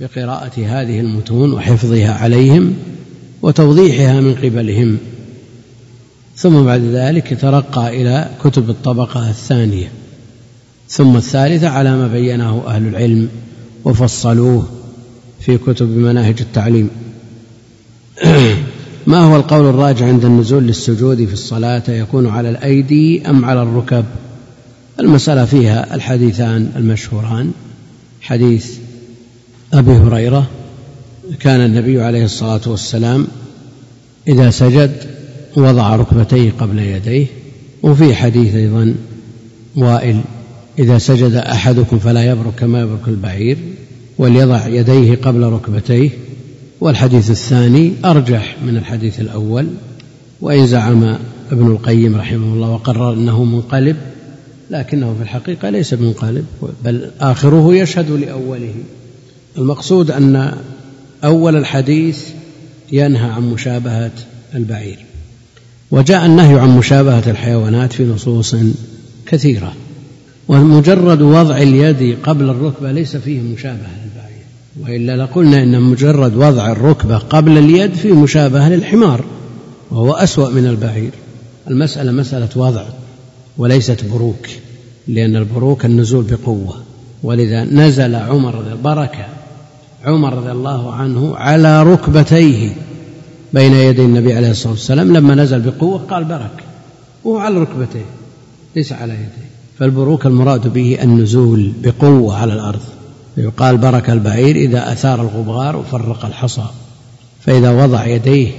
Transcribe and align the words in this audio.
بقراءة 0.00 0.52
هذه 0.66 1.00
المتون 1.00 1.52
وحفظها 1.52 2.14
عليهم 2.14 2.74
وتوضيحها 3.42 4.20
من 4.20 4.34
قبلهم. 4.34 4.98
ثم 6.36 6.62
بعد 6.62 6.80
ذلك 6.80 7.32
يترقى 7.32 8.02
إلى 8.02 8.30
كتب 8.44 8.70
الطبقة 8.70 9.30
الثانية. 9.30 9.88
ثم 10.88 11.16
الثالثة 11.16 11.68
على 11.68 11.96
ما 11.96 12.08
بينه 12.08 12.62
أهل 12.66 12.86
العلم 12.86 13.28
وفصلوه 13.84 14.68
في 15.40 15.58
كتب 15.58 15.88
مناهج 15.88 16.36
التعليم. 16.40 16.90
ما 19.06 19.18
هو 19.18 19.36
القول 19.36 19.68
الراجع 19.68 20.06
عند 20.06 20.24
النزول 20.24 20.62
للسجود 20.62 21.24
في 21.24 21.32
الصلاة؟ 21.32 21.82
يكون 21.88 22.26
على 22.26 22.50
الأيدي 22.50 23.28
أم 23.28 23.44
على 23.44 23.62
الركب؟ 23.62 24.04
المسألة 25.00 25.44
فيها 25.44 25.94
الحديثان 25.94 26.72
المشهوران. 26.76 27.52
حديث 28.20 28.83
أبي 29.74 29.92
هريرة 29.92 30.46
كان 31.40 31.60
النبي 31.60 32.02
عليه 32.02 32.24
الصلاة 32.24 32.60
والسلام 32.66 33.26
إذا 34.28 34.50
سجد 34.50 34.92
وضع 35.56 35.96
ركبتيه 35.96 36.52
قبل 36.58 36.78
يديه 36.78 37.26
وفي 37.82 38.14
حديث 38.14 38.54
أيضا 38.54 38.94
وائل 39.76 40.20
إذا 40.78 40.98
سجد 40.98 41.34
أحدكم 41.34 41.98
فلا 41.98 42.30
يبرك 42.30 42.54
كما 42.58 42.80
يبرك 42.80 43.08
البعير 43.08 43.58
وليضع 44.18 44.66
يديه 44.66 45.16
قبل 45.16 45.42
ركبتيه. 45.42 46.10
والحديث 46.80 47.30
الثاني 47.30 47.92
أرجح 48.04 48.56
من 48.66 48.76
الحديث 48.76 49.20
الأول 49.20 49.66
وإن 50.40 50.66
زعم 50.66 51.16
ابن 51.52 51.66
القيم 51.66 52.16
رحمه 52.16 52.54
الله 52.54 52.70
وقرر 52.70 53.12
أنه 53.12 53.44
منقلب 53.44 53.96
لكنه 54.70 55.14
في 55.18 55.22
الحقيقة 55.22 55.70
ليس 55.70 55.94
بمنقلب 55.94 56.44
بل 56.84 57.10
آخره 57.20 57.74
يشهد 57.74 58.10
لأوله. 58.10 58.74
المقصود 59.58 60.10
أن 60.10 60.54
أول 61.24 61.56
الحديث 61.56 62.28
ينهى 62.92 63.30
عن 63.30 63.42
مشابهة 63.42 64.10
البعير. 64.54 64.98
وجاء 65.90 66.26
النهي 66.26 66.58
عن 66.60 66.78
مشابهة 66.78 67.22
الحيوانات 67.26 67.92
في 67.92 68.04
نصوص 68.04 68.56
كثيرة 69.26 69.72
ومجرد 70.48 71.22
وضع 71.22 71.56
اليد 71.56 72.18
قبل 72.22 72.50
الركبة 72.50 72.92
ليس 72.92 73.16
فيه 73.16 73.40
مشابهة 73.40 73.90
للبعير. 74.04 74.44
وإلا 74.80 75.22
لقلنا 75.22 75.62
إن 75.62 75.80
مجرد 75.80 76.36
وضع 76.36 76.72
الركبة 76.72 77.18
قبل 77.18 77.58
اليد 77.58 77.94
فيه 77.94 78.12
مشابهة 78.12 78.68
للحمار 78.68 79.24
وهو 79.90 80.12
أسوأ 80.12 80.48
من 80.48 80.66
البعير. 80.66 81.10
المسألة 81.70 82.12
مسألة 82.12 82.48
وضع 82.56 82.84
وليست 83.58 84.04
بروك 84.04 84.48
لأن 85.08 85.36
البروك 85.36 85.84
النزول 85.84 86.24
بقوة. 86.24 86.74
ولذا 87.22 87.64
نزل 87.64 88.14
عمر 88.14 88.76
بركة 88.84 89.26
عمر 90.06 90.34
رضي 90.34 90.50
الله 90.50 90.92
عنه 90.92 91.36
على 91.36 91.82
ركبتيه 91.82 92.70
بين 93.52 93.72
يدي 93.72 94.02
النبي 94.02 94.34
عليه 94.34 94.50
الصلاة 94.50 94.72
والسلام 94.72 95.16
لما 95.16 95.34
نزل 95.34 95.60
بقوة 95.60 95.98
قال 95.98 96.24
برك 96.24 96.64
وهو 97.24 97.38
على 97.38 97.58
ركبتيه 97.58 98.04
ليس 98.76 98.92
على 98.92 99.12
يديه. 99.12 99.48
فالبروك 99.78 100.26
المراد 100.26 100.72
به 100.72 100.98
النزول 101.02 101.72
بقوة 101.82 102.36
على 102.36 102.52
الأرض. 102.52 102.80
يقال 103.36 103.76
برك 103.76 104.10
البعير 104.10 104.56
إذا 104.56 104.92
أثار 104.92 105.20
الغبار 105.20 105.76
وفرق 105.76 106.24
الحصى. 106.24 106.64
فإذا 107.40 107.84
وضع 107.84 108.06
يديه 108.06 108.50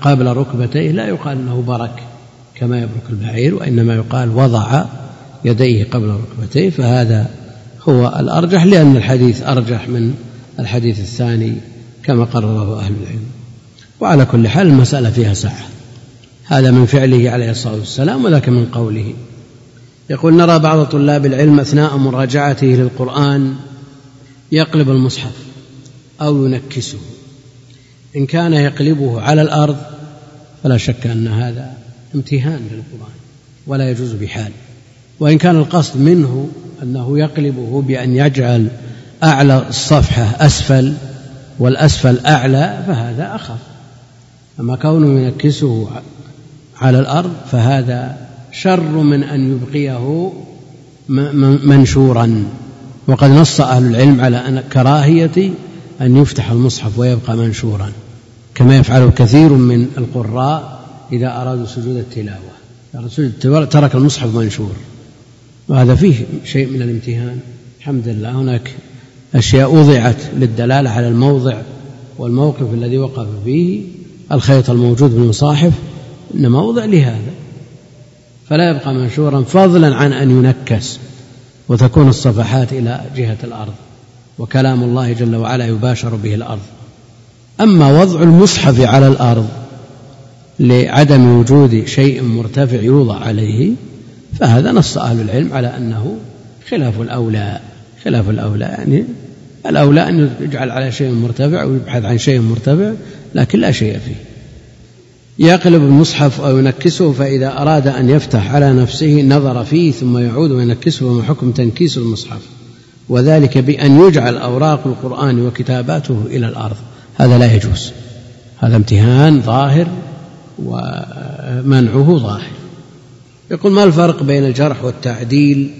قبل 0.00 0.26
ركبتيه 0.26 0.90
لا 0.90 1.08
يقال 1.08 1.38
أنه 1.38 1.64
برك 1.66 2.02
كما 2.54 2.76
يبرك 2.76 3.10
البعير 3.10 3.54
وإنما 3.54 3.94
يقال 3.94 4.36
وضع 4.36 4.84
يديه 5.44 5.84
قبل 5.84 6.08
ركبتيه. 6.08 6.70
فهذا 6.70 7.30
هو 7.88 8.16
الأرجح 8.18 8.64
لأن 8.64 8.96
الحديث 8.96 9.42
أرجح 9.42 9.88
من 9.88 10.14
الحديث 10.58 11.00
الثاني 11.00 11.56
كما 12.02 12.24
قرره 12.24 12.80
أهل 12.80 12.92
العلم. 13.02 13.26
وعلى 14.00 14.24
كل 14.24 14.48
حال 14.48 14.66
المسألة 14.66 15.10
فيها 15.10 15.34
سعة 15.34 15.64
هذا 16.44 16.70
من 16.70 16.86
فعله 16.86 17.30
عليه 17.30 17.50
الصلاة 17.50 17.74
والسلام 17.74 18.24
وذاك 18.24 18.48
من 18.48 18.66
قوله. 18.66 19.14
يقول 20.10 20.34
نرى 20.34 20.58
بعض 20.58 20.86
طلاب 20.86 21.26
العلم 21.26 21.60
أثناء 21.60 21.96
مراجعته 21.96 22.66
للقرآن 22.66 23.54
يقلب 24.52 24.90
المصحف 24.90 25.32
أو 26.20 26.46
ينكسه. 26.46 26.98
إن 28.16 28.26
كان 28.26 28.52
يقلبه 28.52 29.20
على 29.20 29.42
الأرض 29.42 29.76
فلا 30.62 30.76
شك 30.76 31.06
أن 31.06 31.28
هذا 31.28 31.74
امتهان 32.14 32.60
للقرآن 32.72 33.14
ولا 33.66 33.90
يجوز 33.90 34.12
بحال. 34.12 34.52
وإن 35.20 35.38
كان 35.38 35.56
القصد 35.56 36.00
منه 36.00 36.48
أنه 36.82 37.18
يقلبه 37.18 37.82
بأن 37.82 38.16
يجعل 38.16 38.68
أعلى 39.24 39.68
الصفحة 39.68 40.46
أسفل 40.46 40.94
والأسفل 41.58 42.18
أعلى 42.26 42.84
فهذا 42.86 43.34
أخف. 43.34 43.58
أما 44.60 44.76
كونه 44.76 45.20
ينكسه 45.20 45.88
على 46.80 46.98
الأرض 46.98 47.32
فهذا 47.52 48.16
شر 48.52 48.80
من 48.80 49.22
أن 49.22 49.52
يبقيه 49.52 50.32
منشورا. 51.64 52.44
وقد 53.06 53.30
نص 53.30 53.60
أهل 53.60 53.86
العلم 53.86 54.20
على 54.20 54.36
أن 54.36 54.60
كراهية 54.72 55.50
أن 56.00 56.16
يفتح 56.16 56.50
المصحف 56.50 56.98
ويبقى 56.98 57.36
منشورا 57.36 57.92
كما 58.54 58.76
يفعل 58.76 59.10
كثير 59.10 59.48
من 59.52 59.88
القراء 59.98 60.80
إذا 61.12 61.26
أرادوا 61.26 61.66
سجود 61.66 61.96
التلاوة 61.96 63.64
ترك 63.64 63.94
المصحف 63.94 64.34
منشور. 64.34 64.72
وهذا 65.68 65.94
فيه 65.94 66.24
شيء 66.44 66.66
من 66.66 66.82
الامتهان. 66.82 67.40
الحمد 67.78 68.08
لله 68.08 68.30
هناك 68.30 68.74
أشياء 69.34 69.74
وضعت 69.74 70.16
للدلالة 70.36 70.90
على 70.90 71.08
الموضع 71.08 71.54
والموقف 72.18 72.74
الذي 72.74 72.98
وقف 72.98 73.26
فيه 73.44 73.82
الخيط 74.32 74.70
الموجود 74.70 75.10
في 75.10 75.16
المصاحف 75.16 75.72
إنما 76.34 76.60
وضع 76.62 76.84
لهذا. 76.84 77.30
فلا 78.48 78.70
يبقى 78.70 78.94
منشورا 78.94 79.42
فضلا 79.42 79.96
عن 79.96 80.12
أن 80.12 80.30
ينكس 80.30 80.98
وتكون 81.68 82.08
الصفحات 82.08 82.72
إلى 82.72 83.00
جهة 83.16 83.38
الأرض 83.44 83.72
وكلام 84.38 84.82
الله 84.82 85.12
جل 85.12 85.36
وعلا 85.36 85.66
يباشر 85.66 86.14
به 86.14 86.34
الأرض. 86.34 86.60
أما 87.60 88.00
وضع 88.02 88.22
المصحف 88.22 88.80
على 88.80 89.08
الأرض 89.08 89.48
لعدم 90.60 91.38
وجود 91.38 91.84
شيء 91.86 92.22
مرتفع 92.22 92.82
يوضع 92.82 93.16
عليه 93.16 93.72
فهذا 94.38 94.72
نص 94.72 94.98
أهل 94.98 95.20
العلم 95.20 95.52
على 95.52 95.76
أنه 95.76 96.16
خلاف 96.68 97.00
الأولى. 97.00 97.60
خلاف 98.04 98.30
الأولى 98.30 98.64
يعني 98.64 99.04
الأولى 99.66 100.08
أن 100.08 100.30
يجعل 100.40 100.70
على 100.70 100.92
شيء 100.92 101.12
مرتفع 101.12 101.64
ويبحث 101.64 102.04
عن 102.04 102.18
شيء 102.18 102.40
مرتفع 102.40 102.92
لكن 103.34 103.58
لا 103.60 103.72
شيء 103.72 103.98
فيه. 103.98 104.14
يقلب 105.46 105.82
المصحف 105.82 106.40
أو 106.40 106.58
ينكسه 106.58 107.12
فإذا 107.12 107.58
أراد 107.58 107.86
أن 107.86 108.10
يفتح 108.10 108.54
على 108.54 108.72
نفسه 108.72 109.22
نظر 109.22 109.64
فيه 109.64 109.92
ثم 109.92 110.18
يعود 110.18 110.50
وينكسه 110.50 111.06
وما 111.06 111.22
حكم 111.22 111.50
تنكيس 111.50 111.98
المصحف؟ 111.98 112.40
وذلك 113.08 113.58
بأن 113.58 114.00
يجعل 114.00 114.36
أوراق 114.36 114.86
القرآن 114.86 115.46
وكتاباته 115.46 116.22
إلى 116.26 116.48
الأرض. 116.48 116.76
هذا 117.16 117.38
لا 117.38 117.54
يجوز. 117.54 117.92
هذا 118.58 118.76
امتهان 118.76 119.42
ظاهر 119.42 119.86
ومنعه 120.58 122.18
ظاهر. 122.22 122.50
يقول 123.50 123.72
ما 123.72 123.84
الفرق 123.84 124.22
بين 124.22 124.44
الجرح 124.44 124.84
والتعديل؟ 124.84 125.70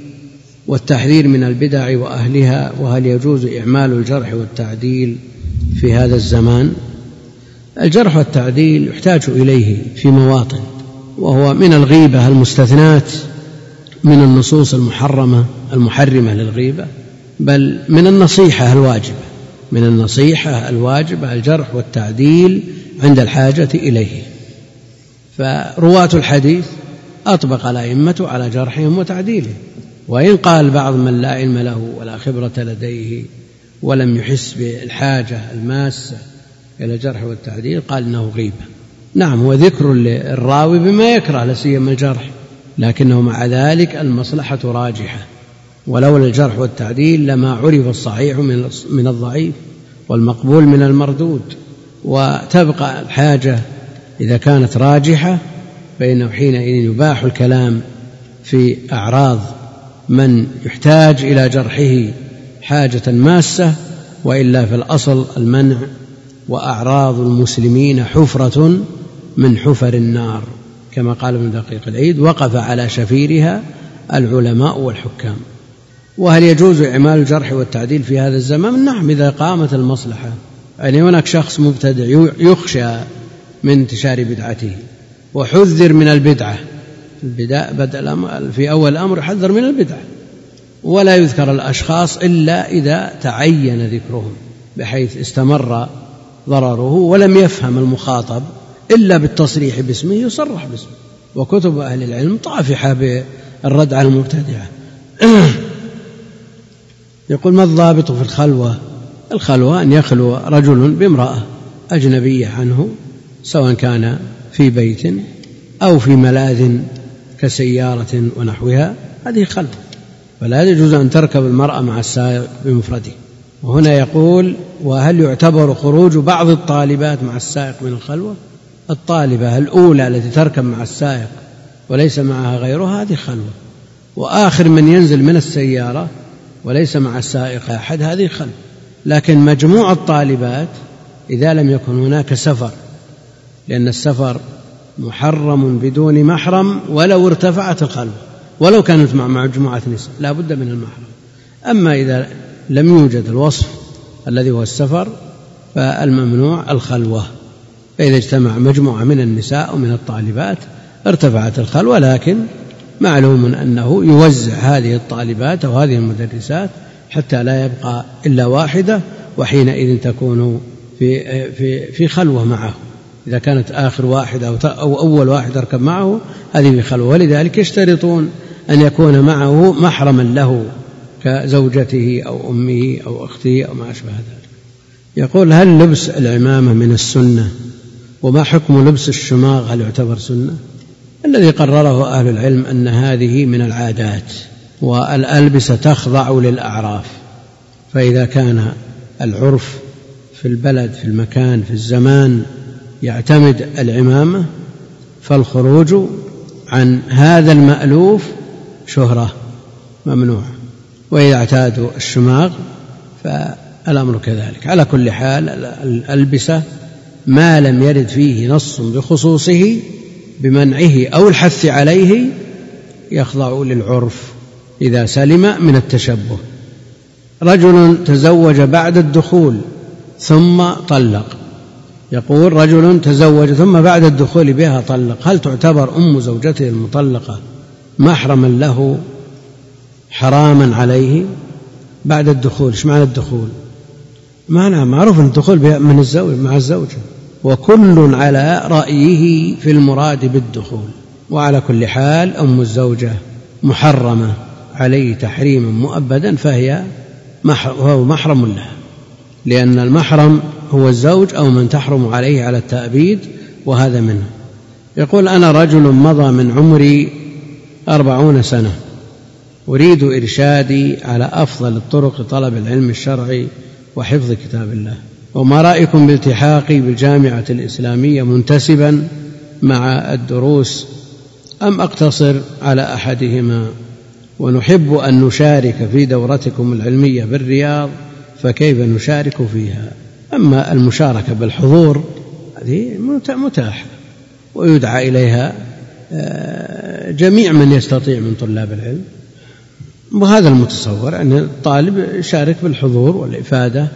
والتحذير 0.70 1.28
من 1.28 1.44
البدع 1.44 1.98
وأهلها 1.98 2.72
وهل 2.80 3.06
يجوز 3.06 3.46
إعمال 3.46 3.92
الجرح 3.92 4.34
والتعديل 4.34 5.16
في 5.80 5.94
هذا 5.94 6.14
الزمان؟ 6.14 6.72
الجرح 7.80 8.16
والتعديل 8.16 8.88
يحتاج 8.88 9.22
إليه 9.28 9.76
في 9.96 10.08
مواطن 10.08 10.60
وهو 11.18 11.54
من 11.54 11.72
الغيبة 11.72 12.28
المستثنات 12.28 13.12
من 14.04 14.22
النصوص 14.22 14.74
المحرمة 14.74 15.44
المحرمة 15.72 16.34
للغيبة 16.34 16.86
بل 17.40 17.78
من 17.88 18.06
النصيحة 18.06 18.72
الواجبة 18.72 19.24
من 19.72 19.84
النصيحة 19.84 20.68
الواجبة 20.68 21.32
الجرح 21.32 21.74
والتعديل 21.74 22.62
عند 23.02 23.18
الحاجة 23.18 23.68
إليه. 23.74 24.22
فرواة 25.38 26.10
الحديث 26.14 26.64
أطبق 27.26 27.66
الأئمة 27.66 28.16
على 28.20 28.50
جرحهم 28.50 28.98
وتعديلهم. 28.98 29.54
وإن 30.10 30.36
قال 30.36 30.70
بعض 30.70 30.94
من 30.94 31.20
لا 31.20 31.28
علم 31.28 31.58
له 31.58 31.90
ولا 31.98 32.18
خبرة 32.18 32.52
لديه 32.56 33.24
ولم 33.82 34.16
يحس 34.16 34.54
بالحاجة 34.54 35.40
الماسة 35.52 36.16
إلى 36.80 36.94
الجرح 36.94 37.24
والتعديل 37.24 37.80
قال 37.80 38.04
إنه 38.04 38.32
غيبة 38.36 38.64
نعم 39.14 39.40
هو 39.40 39.52
ذكر 39.52 39.92
للراوي 39.92 40.78
بما 40.78 41.14
يكره 41.14 41.44
لا 41.44 41.54
سيما 41.54 41.90
الجرح 41.90 42.30
لكنه 42.78 43.20
مع 43.20 43.46
ذلك 43.46 43.96
المصلحة 43.96 44.58
راجحة. 44.64 45.26
ولولا 45.86 46.26
الجرح 46.26 46.58
والتعديل 46.58 47.26
لما 47.26 47.52
عرف 47.52 47.86
الصحيح 47.86 48.38
من 48.38 48.70
من 48.90 49.06
الضعيف 49.06 49.54
والمقبول 50.08 50.64
من 50.64 50.82
المردود. 50.82 51.42
وتبقى 52.04 53.02
الحاجة 53.02 53.58
إذا 54.20 54.36
كانت 54.36 54.76
راجحة 54.76 55.38
فإنه 55.98 56.28
حينئذ 56.28 56.84
يباح 56.84 57.24
الكلام 57.24 57.80
في 58.44 58.76
أعراض 58.92 59.59
من 60.10 60.46
يحتاج 60.64 61.24
إلى 61.24 61.48
جرحه 61.48 62.12
حاجة 62.62 63.10
ماسة 63.10 63.74
وإلا 64.24 64.66
في 64.66 64.74
الأصل 64.74 65.26
المنع 65.36 65.76
وأعراض 66.48 67.20
المسلمين 67.20 68.04
حفرة 68.04 68.78
من 69.36 69.58
حفر 69.58 69.94
النار. 69.94 70.42
كما 70.92 71.12
قال 71.12 71.34
ابن 71.34 71.50
دقيق 71.50 71.80
العيد 71.88 72.18
وقف 72.18 72.56
على 72.56 72.88
شفيرها 72.88 73.62
العلماء 74.14 74.78
والحكام. 74.78 75.36
وهل 76.18 76.42
يجوز 76.42 76.82
إعمال 76.82 77.18
الجرح 77.18 77.52
والتعديل 77.52 78.02
في 78.02 78.18
هذا 78.18 78.36
الزمان؟ 78.36 78.84
نعم 78.84 79.10
إذا 79.10 79.30
قامت 79.30 79.74
المصلحة. 79.74 80.32
يعني 80.78 81.02
هناك 81.02 81.26
شخص 81.26 81.60
مبتدع 81.60 82.28
يخشى 82.38 82.96
من 83.62 83.72
انتشار 83.72 84.24
بدعته 84.24 84.72
وحذر 85.34 85.92
من 85.92 86.08
البدعة. 86.08 86.58
البداء 87.24 87.72
بدأ 87.72 88.16
في 88.50 88.70
أول 88.70 88.92
الأمر 88.92 89.18
يحذر 89.18 89.52
من 89.52 89.64
البدعة 89.64 90.00
ولا 90.82 91.16
يذكر 91.16 91.50
الأشخاص 91.50 92.16
إلا 92.16 92.70
إذا 92.70 93.12
تعين 93.22 93.86
ذكرهم 93.86 94.32
بحيث 94.76 95.16
استمر 95.16 95.88
ضرره 96.48 96.92
ولم 96.92 97.36
يفهم 97.36 97.78
المخاطب 97.78 98.42
إلا 98.90 99.16
بالتصريح 99.16 99.80
باسمه 99.80 100.14
يصرح 100.14 100.66
باسمه. 100.66 100.92
وكتب 101.34 101.78
أهل 101.78 102.02
العلم 102.02 102.36
طافحة 102.36 102.92
بالرد 102.92 103.94
على 103.94 104.08
المبتدعة. 104.08 104.66
يقول 107.30 107.52
ما 107.52 107.64
الضابط 107.64 108.12
في 108.12 108.22
الخلوة؟ 108.22 108.76
الخلوة 109.32 109.82
أن 109.82 109.92
يخلو 109.92 110.36
رجل 110.36 110.90
بامرأة 110.90 111.42
أجنبية 111.90 112.48
عنه 112.48 112.88
سواء 113.42 113.74
كان 113.74 114.18
في 114.52 114.70
بيت 114.70 115.14
أو 115.82 115.98
في 115.98 116.10
ملاذ 116.10 116.78
كسيارة 117.40 118.22
ونحوها 118.36 118.94
هذه 119.24 119.44
خلوة 119.44 119.70
فلا 120.40 120.62
يجوز 120.62 120.92
أن 120.94 121.10
تركب 121.10 121.46
المرأة 121.46 121.80
مع 121.80 121.98
السائق 121.98 122.48
بمفرده. 122.64 123.12
وهنا 123.62 123.92
يقول 123.92 124.54
وهل 124.84 125.20
يعتبر 125.20 125.74
خروج 125.74 126.16
بعض 126.16 126.48
الطالبات 126.48 127.22
مع 127.22 127.36
السائق 127.36 127.82
من 127.82 127.92
الخلوة؟ 127.92 128.34
الطالبة 128.90 129.58
الأولى 129.58 130.08
التي 130.08 130.30
تركب 130.30 130.64
مع 130.64 130.82
السائق 130.82 131.28
وليس 131.88 132.18
معها 132.18 132.56
غيرها 132.56 133.02
هذه 133.02 133.14
خلوة. 133.14 133.50
وآخر 134.16 134.68
من 134.68 134.88
ينزل 134.88 135.22
من 135.22 135.36
السيارة 135.36 136.08
وليس 136.64 136.96
مع 136.96 137.18
السائق 137.18 137.70
أحد 137.70 138.02
هذه 138.02 138.26
خلوة. 138.26 138.52
لكن 139.06 139.38
مجموع 139.38 139.92
الطالبات 139.92 140.68
إذا 141.30 141.54
لم 141.54 141.70
يكن 141.70 142.06
هناك 142.06 142.34
سفر 142.34 142.70
لأن 143.68 143.88
السفر 143.88 144.40
محرم 144.98 145.78
بدون 145.78 146.24
محرم 146.24 146.80
ولو 146.88 147.26
ارتفعت 147.26 147.82
الخلوة 147.82 148.14
ولو 148.60 148.82
كانت 148.82 149.14
مع 149.14 149.26
مجموعة 149.26 149.82
نساء 149.94 150.12
لا 150.20 150.32
بد 150.32 150.52
من 150.52 150.68
المحرم. 150.68 151.10
أما 151.66 151.94
إذا 151.94 152.28
لم 152.70 152.88
يوجد 152.88 153.24
الوصف 153.28 153.68
الذي 154.28 154.50
هو 154.50 154.62
السفر 154.62 155.08
فالممنوع 155.74 156.70
الخلوة. 156.70 157.24
فإذا 157.98 158.16
اجتمع 158.16 158.58
مجموعة 158.58 159.04
من 159.04 159.20
النساء 159.20 159.74
ومن 159.74 159.90
الطالبات 159.92 160.58
ارتفعت 161.06 161.58
الخلوة 161.58 161.98
لكن 161.98 162.36
معلوم 163.00 163.54
أنه 163.54 164.04
يوزع 164.04 164.52
هذه 164.52 164.94
الطالبات 164.94 165.64
أو 165.64 165.78
هذه 165.78 165.96
المدرسات 165.96 166.70
حتى 167.10 167.42
لا 167.42 167.64
يبقى 167.64 168.04
إلا 168.26 168.46
واحدة 168.46 169.00
وحينئذ 169.38 169.98
تكون 169.98 170.60
في 170.98 171.24
في 171.52 171.92
في 171.92 172.08
خلوة 172.08 172.44
معه 172.44 172.74
إذا 173.26 173.38
كانت 173.38 173.70
آخر 173.70 174.06
واحدة 174.06 174.48
أو, 174.48 174.56
أو 174.64 174.98
أول 174.98 175.28
واحد 175.28 175.56
أركب 175.56 175.82
معه 175.82 176.20
هذه 176.52 176.70
في 176.70 176.82
خلوة. 176.82 177.08
ولذلك 177.08 177.58
يشترطون 177.58 178.30
أن 178.70 178.80
يكون 178.80 179.20
معه 179.20 179.72
محرما 179.72 180.22
له 180.22 180.64
كزوجته 181.24 182.22
أو 182.26 182.50
أمه 182.50 182.98
أو 183.06 183.24
أخته 183.24 183.64
أو 183.64 183.74
ما 183.74 183.90
أشبه 183.90 184.08
ذلك. 184.08 184.50
يقول 185.16 185.52
هل 185.52 185.78
لبس 185.78 186.08
العمامة 186.08 186.72
من 186.72 186.92
السنة؟ 186.92 187.50
وما 188.22 188.42
حكم 188.42 188.88
لبس 188.88 189.08
الشماغ؟ 189.08 189.72
هل 189.72 189.80
يعتبر 189.80 190.18
سنة؟ 190.18 190.56
الذي 191.24 191.50
قرره 191.50 192.08
أهل 192.08 192.28
العلم 192.28 192.64
أن 192.66 192.88
هذه 192.88 193.46
من 193.46 193.60
العادات 193.60 194.32
والألبسة 194.82 195.76
تخضع 195.76 196.30
للأعراف. 196.30 197.04
فإذا 197.92 198.24
كان 198.24 198.72
العرف 199.20 199.78
في 200.40 200.48
البلد 200.48 200.92
في 200.92 201.04
المكان 201.04 201.62
في 201.62 201.70
الزمان 201.70 202.42
يعتمد 203.02 203.68
العمامة 203.78 204.44
فالخروج 205.22 205.94
عن 206.68 207.00
هذا 207.08 207.52
المألوف 207.52 208.22
شهرة 208.86 209.34
ممنوع. 210.06 210.42
وإذا 211.10 211.34
اعتادوا 211.34 211.88
الشماغ 211.96 212.52
فالأمر 213.24 214.18
كذلك. 214.18 214.66
على 214.66 214.84
كل 214.84 215.10
حال 215.10 215.48
الألبسة 215.82 216.62
ما 217.26 217.60
لم 217.60 217.82
يرد 217.82 218.08
فيه 218.08 218.48
نص 218.48 218.80
بخصوصه 218.80 219.76
بمنعه 220.40 221.06
أو 221.06 221.28
الحث 221.28 221.66
عليه 221.66 222.26
يخضع 223.12 223.62
للعرف 223.62 224.32
إذا 224.82 225.06
سلم 225.06 225.64
من 225.64 225.76
التشبه. 225.76 226.38
رجل 227.42 228.04
تزوج 228.06 228.60
بعد 228.60 228.98
الدخول 228.98 229.60
ثم 230.18 230.70
طلق. 230.70 231.39
يقول 232.12 232.52
رجل 232.52 233.00
تزوج 233.00 233.52
ثم 233.52 233.80
بعد 233.80 234.04
الدخول 234.04 234.52
بها 234.52 234.80
طلق 234.80 235.28
هل 235.28 235.38
تعتبر 235.38 235.96
أم 235.96 236.20
زوجته 236.20 236.68
المطلقة 236.68 237.40
محرما 237.98 238.46
له 238.46 238.98
حراما 240.10 240.76
عليه 240.76 241.24
بعد 242.04 242.28
الدخول؟ 242.28 242.72
إيش 242.72 242.86
معنى 242.86 243.02
الدخول؟ 243.02 243.48
معنى 244.48 244.84
معروف 244.84 245.20
أن 245.20 245.26
الدخول 245.26 245.58
من 245.80 245.98
الزوج 245.98 246.34
مع 246.34 246.56
الزوجة 246.56 246.98
وكل 247.44 248.14
على 248.14 248.62
رأيه 248.66 249.54
في 249.56 249.70
المراد 249.70 250.32
بالدخول. 250.32 250.88
وعلى 251.30 251.62
كل 251.68 251.86
حال 251.86 252.36
أم 252.36 252.60
الزوجة 252.60 253.12
محرمة 253.62 254.32
عليه 254.74 255.14
تحريما 255.14 255.70
مؤبدا 255.70 256.36
فهي 256.36 256.82
محرم 257.84 258.46
لها. 258.46 258.72
لأن 259.46 259.78
المحرم 259.78 260.40
هو 260.70 260.88
الزوج 260.88 261.34
أو 261.34 261.50
من 261.50 261.68
تحرم 261.68 262.14
عليه 262.14 262.44
على 262.44 262.58
التأبيد 262.58 263.18
وهذا 263.66 264.00
منه. 264.00 264.24
يقول 264.96 265.28
أنا 265.28 265.52
رجل 265.52 265.80
مضى 265.80 266.32
من 266.32 266.50
عمري 266.50 267.12
أربعون 267.88 268.42
سنة. 268.42 268.72
أريد 269.68 270.04
إرشادي 270.04 270.96
على 271.04 271.30
أفضل 271.32 271.76
الطرق 271.76 272.20
لطلب 272.20 272.56
العلم 272.56 272.90
الشرعي 272.90 273.46
وحفظ 273.96 274.32
كتاب 274.32 274.72
الله. 274.72 274.94
وما 275.34 275.62
رأيكم 275.62 276.06
بالتحاقي 276.06 276.80
بالجامعة 276.80 277.44
الإسلامية 277.50 278.22
منتسبا 278.22 279.08
مع 279.62 280.14
الدروس؟ 280.14 280.86
أم 281.62 281.80
أقتصر 281.80 282.34
على 282.62 282.94
أحدهما؟ 282.94 283.66
ونحب 284.38 284.94
أن 284.94 285.24
نشارك 285.24 285.88
في 285.92 286.06
دورتكم 286.06 286.72
العلمية 286.72 287.24
بالرياض 287.24 287.90
فكيف 288.42 288.78
نشارك 288.78 289.36
فيها؟ 289.52 289.92
أما 290.34 290.72
المشاركة 290.72 291.32
بالحضور 291.32 292.04
هذه 292.62 292.98
متاحة 293.28 293.84
ويدعى 294.54 295.08
إليها 295.08 295.54
آه، 296.12 297.10
جميع 297.10 297.52
من 297.52 297.72
يستطيع 297.72 298.20
من 298.20 298.34
طلاب 298.40 298.72
العلم. 298.72 299.04
وهذا 300.12 300.48
المتصور 300.48 301.16
أن 301.16 301.32
الطالب 301.32 302.14
يشارك 302.14 302.56
بالحضور 302.62 303.16
والإفادة. 303.16 303.88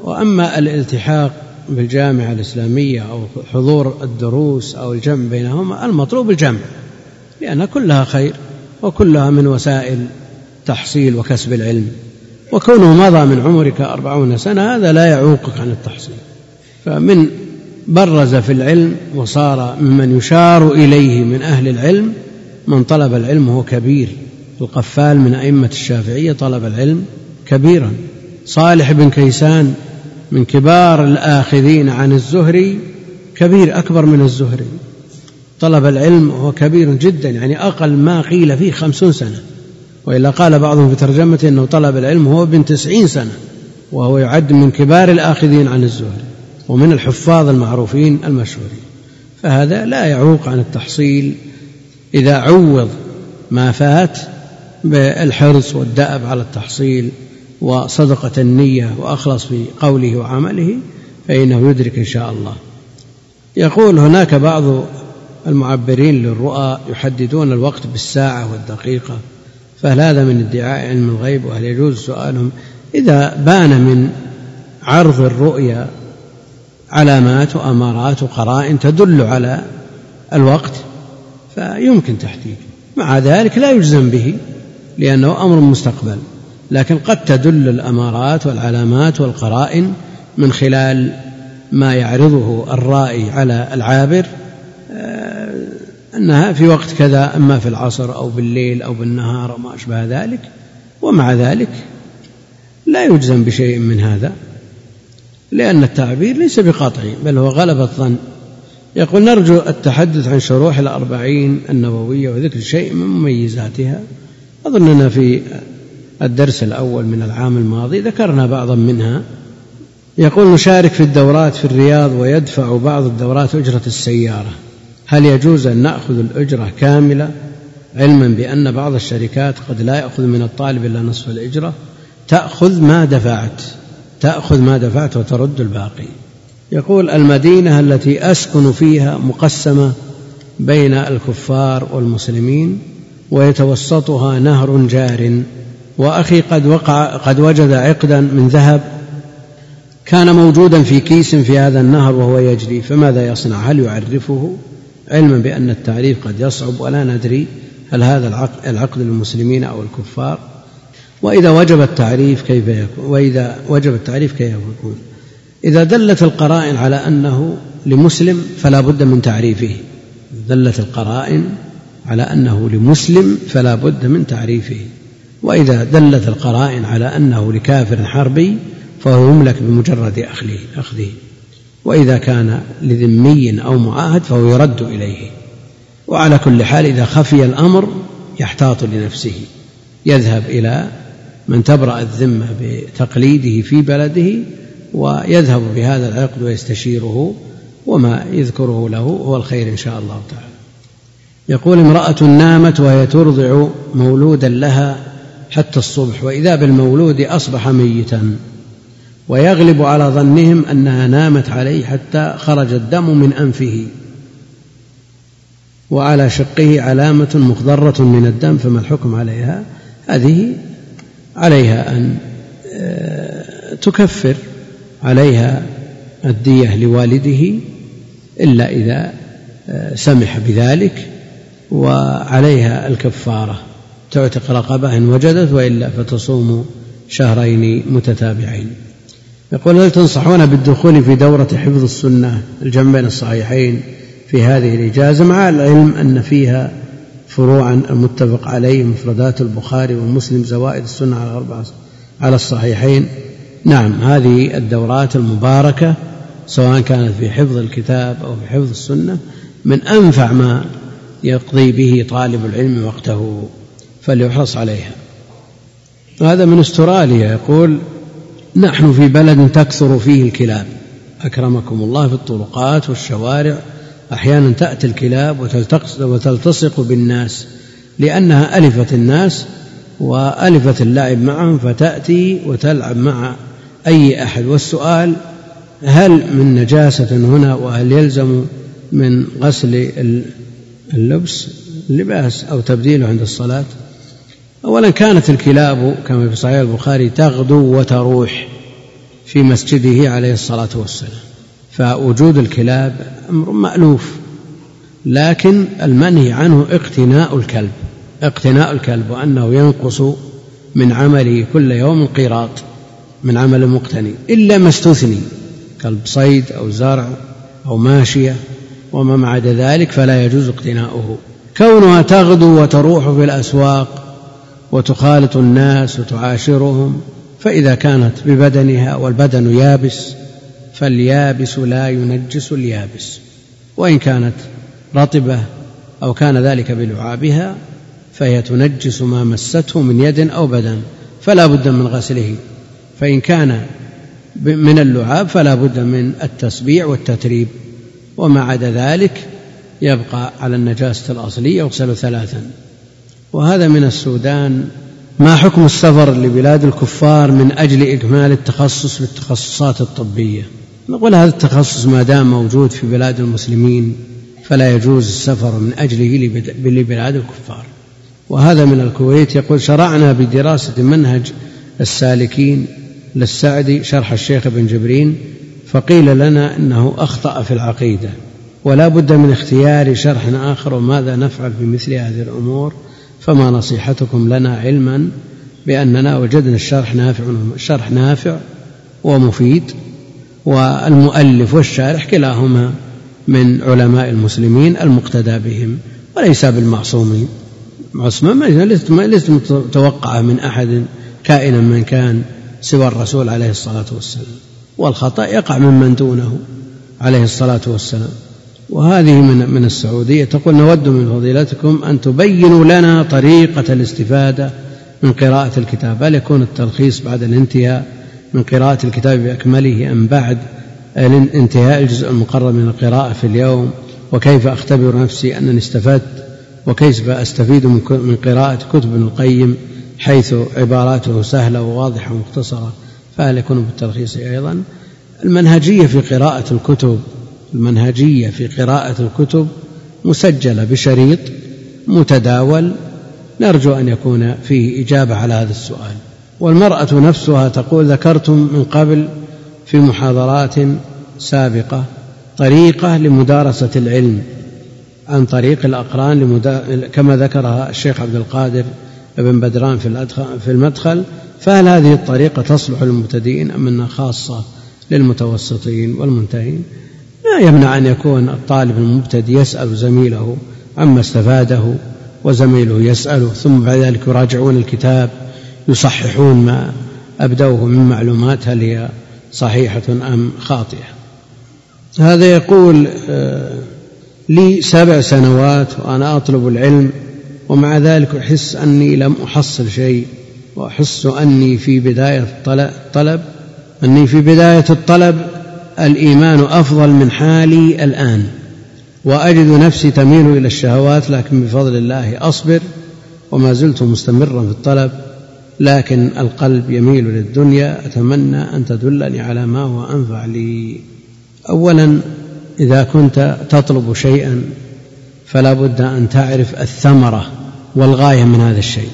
وأما 0.00 0.58
الالتحاق 0.58 1.32
بالجامعة 1.68 2.32
الإسلامية 2.32 3.02
أو 3.10 3.24
حضور 3.52 3.98
الدروس 4.02 4.74
أو 4.74 4.92
الجمع 4.92 5.28
بينهما 5.30 5.86
المطلوب 5.86 6.30
الجمع 6.30 6.58
لأن 7.40 7.64
كلها 7.64 8.04
خير 8.04 8.34
وكلها 8.82 9.30
من 9.30 9.46
وسائل 9.46 10.06
تحصيل 10.66 11.16
وكسب 11.16 11.52
العلم. 11.52 11.92
وكونه 12.52 12.94
مضى 12.94 13.24
من 13.24 13.42
عمرك 13.44 13.80
أربعون 13.80 14.38
سنة 14.38 14.76
هذا 14.76 14.92
لا 14.92 15.04
يعوقك 15.04 15.60
عن 15.60 15.70
التحصيل. 15.70 16.14
فمن 16.84 17.26
برز 17.88 18.34
في 18.34 18.52
العلم 18.52 18.96
وصار 19.14 19.76
ممن 19.80 20.16
يشار 20.16 20.72
إليه 20.72 21.24
من 21.24 21.42
أهل 21.42 21.68
العلم 21.68 22.12
من 22.66 22.84
طلب 22.84 23.14
العلم 23.14 23.48
وهو 23.48 23.62
كبير. 23.62 24.08
القفال 24.60 25.20
من 25.20 25.34
أئمة 25.34 25.68
الشافعية 25.72 26.32
طلب 26.32 26.64
العلم 26.64 27.04
كبيرا. 27.46 27.92
صالح 28.46 28.92
بن 28.92 29.10
كيسان 29.10 29.74
من 30.32 30.44
كبار 30.44 31.04
الآخذين 31.04 31.88
عن 31.88 32.12
الزهري 32.12 32.78
كبير 33.34 33.78
أكبر 33.78 34.06
من 34.06 34.20
الزهري. 34.20 34.66
طلب 35.60 35.86
العلم 35.86 36.30
وهو 36.30 36.52
كبير 36.52 36.94
جدا 36.94 37.30
يعني 37.30 37.62
أقل 37.66 37.92
ما 37.92 38.20
قيل 38.20 38.56
فيه 38.56 38.72
خمسون 38.72 39.12
سنة. 39.12 39.40
وإلا 40.06 40.30
قال 40.30 40.58
بعضهم 40.58 40.90
في 40.90 40.96
ترجمته 40.96 41.48
أنه 41.48 41.66
طلب 41.66 41.96
العلم 41.96 42.26
وهو 42.26 42.42
ابن 42.42 42.64
تسعين 42.64 43.06
سنة 43.06 43.32
وهو 43.92 44.18
يعد 44.18 44.52
من 44.52 44.70
كبار 44.70 45.10
الآخذين 45.10 45.68
عن 45.68 45.82
الزهري 45.82 46.24
ومن 46.68 46.92
الحفاظ 46.92 47.48
المعروفين 47.48 48.18
المشهورين 48.24 48.80
فهذا 49.42 49.84
لا 49.84 50.06
يعوق 50.06 50.48
عن 50.48 50.58
التحصيل 50.58 51.34
إذا 52.14 52.36
عوض 52.36 52.88
ما 53.50 53.72
فات 53.72 54.18
بالحرص 54.84 55.74
والدأب 55.74 56.26
على 56.26 56.40
التحصيل 56.40 57.10
وصدقة 57.60 58.30
النية 58.38 58.94
وأخلص 58.98 59.44
في 59.44 59.64
قوله 59.80 60.16
وعمله 60.16 60.76
فإنه 61.28 61.70
يدرك 61.70 61.98
إن 61.98 62.04
شاء 62.04 62.30
الله. 62.30 62.54
يقول 63.56 63.98
هناك 63.98 64.34
بعض 64.34 64.84
المعبرين 65.46 66.22
للرؤى 66.22 66.80
يحددون 66.90 67.52
الوقت 67.52 67.86
بالساعة 67.86 68.52
والدقيقة 68.52 69.18
فهل 69.82 70.00
هذا 70.00 70.24
من 70.24 70.46
ادعاء 70.50 70.88
علم 70.88 71.08
الغيب 71.08 71.44
وهل 71.44 71.64
يجوز 71.64 71.98
سؤالهم؟ 71.98 72.50
إذا 72.94 73.36
بان 73.46 73.70
من 73.70 74.10
عرض 74.82 75.20
الرؤيا 75.20 75.86
علامات 76.90 77.56
وأمارات 77.56 78.22
وقرائن 78.22 78.78
تدل 78.78 79.22
على 79.22 79.62
الوقت 80.32 80.72
فيمكن 81.54 82.18
تحديده 82.18 82.56
مع 82.96 83.18
ذلك 83.18 83.58
لا 83.58 83.70
يجزم 83.70 84.10
به 84.10 84.34
لأنه 84.98 85.44
أمر 85.44 85.60
مستقبل. 85.60 86.16
لكن 86.70 86.98
قد 86.98 87.24
تدل 87.24 87.68
الأمارات 87.68 88.46
والعلامات 88.46 89.20
والقرائن 89.20 89.92
من 90.38 90.52
خلال 90.52 91.12
ما 91.72 91.94
يعرضه 91.94 92.74
الرائي 92.74 93.30
على 93.30 93.68
العابر 93.72 94.26
أنها 96.20 96.52
في 96.52 96.68
وقت 96.68 96.92
كذا 96.98 97.36
أما 97.36 97.58
في 97.58 97.68
العصر 97.68 98.14
أو 98.14 98.28
بالليل 98.28 98.82
أو 98.82 98.94
بالنهار 98.94 99.52
أو 99.52 99.58
ما 99.58 99.74
أشبه 99.74 100.04
ذلك 100.04 100.40
ومع 101.02 101.32
ذلك 101.32 101.68
لا 102.86 103.04
يجزم 103.04 103.44
بشيء 103.44 103.78
من 103.78 104.00
هذا 104.00 104.32
لأن 105.52 105.82
التعبير 105.82 106.36
ليس 106.36 106.60
بقطعي 106.60 107.14
بل 107.24 107.38
هو 107.38 107.48
غلبة 107.48 107.82
الظن. 107.82 108.16
يقول 108.96 109.24
نرجو 109.24 109.56
التحدث 109.66 110.28
عن 110.28 110.40
شروح 110.40 110.78
الأربعين 110.78 111.60
النووية 111.68 112.30
وذكر 112.30 112.60
شيء 112.60 112.94
من 112.94 113.06
مميزاتها. 113.06 114.00
أظننا 114.66 115.08
في 115.08 115.40
الدرس 116.22 116.62
الأول 116.62 117.04
من 117.04 117.22
العام 117.22 117.56
الماضي 117.56 118.00
ذكرنا 118.00 118.46
بعضا 118.46 118.74
منها. 118.74 119.22
يقول 120.18 120.46
نشارك 120.46 120.92
في 120.92 121.02
الدورات 121.02 121.54
في 121.54 121.64
الرياض 121.64 122.12
ويدفع 122.12 122.76
بعض 122.76 123.04
الدورات 123.04 123.54
أجرة 123.54 123.82
السيارة. 123.86 124.52
هل 125.12 125.26
يجوز 125.26 125.66
أن 125.66 125.76
نأخذ 125.76 126.18
الأجرة 126.18 126.72
كاملة 126.80 127.30
علما 127.96 128.28
بأن 128.28 128.72
بعض 128.72 128.94
الشركات 128.94 129.54
قد 129.68 129.82
لا 129.82 129.96
يأخذ 129.96 130.22
من 130.22 130.42
الطالب 130.42 130.84
إلا 130.84 131.02
نصف 131.02 131.28
الأجرة؟ 131.28 131.72
تأخذ 132.28 132.80
ما 132.80 133.04
دفعت 133.04 133.62
تأخذ 134.20 134.60
ما 134.60 134.78
دفعت 134.78 135.16
وترد 135.16 135.60
الباقي. 135.60 136.08
يقول 136.72 137.10
المدينة 137.10 137.80
التي 137.80 138.30
أسكن 138.30 138.72
فيها 138.72 139.18
مقسمة 139.18 139.92
بين 140.60 140.94
الكفار 140.94 141.88
والمسلمين 141.92 142.78
ويتوسطها 143.30 144.38
نهر 144.38 144.86
جار. 144.86 145.42
وأخي 145.98 146.40
قد 146.40 146.66
وقع 146.66 147.16
قد 147.16 147.40
وجد 147.40 147.72
عقدا 147.72 148.20
من 148.20 148.48
ذهب 148.48 148.80
كان 150.04 150.34
موجودا 150.34 150.82
في 150.82 151.00
كيس 151.00 151.34
في 151.34 151.58
هذا 151.58 151.80
النهر 151.80 152.14
وهو 152.14 152.38
يجري 152.38 152.82
فماذا 152.82 153.26
يصنع؟ 153.26 153.56
هل 153.56 153.78
يعرفه؟ 153.78 154.56
علما 155.10 155.38
بأن 155.38 155.70
التعريف 155.70 156.26
قد 156.26 156.34
يصعب 156.38 156.80
ولا 156.80 157.04
ندري 157.04 157.46
هل 157.90 158.02
هذا 158.02 158.48
العقد, 158.66 158.98
للمسلمين 158.98 159.64
أو 159.64 159.82
الكفار. 159.82 160.38
وإذا 161.22 161.50
وجب 161.50 161.80
التعريف 161.80 162.42
كيف 162.42 162.68
يكون؟ 162.68 163.04
وإذا 163.04 163.58
وجب 163.68 163.94
التعريف 163.94 164.32
كيف 164.32 164.54
يكون؟ 164.78 164.96
إذا 165.64 165.84
دلت 165.84 166.22
القرائن 166.22 166.76
على 166.76 166.96
أنه 166.96 167.58
لمسلم 167.86 168.44
فلا 168.58 168.80
بد 168.80 169.02
من 169.02 169.22
تعريفه. 169.22 169.76
دلت 170.48 170.80
القرائن 170.80 171.44
على 172.06 172.22
أنه 172.22 172.70
لمسلم 172.70 173.38
فلا 173.48 173.74
بد 173.74 174.06
من 174.06 174.26
تعريفه. 174.26 174.80
وإذا 175.42 175.84
دلت 175.84 176.28
القرائن 176.28 176.84
على 176.84 177.04
أنه 177.04 177.52
لكافر 177.52 178.04
حربي 178.04 178.56
فهو 179.00 179.28
يملك 179.28 179.56
بمجرد 179.60 180.26
أخذه. 180.76 181.08
وإذا 181.84 182.18
كان 182.18 182.60
لذمي 182.82 183.62
أو 183.62 183.78
معاهد 183.78 184.22
فهو 184.22 184.48
يرد 184.48 184.82
إليه. 184.82 185.30
وعلى 186.08 186.38
كل 186.38 186.64
حال 186.64 186.86
إذا 186.86 187.04
خفي 187.04 187.44
الأمر 187.44 187.88
يحتاط 188.40 188.84
لنفسه. 188.84 189.34
يذهب 190.06 190.42
إلى 190.48 190.88
من 191.48 191.64
تبرأ 191.64 192.00
الذمة 192.00 192.46
بتقليده 192.60 193.62
في 193.68 193.82
بلده 193.82 194.38
ويذهب 194.94 195.62
بهذا 195.74 196.08
العقد 196.08 196.42
ويستشيره 196.42 197.34
وما 197.86 198.24
يذكره 198.32 198.88
له 198.88 198.98
هو 198.98 199.36
الخير 199.36 199.68
إن 199.68 199.76
شاء 199.76 199.98
الله 199.98 200.20
تعالى. 200.30 200.46
يقول 201.48 201.78
امرأة 201.78 202.22
نامت 202.22 202.80
وهي 202.80 203.06
ترضع 203.06 203.66
مولودا 203.94 204.48
لها 204.48 204.96
حتى 205.50 205.78
الصبح 205.78 206.24
وإذا 206.24 206.56
بالمولود 206.56 207.20
أصبح 207.20 207.68
ميتا. 207.68 208.36
ويغلب 209.30 209.82
على 209.82 210.04
ظنهم 210.04 210.64
أنها 210.64 211.06
نامت 211.06 211.50
عليه 211.50 211.84
حتى 211.84 212.34
خرج 212.38 212.72
الدم 212.72 213.16
من 213.16 213.32
أنفه. 213.32 213.86
وعلى 215.90 216.30
شقه 216.30 216.82
علامة 216.82 217.28
مخضرة 217.34 218.02
من 218.02 218.26
الدم 218.26 218.56
فما 218.56 218.80
الحكم 218.80 219.14
عليها؟ 219.14 219.62
هذه 220.06 220.52
عليها 221.36 221.96
أن 221.96 222.16
آه، 222.74 223.74
تكفر 223.74 224.34
عليها 225.02 225.62
الدية 226.24 226.76
لوالده 226.76 227.54
إلا 228.40 228.70
إذا 228.70 229.12
آه، 229.68 229.94
سمح 229.94 230.38
بذلك 230.38 231.08
وعليها 231.70 232.88
الكفارة. 232.88 233.60
تعتق 234.10 234.50
رقبة 234.50 234.96
إن 234.96 235.08
وجدت 235.08 235.52
وإلا 235.52 235.90
فتصوم 235.90 236.66
شهرين 237.08 237.82
متتابعين. 237.90 238.89
يقول 239.52 239.78
هل 239.78 239.90
تنصحون 239.90 240.46
بالدخول 240.46 241.04
في 241.04 241.14
دورة 241.14 241.48
حفظ 241.56 241.82
السنة 241.82 242.42
الجمع 242.62 242.92
بين 242.92 243.06
الصحيحين 243.06 243.82
في 244.28 244.42
هذه 244.42 244.74
الإجازة 244.74 245.24
مع 245.24 245.48
العلم 245.48 245.94
أن 245.94 246.22
فيها 246.22 246.72
فروعا 247.28 247.82
المتفق 247.90 248.48
عليه 248.48 248.84
مفردات 248.84 249.40
البخاري 249.40 249.94
ومسلم 249.94 250.44
زوائد 250.44 250.82
السنة 250.82 251.16
على 251.16 251.30
الأربعة 251.30 251.64
على 252.20 252.36
الصحيحين. 252.36 253.06
نعم 253.64 253.92
هذه 253.92 254.56
الدورات 254.56 255.16
المباركة 255.16 255.94
سواء 256.46 256.80
كانت 256.80 257.12
في 257.18 257.30
حفظ 257.30 257.56
الكتاب 257.56 258.16
أو 258.24 258.34
في 258.34 258.46
حفظ 258.46 258.70
السنة 258.70 259.18
من 259.64 259.82
أنفع 259.82 260.32
ما 260.32 260.64
يقضي 261.24 261.72
به 261.72 262.06
طالب 262.08 262.46
العلم 262.46 262.84
وقته 262.84 263.48
فليحرص 264.02 264.56
عليها. 264.56 264.92
هذا 266.22 266.44
من 266.44 266.60
استراليا 266.60 267.32
يقول 267.32 267.78
نحن 268.56 268.92
في 268.92 269.08
بلد 269.08 269.48
تكثر 269.52 269.98
فيه 269.98 270.22
الكلاب. 270.22 270.66
أكرمكم 271.20 271.82
الله 271.82 272.08
في 272.08 272.14
الطرقات 272.14 272.88
والشوارع. 272.90 273.58
أحيانا 274.12 274.52
تأتي 274.52 274.86
الكلاب 274.86 275.40
وتلتصق 276.00 276.80
بالناس 276.80 277.46
لأنها 277.98 278.58
ألفت 278.58 278.92
الناس 278.92 279.44
وألفت 280.00 280.82
اللعب 280.82 281.18
معهم 281.18 281.58
فتأتي 281.58 282.40
وتلعب 282.46 282.96
مع 282.96 283.36
أي 283.86 284.22
أحد. 284.22 284.44
والسؤال 284.44 285.14
هل 285.84 286.10
من 286.10 286.54
نجاسة 286.54 287.16
هنا 287.16 287.54
وهل 287.54 287.92
يلزم 287.92 288.44
من 288.92 289.26
غسل 289.42 289.90
اللبس؟ 290.94 291.48
اللباس 291.90 292.44
أو 292.44 292.60
تبديله 292.60 293.06
عند 293.06 293.20
الصلاة؟ 293.20 293.64
أولا 294.64 294.90
كانت 294.90 295.30
الكلاب 295.30 295.96
كما 296.06 296.28
في 296.28 296.36
صحيح 296.36 296.56
البخاري 296.56 297.10
تغدو 297.10 297.78
وتروح 297.78 298.48
في 299.26 299.42
مسجده 299.42 300.10
عليه 300.10 300.32
الصلاة 300.32 300.68
والسلام. 300.74 301.12
فوجود 301.72 302.38
الكلاب 302.38 302.96
أمر 303.30 303.50
مألوف 303.50 304.14
لكن 305.06 305.64
المنهي 305.82 306.32
عنه 306.32 306.66
اقتناء 306.70 307.36
الكلب 307.36 307.70
اقتناء 308.22 308.72
الكلب 308.72 309.10
وأنه 309.10 309.54
ينقص 309.54 310.02
من 310.74 310.92
عمله 310.92 311.46
كل 311.52 311.72
يوم 311.72 312.06
قيراط 312.06 312.50
من 313.24 313.36
عمل 313.36 313.62
المقتني 313.62 314.14
إلا 314.30 314.58
ما 314.58 314.68
استثني 314.68 315.18
كلب 315.82 316.00
صيد 316.04 316.52
أو 316.52 316.70
زرع 316.70 317.08
أو 317.66 317.76
ماشية 317.76 318.36
وما 318.92 319.16
مع 319.16 319.38
ذلك 319.38 319.92
فلا 319.92 320.24
يجوز 320.24 320.48
اقتناؤه. 320.48 321.18
كونها 321.56 322.02
تغدو 322.02 322.62
وتروح 322.62 323.10
في 323.10 323.24
الأسواق 323.24 324.09
وتخالط 324.72 325.36
الناس 325.36 326.00
وتعاشرهم 326.00 327.00
فإذا 327.40 327.74
كانت 327.74 328.12
ببدنها 328.26 328.96
والبدن 328.96 329.58
يابس 329.58 330.12
فاليابس 330.74 331.58
لا 331.58 331.88
ينجس 331.88 332.52
اليابس. 332.52 333.18
وإن 333.76 333.98
كانت 333.98 334.34
رطبة 334.96 335.40
أو 336.02 336.14
كان 336.14 336.38
ذلك 336.38 336.72
بلعابها 336.72 337.54
فهي 338.14 338.42
تنجس 338.42 339.02
ما 339.02 339.24
مسته 339.24 339.80
من 339.80 340.00
يد 340.00 340.30
أو 340.30 340.46
بدن 340.46 340.80
فلا 341.22 341.46
بد 341.46 341.68
من 341.68 341.86
غسله. 341.86 342.34
فإن 343.00 343.20
كان 343.20 343.62
من 344.42 344.78
اللعاب 344.78 345.28
فلا 345.28 345.54
بد 345.54 345.78
من 345.78 346.12
التسبيع 346.22 346.86
والتتريب. 346.86 347.48
وما 348.16 348.42
عدا 348.42 348.70
ذلك 348.70 349.26
يبقى 349.82 350.32
على 350.40 350.56
النجاسة 350.56 351.12
الأصلية 351.12 351.58
يغسل 351.58 351.96
ثلاثا. 351.96 352.50
وهذا 353.32 353.68
من 353.68 353.84
السودان. 353.84 354.68
ما 355.18 355.36
حكم 355.36 355.64
السفر 355.64 356.14
لبلاد 356.14 356.64
الكفار 356.64 357.30
من 357.30 357.52
أجل 357.52 357.82
إكمال 357.82 358.32
التخصص 358.32 358.98
بالتخصصات 358.98 359.80
الطبية؟ 359.80 360.42
نقول 360.88 361.14
هذا 361.14 361.30
التخصص 361.30 361.86
ما 361.86 362.02
دام 362.02 362.30
موجود 362.30 362.70
في 362.70 362.86
بلاد 362.86 363.20
المسلمين 363.20 363.96
فلا 364.44 364.74
يجوز 364.74 365.06
السفر 365.06 365.58
من 365.58 365.72
أجله 365.78 366.30
لبلاد 366.64 367.16
الكفار. 367.16 367.64
وهذا 368.28 368.64
من 368.64 368.80
الكويت. 368.80 369.36
يقول 369.36 369.62
شرعنا 369.62 370.12
بدراسة 370.12 370.82
منهج 370.82 371.32
السالكين 371.80 372.66
للسعدي 373.16 373.84
شرح 373.84 374.12
الشيخ 374.12 374.46
ابن 374.46 374.66
جبرين 374.66 375.18
فقيل 375.66 376.18
لنا 376.18 376.56
إنه 376.56 376.94
أخطأ 376.98 377.42
في 377.42 377.50
العقيدة 377.50 378.10
ولا 378.64 378.88
بد 378.88 379.12
من 379.12 379.32
اختيار 379.32 379.94
شرح 379.94 380.26
آخر 380.34 380.74
وماذا 380.74 381.16
نفعل 381.16 381.52
في 381.58 381.64
مثل 381.64 381.92
هذه 381.92 382.22
الأمور. 382.22 382.72
فما 383.20 383.50
نصيحتكم 383.50 384.34
لنا 384.34 384.56
علما 384.56 385.08
بأننا 385.66 386.18
وجدنا 386.18 386.54
الشرح 386.54 386.94
نافع 386.94 387.24
الشرح 387.54 387.90
نافع 387.90 388.36
ومفيد 389.04 389.62
والمؤلف 390.44 391.54
والشارح 391.54 392.04
كلاهما 392.04 392.72
من 393.28 393.62
علماء 393.62 394.10
المسلمين 394.10 394.76
المقتدى 394.76 395.38
بهم 395.38 395.78
وليس 396.16 396.44
بالمعصومين 396.44 397.28
معصوم 397.94 398.42
ليست 398.42 399.30
متوقعة 399.30 400.20
من 400.20 400.40
أحد 400.40 400.84
كائنا 401.24 401.60
من 401.60 401.84
كان 401.84 402.22
سوى 402.60 402.86
الرسول 402.86 403.28
عليه 403.28 403.50
الصلاة 403.50 403.84
والسلام 403.92 404.26
والخطأ 404.78 405.24
يقع 405.24 405.58
ممن 405.58 405.94
دونه 405.94 406.38
عليه 407.00 407.24
الصلاة 407.24 407.60
والسلام. 407.66 408.08
وهذه 408.70 409.20
من 409.20 409.50
من 409.50 409.64
السعودية. 409.64 410.24
تقول 410.24 410.54
نود 410.54 410.88
من 410.88 411.08
فضيلتكم 411.08 411.80
أن 411.84 412.00
تبينوا 412.00 412.64
لنا 412.64 413.02
طريقة 413.02 413.72
الاستفادة 413.72 414.50
من 415.02 415.12
قراءة 415.12 415.58
الكتاب. 415.58 416.02
هل 416.02 416.14
يكون 416.14 416.42
التلخيص 416.42 417.00
بعد 417.00 417.22
الانتهاء 417.22 417.86
من 418.34 418.42
قراءة 418.42 418.86
الكتاب 418.86 419.18
بأكمله 419.18 419.92
أم 419.92 420.06
بعد 420.06 420.38
انتهاء 421.34 421.82
الجزء 421.82 422.10
المقرر 422.10 422.52
من 422.52 422.68
القراءة 422.68 423.12
في 423.12 423.26
اليوم؟ 423.26 423.70
وكيف 424.12 424.46
أختبر 424.46 425.02
نفسي 425.02 425.38
أنني 425.38 425.58
استفدت؟ 425.58 426.24
وكيف 426.66 427.08
أستفيد 427.08 427.66
من 427.66 428.16
قراءة 428.24 428.58
كتب 428.72 428.94
ابن 428.94 429.02
القيم 429.02 429.56
حيث 429.98 430.34
عباراته 430.56 431.22
سهلة 431.22 431.62
وواضحة 431.62 432.14
ومختصرة؟ 432.14 432.72
فهل 433.16 433.38
يكون 433.38 433.62
بالتلخيص 433.62 434.16
أيضا؟ 434.16 434.62
المنهجية 435.24 435.86
في 435.86 436.14
قراءة 436.14 436.44
الكتب 436.52 437.00
المنهجية 437.54 438.28
في 438.30 438.46
قراءة 438.46 439.02
الكتب 439.02 439.48
مسجلة 440.04 440.64
بشريط 440.64 441.18
متداول 441.86 442.72
نرجو 443.40 443.72
أن 443.72 443.88
يكون 443.88 444.34
فيه 444.34 444.84
إجابة 444.84 445.14
على 445.14 445.34
هذا 445.34 445.50
السؤال 445.50 445.94
والمرأة 446.40 446.94
نفسها 446.94 447.48
تقول 447.48 447.84
ذكرتم 447.84 448.48
من 448.52 448.64
قبل 448.64 449.08
في 449.66 449.76
محاضرات 449.78 450.54
سابقة 451.18 451.84
طريقة 452.38 452.96
لمدارسة 452.96 453.70
العلم 453.76 454.22
عن 455.08 455.26
طريق 455.26 455.64
الأقران. 455.64 456.40
كما 456.92 457.16
ذكرها 457.16 457.70
الشيخ 457.70 458.00
عبد 458.00 458.14
القادر 458.14 458.64
بن 459.18 459.40
بدران 459.40 459.78
في 459.78 460.06
في 460.44 460.50
المدخل 460.50 461.02
فهل 461.40 461.68
هذه 461.68 461.92
الطريقة 461.92 462.42
تصلح 462.42 462.82
للمبتدئين 462.82 463.50
أم 463.50 463.68
أنها 463.68 463.86
خاصة 463.86 464.44
للمتوسطين 464.90 465.94
والمنتهين 465.94 466.64
يمنع 467.38 467.78
أن 467.78 467.86
يكون 467.86 468.28
الطالب 468.28 468.78
المبتدئ 468.78 469.32
يسأل 469.32 469.76
زميله 469.76 470.36
عما 470.78 471.00
استفاده 471.00 471.74
وزميله 472.24 472.80
يسأله 472.80 473.28
ثم 473.28 473.60
بعد 473.60 473.78
ذلك 473.78 474.00
يراجعون 474.06 474.56
الكتاب 474.56 475.10
يصححون 475.68 476.36
ما 476.36 476.72
أبدوه 477.20 477.64
من 477.64 477.88
معلومات 477.88 478.48
هل 478.48 478.60
هي 478.60 478.88
صحيحة 479.32 479.82
أم 479.88 480.32
خاطئة. 480.40 480.84
هذا 482.00 482.26
يقول 482.26 482.88
آه، 483.08 483.58
لي 484.28 484.62
سبع 484.62 485.00
سنوات 485.00 485.68
وأنا 485.78 486.16
أطلب 486.16 486.48
العلم 486.48 486.90
ومع 487.48 487.78
ذلك 487.78 488.14
أحس 488.14 488.56
أني 488.56 488.96
لم 488.96 489.14
أحصل 489.24 489.70
شيء 489.70 490.06
وأحس 490.56 491.06
أني 491.06 491.58
في 491.58 491.80
بداية 491.80 492.26
الطلب 492.46 493.20
أني 493.84 494.06
في 494.06 494.20
بداية 494.20 494.64
الطلب 494.70 495.39
الإيمان 495.78 496.40
أفضل 496.40 496.88
من 496.88 497.10
حالي 497.10 497.84
الآن 497.84 498.24
وأجد 499.04 499.46
نفسي 499.46 499.90
تميل 499.90 500.36
إلى 500.36 500.46
الشهوات 500.46 501.10
لكن 501.10 501.42
بفضل 501.42 501.76
الله 501.76 502.28
أصبر 502.28 502.60
وما 503.30 503.52
زلت 503.52 503.82
مستمرا 503.82 504.42
في 504.42 504.50
الطلب 504.50 504.90
لكن 505.60 506.10
القلب 506.18 506.70
يميل 506.70 507.04
للدنيا 507.04 507.86
أتمنى 507.86 508.56
أن 508.56 508.64
تدلني 508.64 509.20
على 509.20 509.46
ما 509.46 509.60
هو 509.60 509.84
أنفع 509.84 510.24
لي. 510.24 510.80
أولا 511.48 512.00
إذا 512.60 512.82
كنت 512.82 513.36
تطلب 513.48 513.94
شيئا 513.94 514.42
فلا 515.26 515.52
بد 515.52 515.80
أن 515.80 516.08
تعرف 516.08 516.60
الثمرة 516.60 517.26
والغاية 517.76 518.24
من 518.24 518.40
هذا 518.40 518.58
الشيء. 518.58 518.90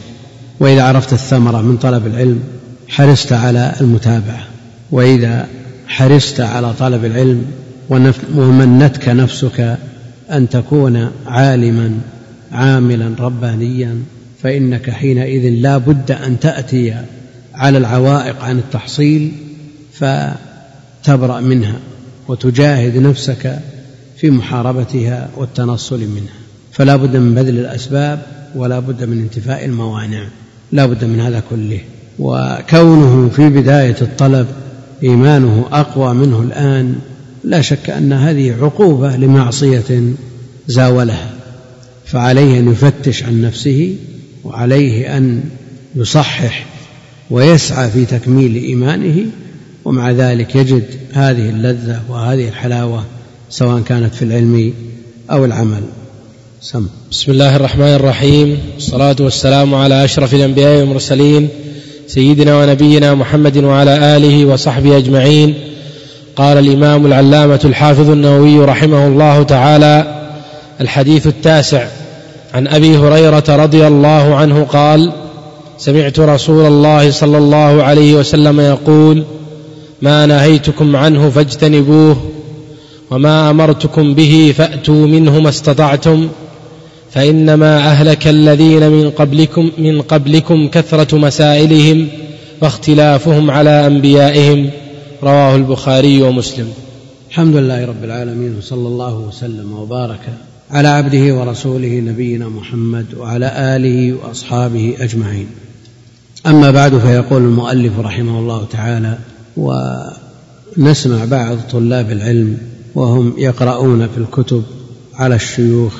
وإذا 0.61 0.83
عرفت 0.83 1.13
الثمرة 1.13 1.63
من 1.63 1.77
طلب 1.77 2.07
العلم 2.07 2.41
حرصت 2.89 3.33
على 3.33 3.75
المتابعة. 3.81 4.47
وإذا 4.91 5.47
حرصت 5.89 6.41
على 6.41 6.73
طلب 6.73 7.05
العلم 7.05 7.45
ومنتك 8.37 9.09
نفسك 9.09 9.77
أن 10.31 10.49
تكون 10.49 11.11
عالما 11.27 11.99
عاملا 12.53 13.11
ربانيا 13.19 13.99
فإنك 14.43 14.91
حينئذ 14.91 15.49
لا 15.51 15.79
بد 15.79 16.11
أن 16.11 16.41
تأتي 16.41 16.95
على 17.55 17.79
العوائق 17.79 18.45
عن 18.45 18.59
التحصيل 18.59 19.33
فتبرأ 19.93 21.41
منها 21.41 21.79
وتجاهد 22.29 22.97
نفسك 22.97 23.59
في 24.17 24.31
محاربتها 24.31 25.29
والتنصل 25.37 26.01
منها. 26.01 26.37
فلا 26.73 26.97
بد 26.97 27.17
من 27.17 27.35
بذل 27.35 27.59
الأسباب 27.59 28.23
ولا 28.55 28.79
بد 28.79 29.05
من 29.05 29.19
انتفاء 29.19 29.65
الموانع 29.65 30.25
لا 30.73 30.87
بد 30.87 31.05
من 31.05 31.21
هذا 31.21 31.43
كله. 31.51 31.81
وكونه 32.19 33.29
في 33.29 33.49
بداية 33.49 33.97
الطلب 34.03 34.47
إيمانه 35.03 35.65
أقوى 35.73 36.15
منه 36.15 36.43
الآن 36.43 36.95
لا 37.45 37.61
شك 37.61 37.91
أن 37.91 38.13
هذه 38.13 38.55
عقوبة 38.63 39.17
لمعصية 39.17 40.13
زاولها 40.67 41.31
فعليه 42.05 42.59
أن 42.59 42.73
يفتش 42.73 43.23
عن 43.25 43.43
نفسه 43.43 43.97
وعليه 44.45 45.17
أن 45.17 45.43
يصحح 45.95 46.67
ويسعى 47.31 47.91
في 47.91 48.05
تكميل 48.05 48.55
إيمانه 48.55 49.27
ومع 49.85 50.11
ذلك 50.11 50.57
يجد 50.57 50.85
هذه 51.13 51.51
اللذة 51.51 52.03
وهذه 52.09 52.49
الحلاوة 52.49 53.05
سواء 53.51 53.83
كانت 53.83 54.15
في 54.15 54.23
العلم 54.23 54.73
أو 55.31 55.45
العمل. 55.45 55.83
سم. 56.61 56.87
بسم 57.11 57.33
الله 57.33 57.57
الرحمن 57.57 57.95
الرحيم 57.95 58.59
والصلاة 58.75 59.17
والسلام 59.21 59.75
على 59.75 60.05
أشرف 60.05 60.35
الأنبياء 60.35 60.81
والمرسلين 60.81 61.49
سيدنا 62.07 62.63
ونبينا 62.63 63.15
محمد 63.15 63.65
وعلى 63.65 64.17
آله 64.17 64.45
وصحبه 64.45 64.97
أجمعين. 64.97 65.55
قال 66.37 66.59
الإمام 66.59 67.07
العلامة 67.07 67.61
الحافظ 67.65 68.11
النووي 68.11 68.59
رحمه 68.59 69.07
الله 69.07 69.43
تعالى 69.43 70.17
الحديث 70.81 71.27
التاسع 71.27 71.87
عن 72.55 72.67
أبي 72.67 72.99
هريرة 72.99 73.45
رضي 73.49 73.87
الله 73.87 74.35
عنه 74.35 74.65
قال 74.65 75.13
سمعت 75.79 76.21
رسول 76.21 76.67
الله 76.67 77.11
صلى 77.11 77.39
الله 77.39 77.83
عليه 77.83 78.15
وسلم 78.15 78.61
يقول 78.61 79.25
ما 80.03 80.27
نهيتكم 80.27 80.97
عنه 80.97 81.31
فاجتنبوه 81.31 82.17
وما 83.11 83.51
أمرتكم 83.51 84.15
به 84.15 84.55
فأتوا 84.59 85.07
منه 85.07 85.41
ما 85.41 85.49
استطعتم 85.49 86.29
فإنما 87.11 87.79
أهلك 87.79 88.29
الذين 88.29 88.91
من 88.91 89.11
قبلكم 89.11 89.71
من 89.79 90.03
قبلكم 90.03 90.69
كثرة 90.69 91.19
مسائلهم 91.19 92.09
واختلافهم 92.63 93.51
على 93.51 93.87
أنبيائهم 93.87 94.71
رواه 95.23 95.57
البخاري 95.57 96.23
ومسلم. 96.23 96.69
الحمد 97.31 97.57
لله 97.57 97.85
رب 97.87 98.05
العالمين 98.05 98.59
وصلى 98.59 98.89
الله 98.89 99.19
وسلم 99.19 99.73
وبارك 99.73 100.21
على 100.71 100.89
عبده 100.89 101.35
ورسوله 101.35 102.01
نبينا 102.01 102.49
محمد 102.49 103.07
وعلى 103.19 103.77
آله 103.77 104.13
وأصحابه 104.13 104.95
أجمعين. 105.01 105.47
أما 106.47 106.71
بعد 106.71 106.99
فيقول 106.99 107.43
المؤلف 107.43 107.99
رحمه 107.99 108.39
الله 108.39 108.67
تعالى 108.73 109.19
ونسمع 109.57 111.25
بعض 111.25 111.57
طلاب 111.73 112.11
العلم 112.11 112.59
وهم 112.95 113.35
يقرؤون 113.39 114.09
في 114.09 114.19
الكتب 114.19 114.63
على 115.15 115.35
الشيوخ 115.35 115.93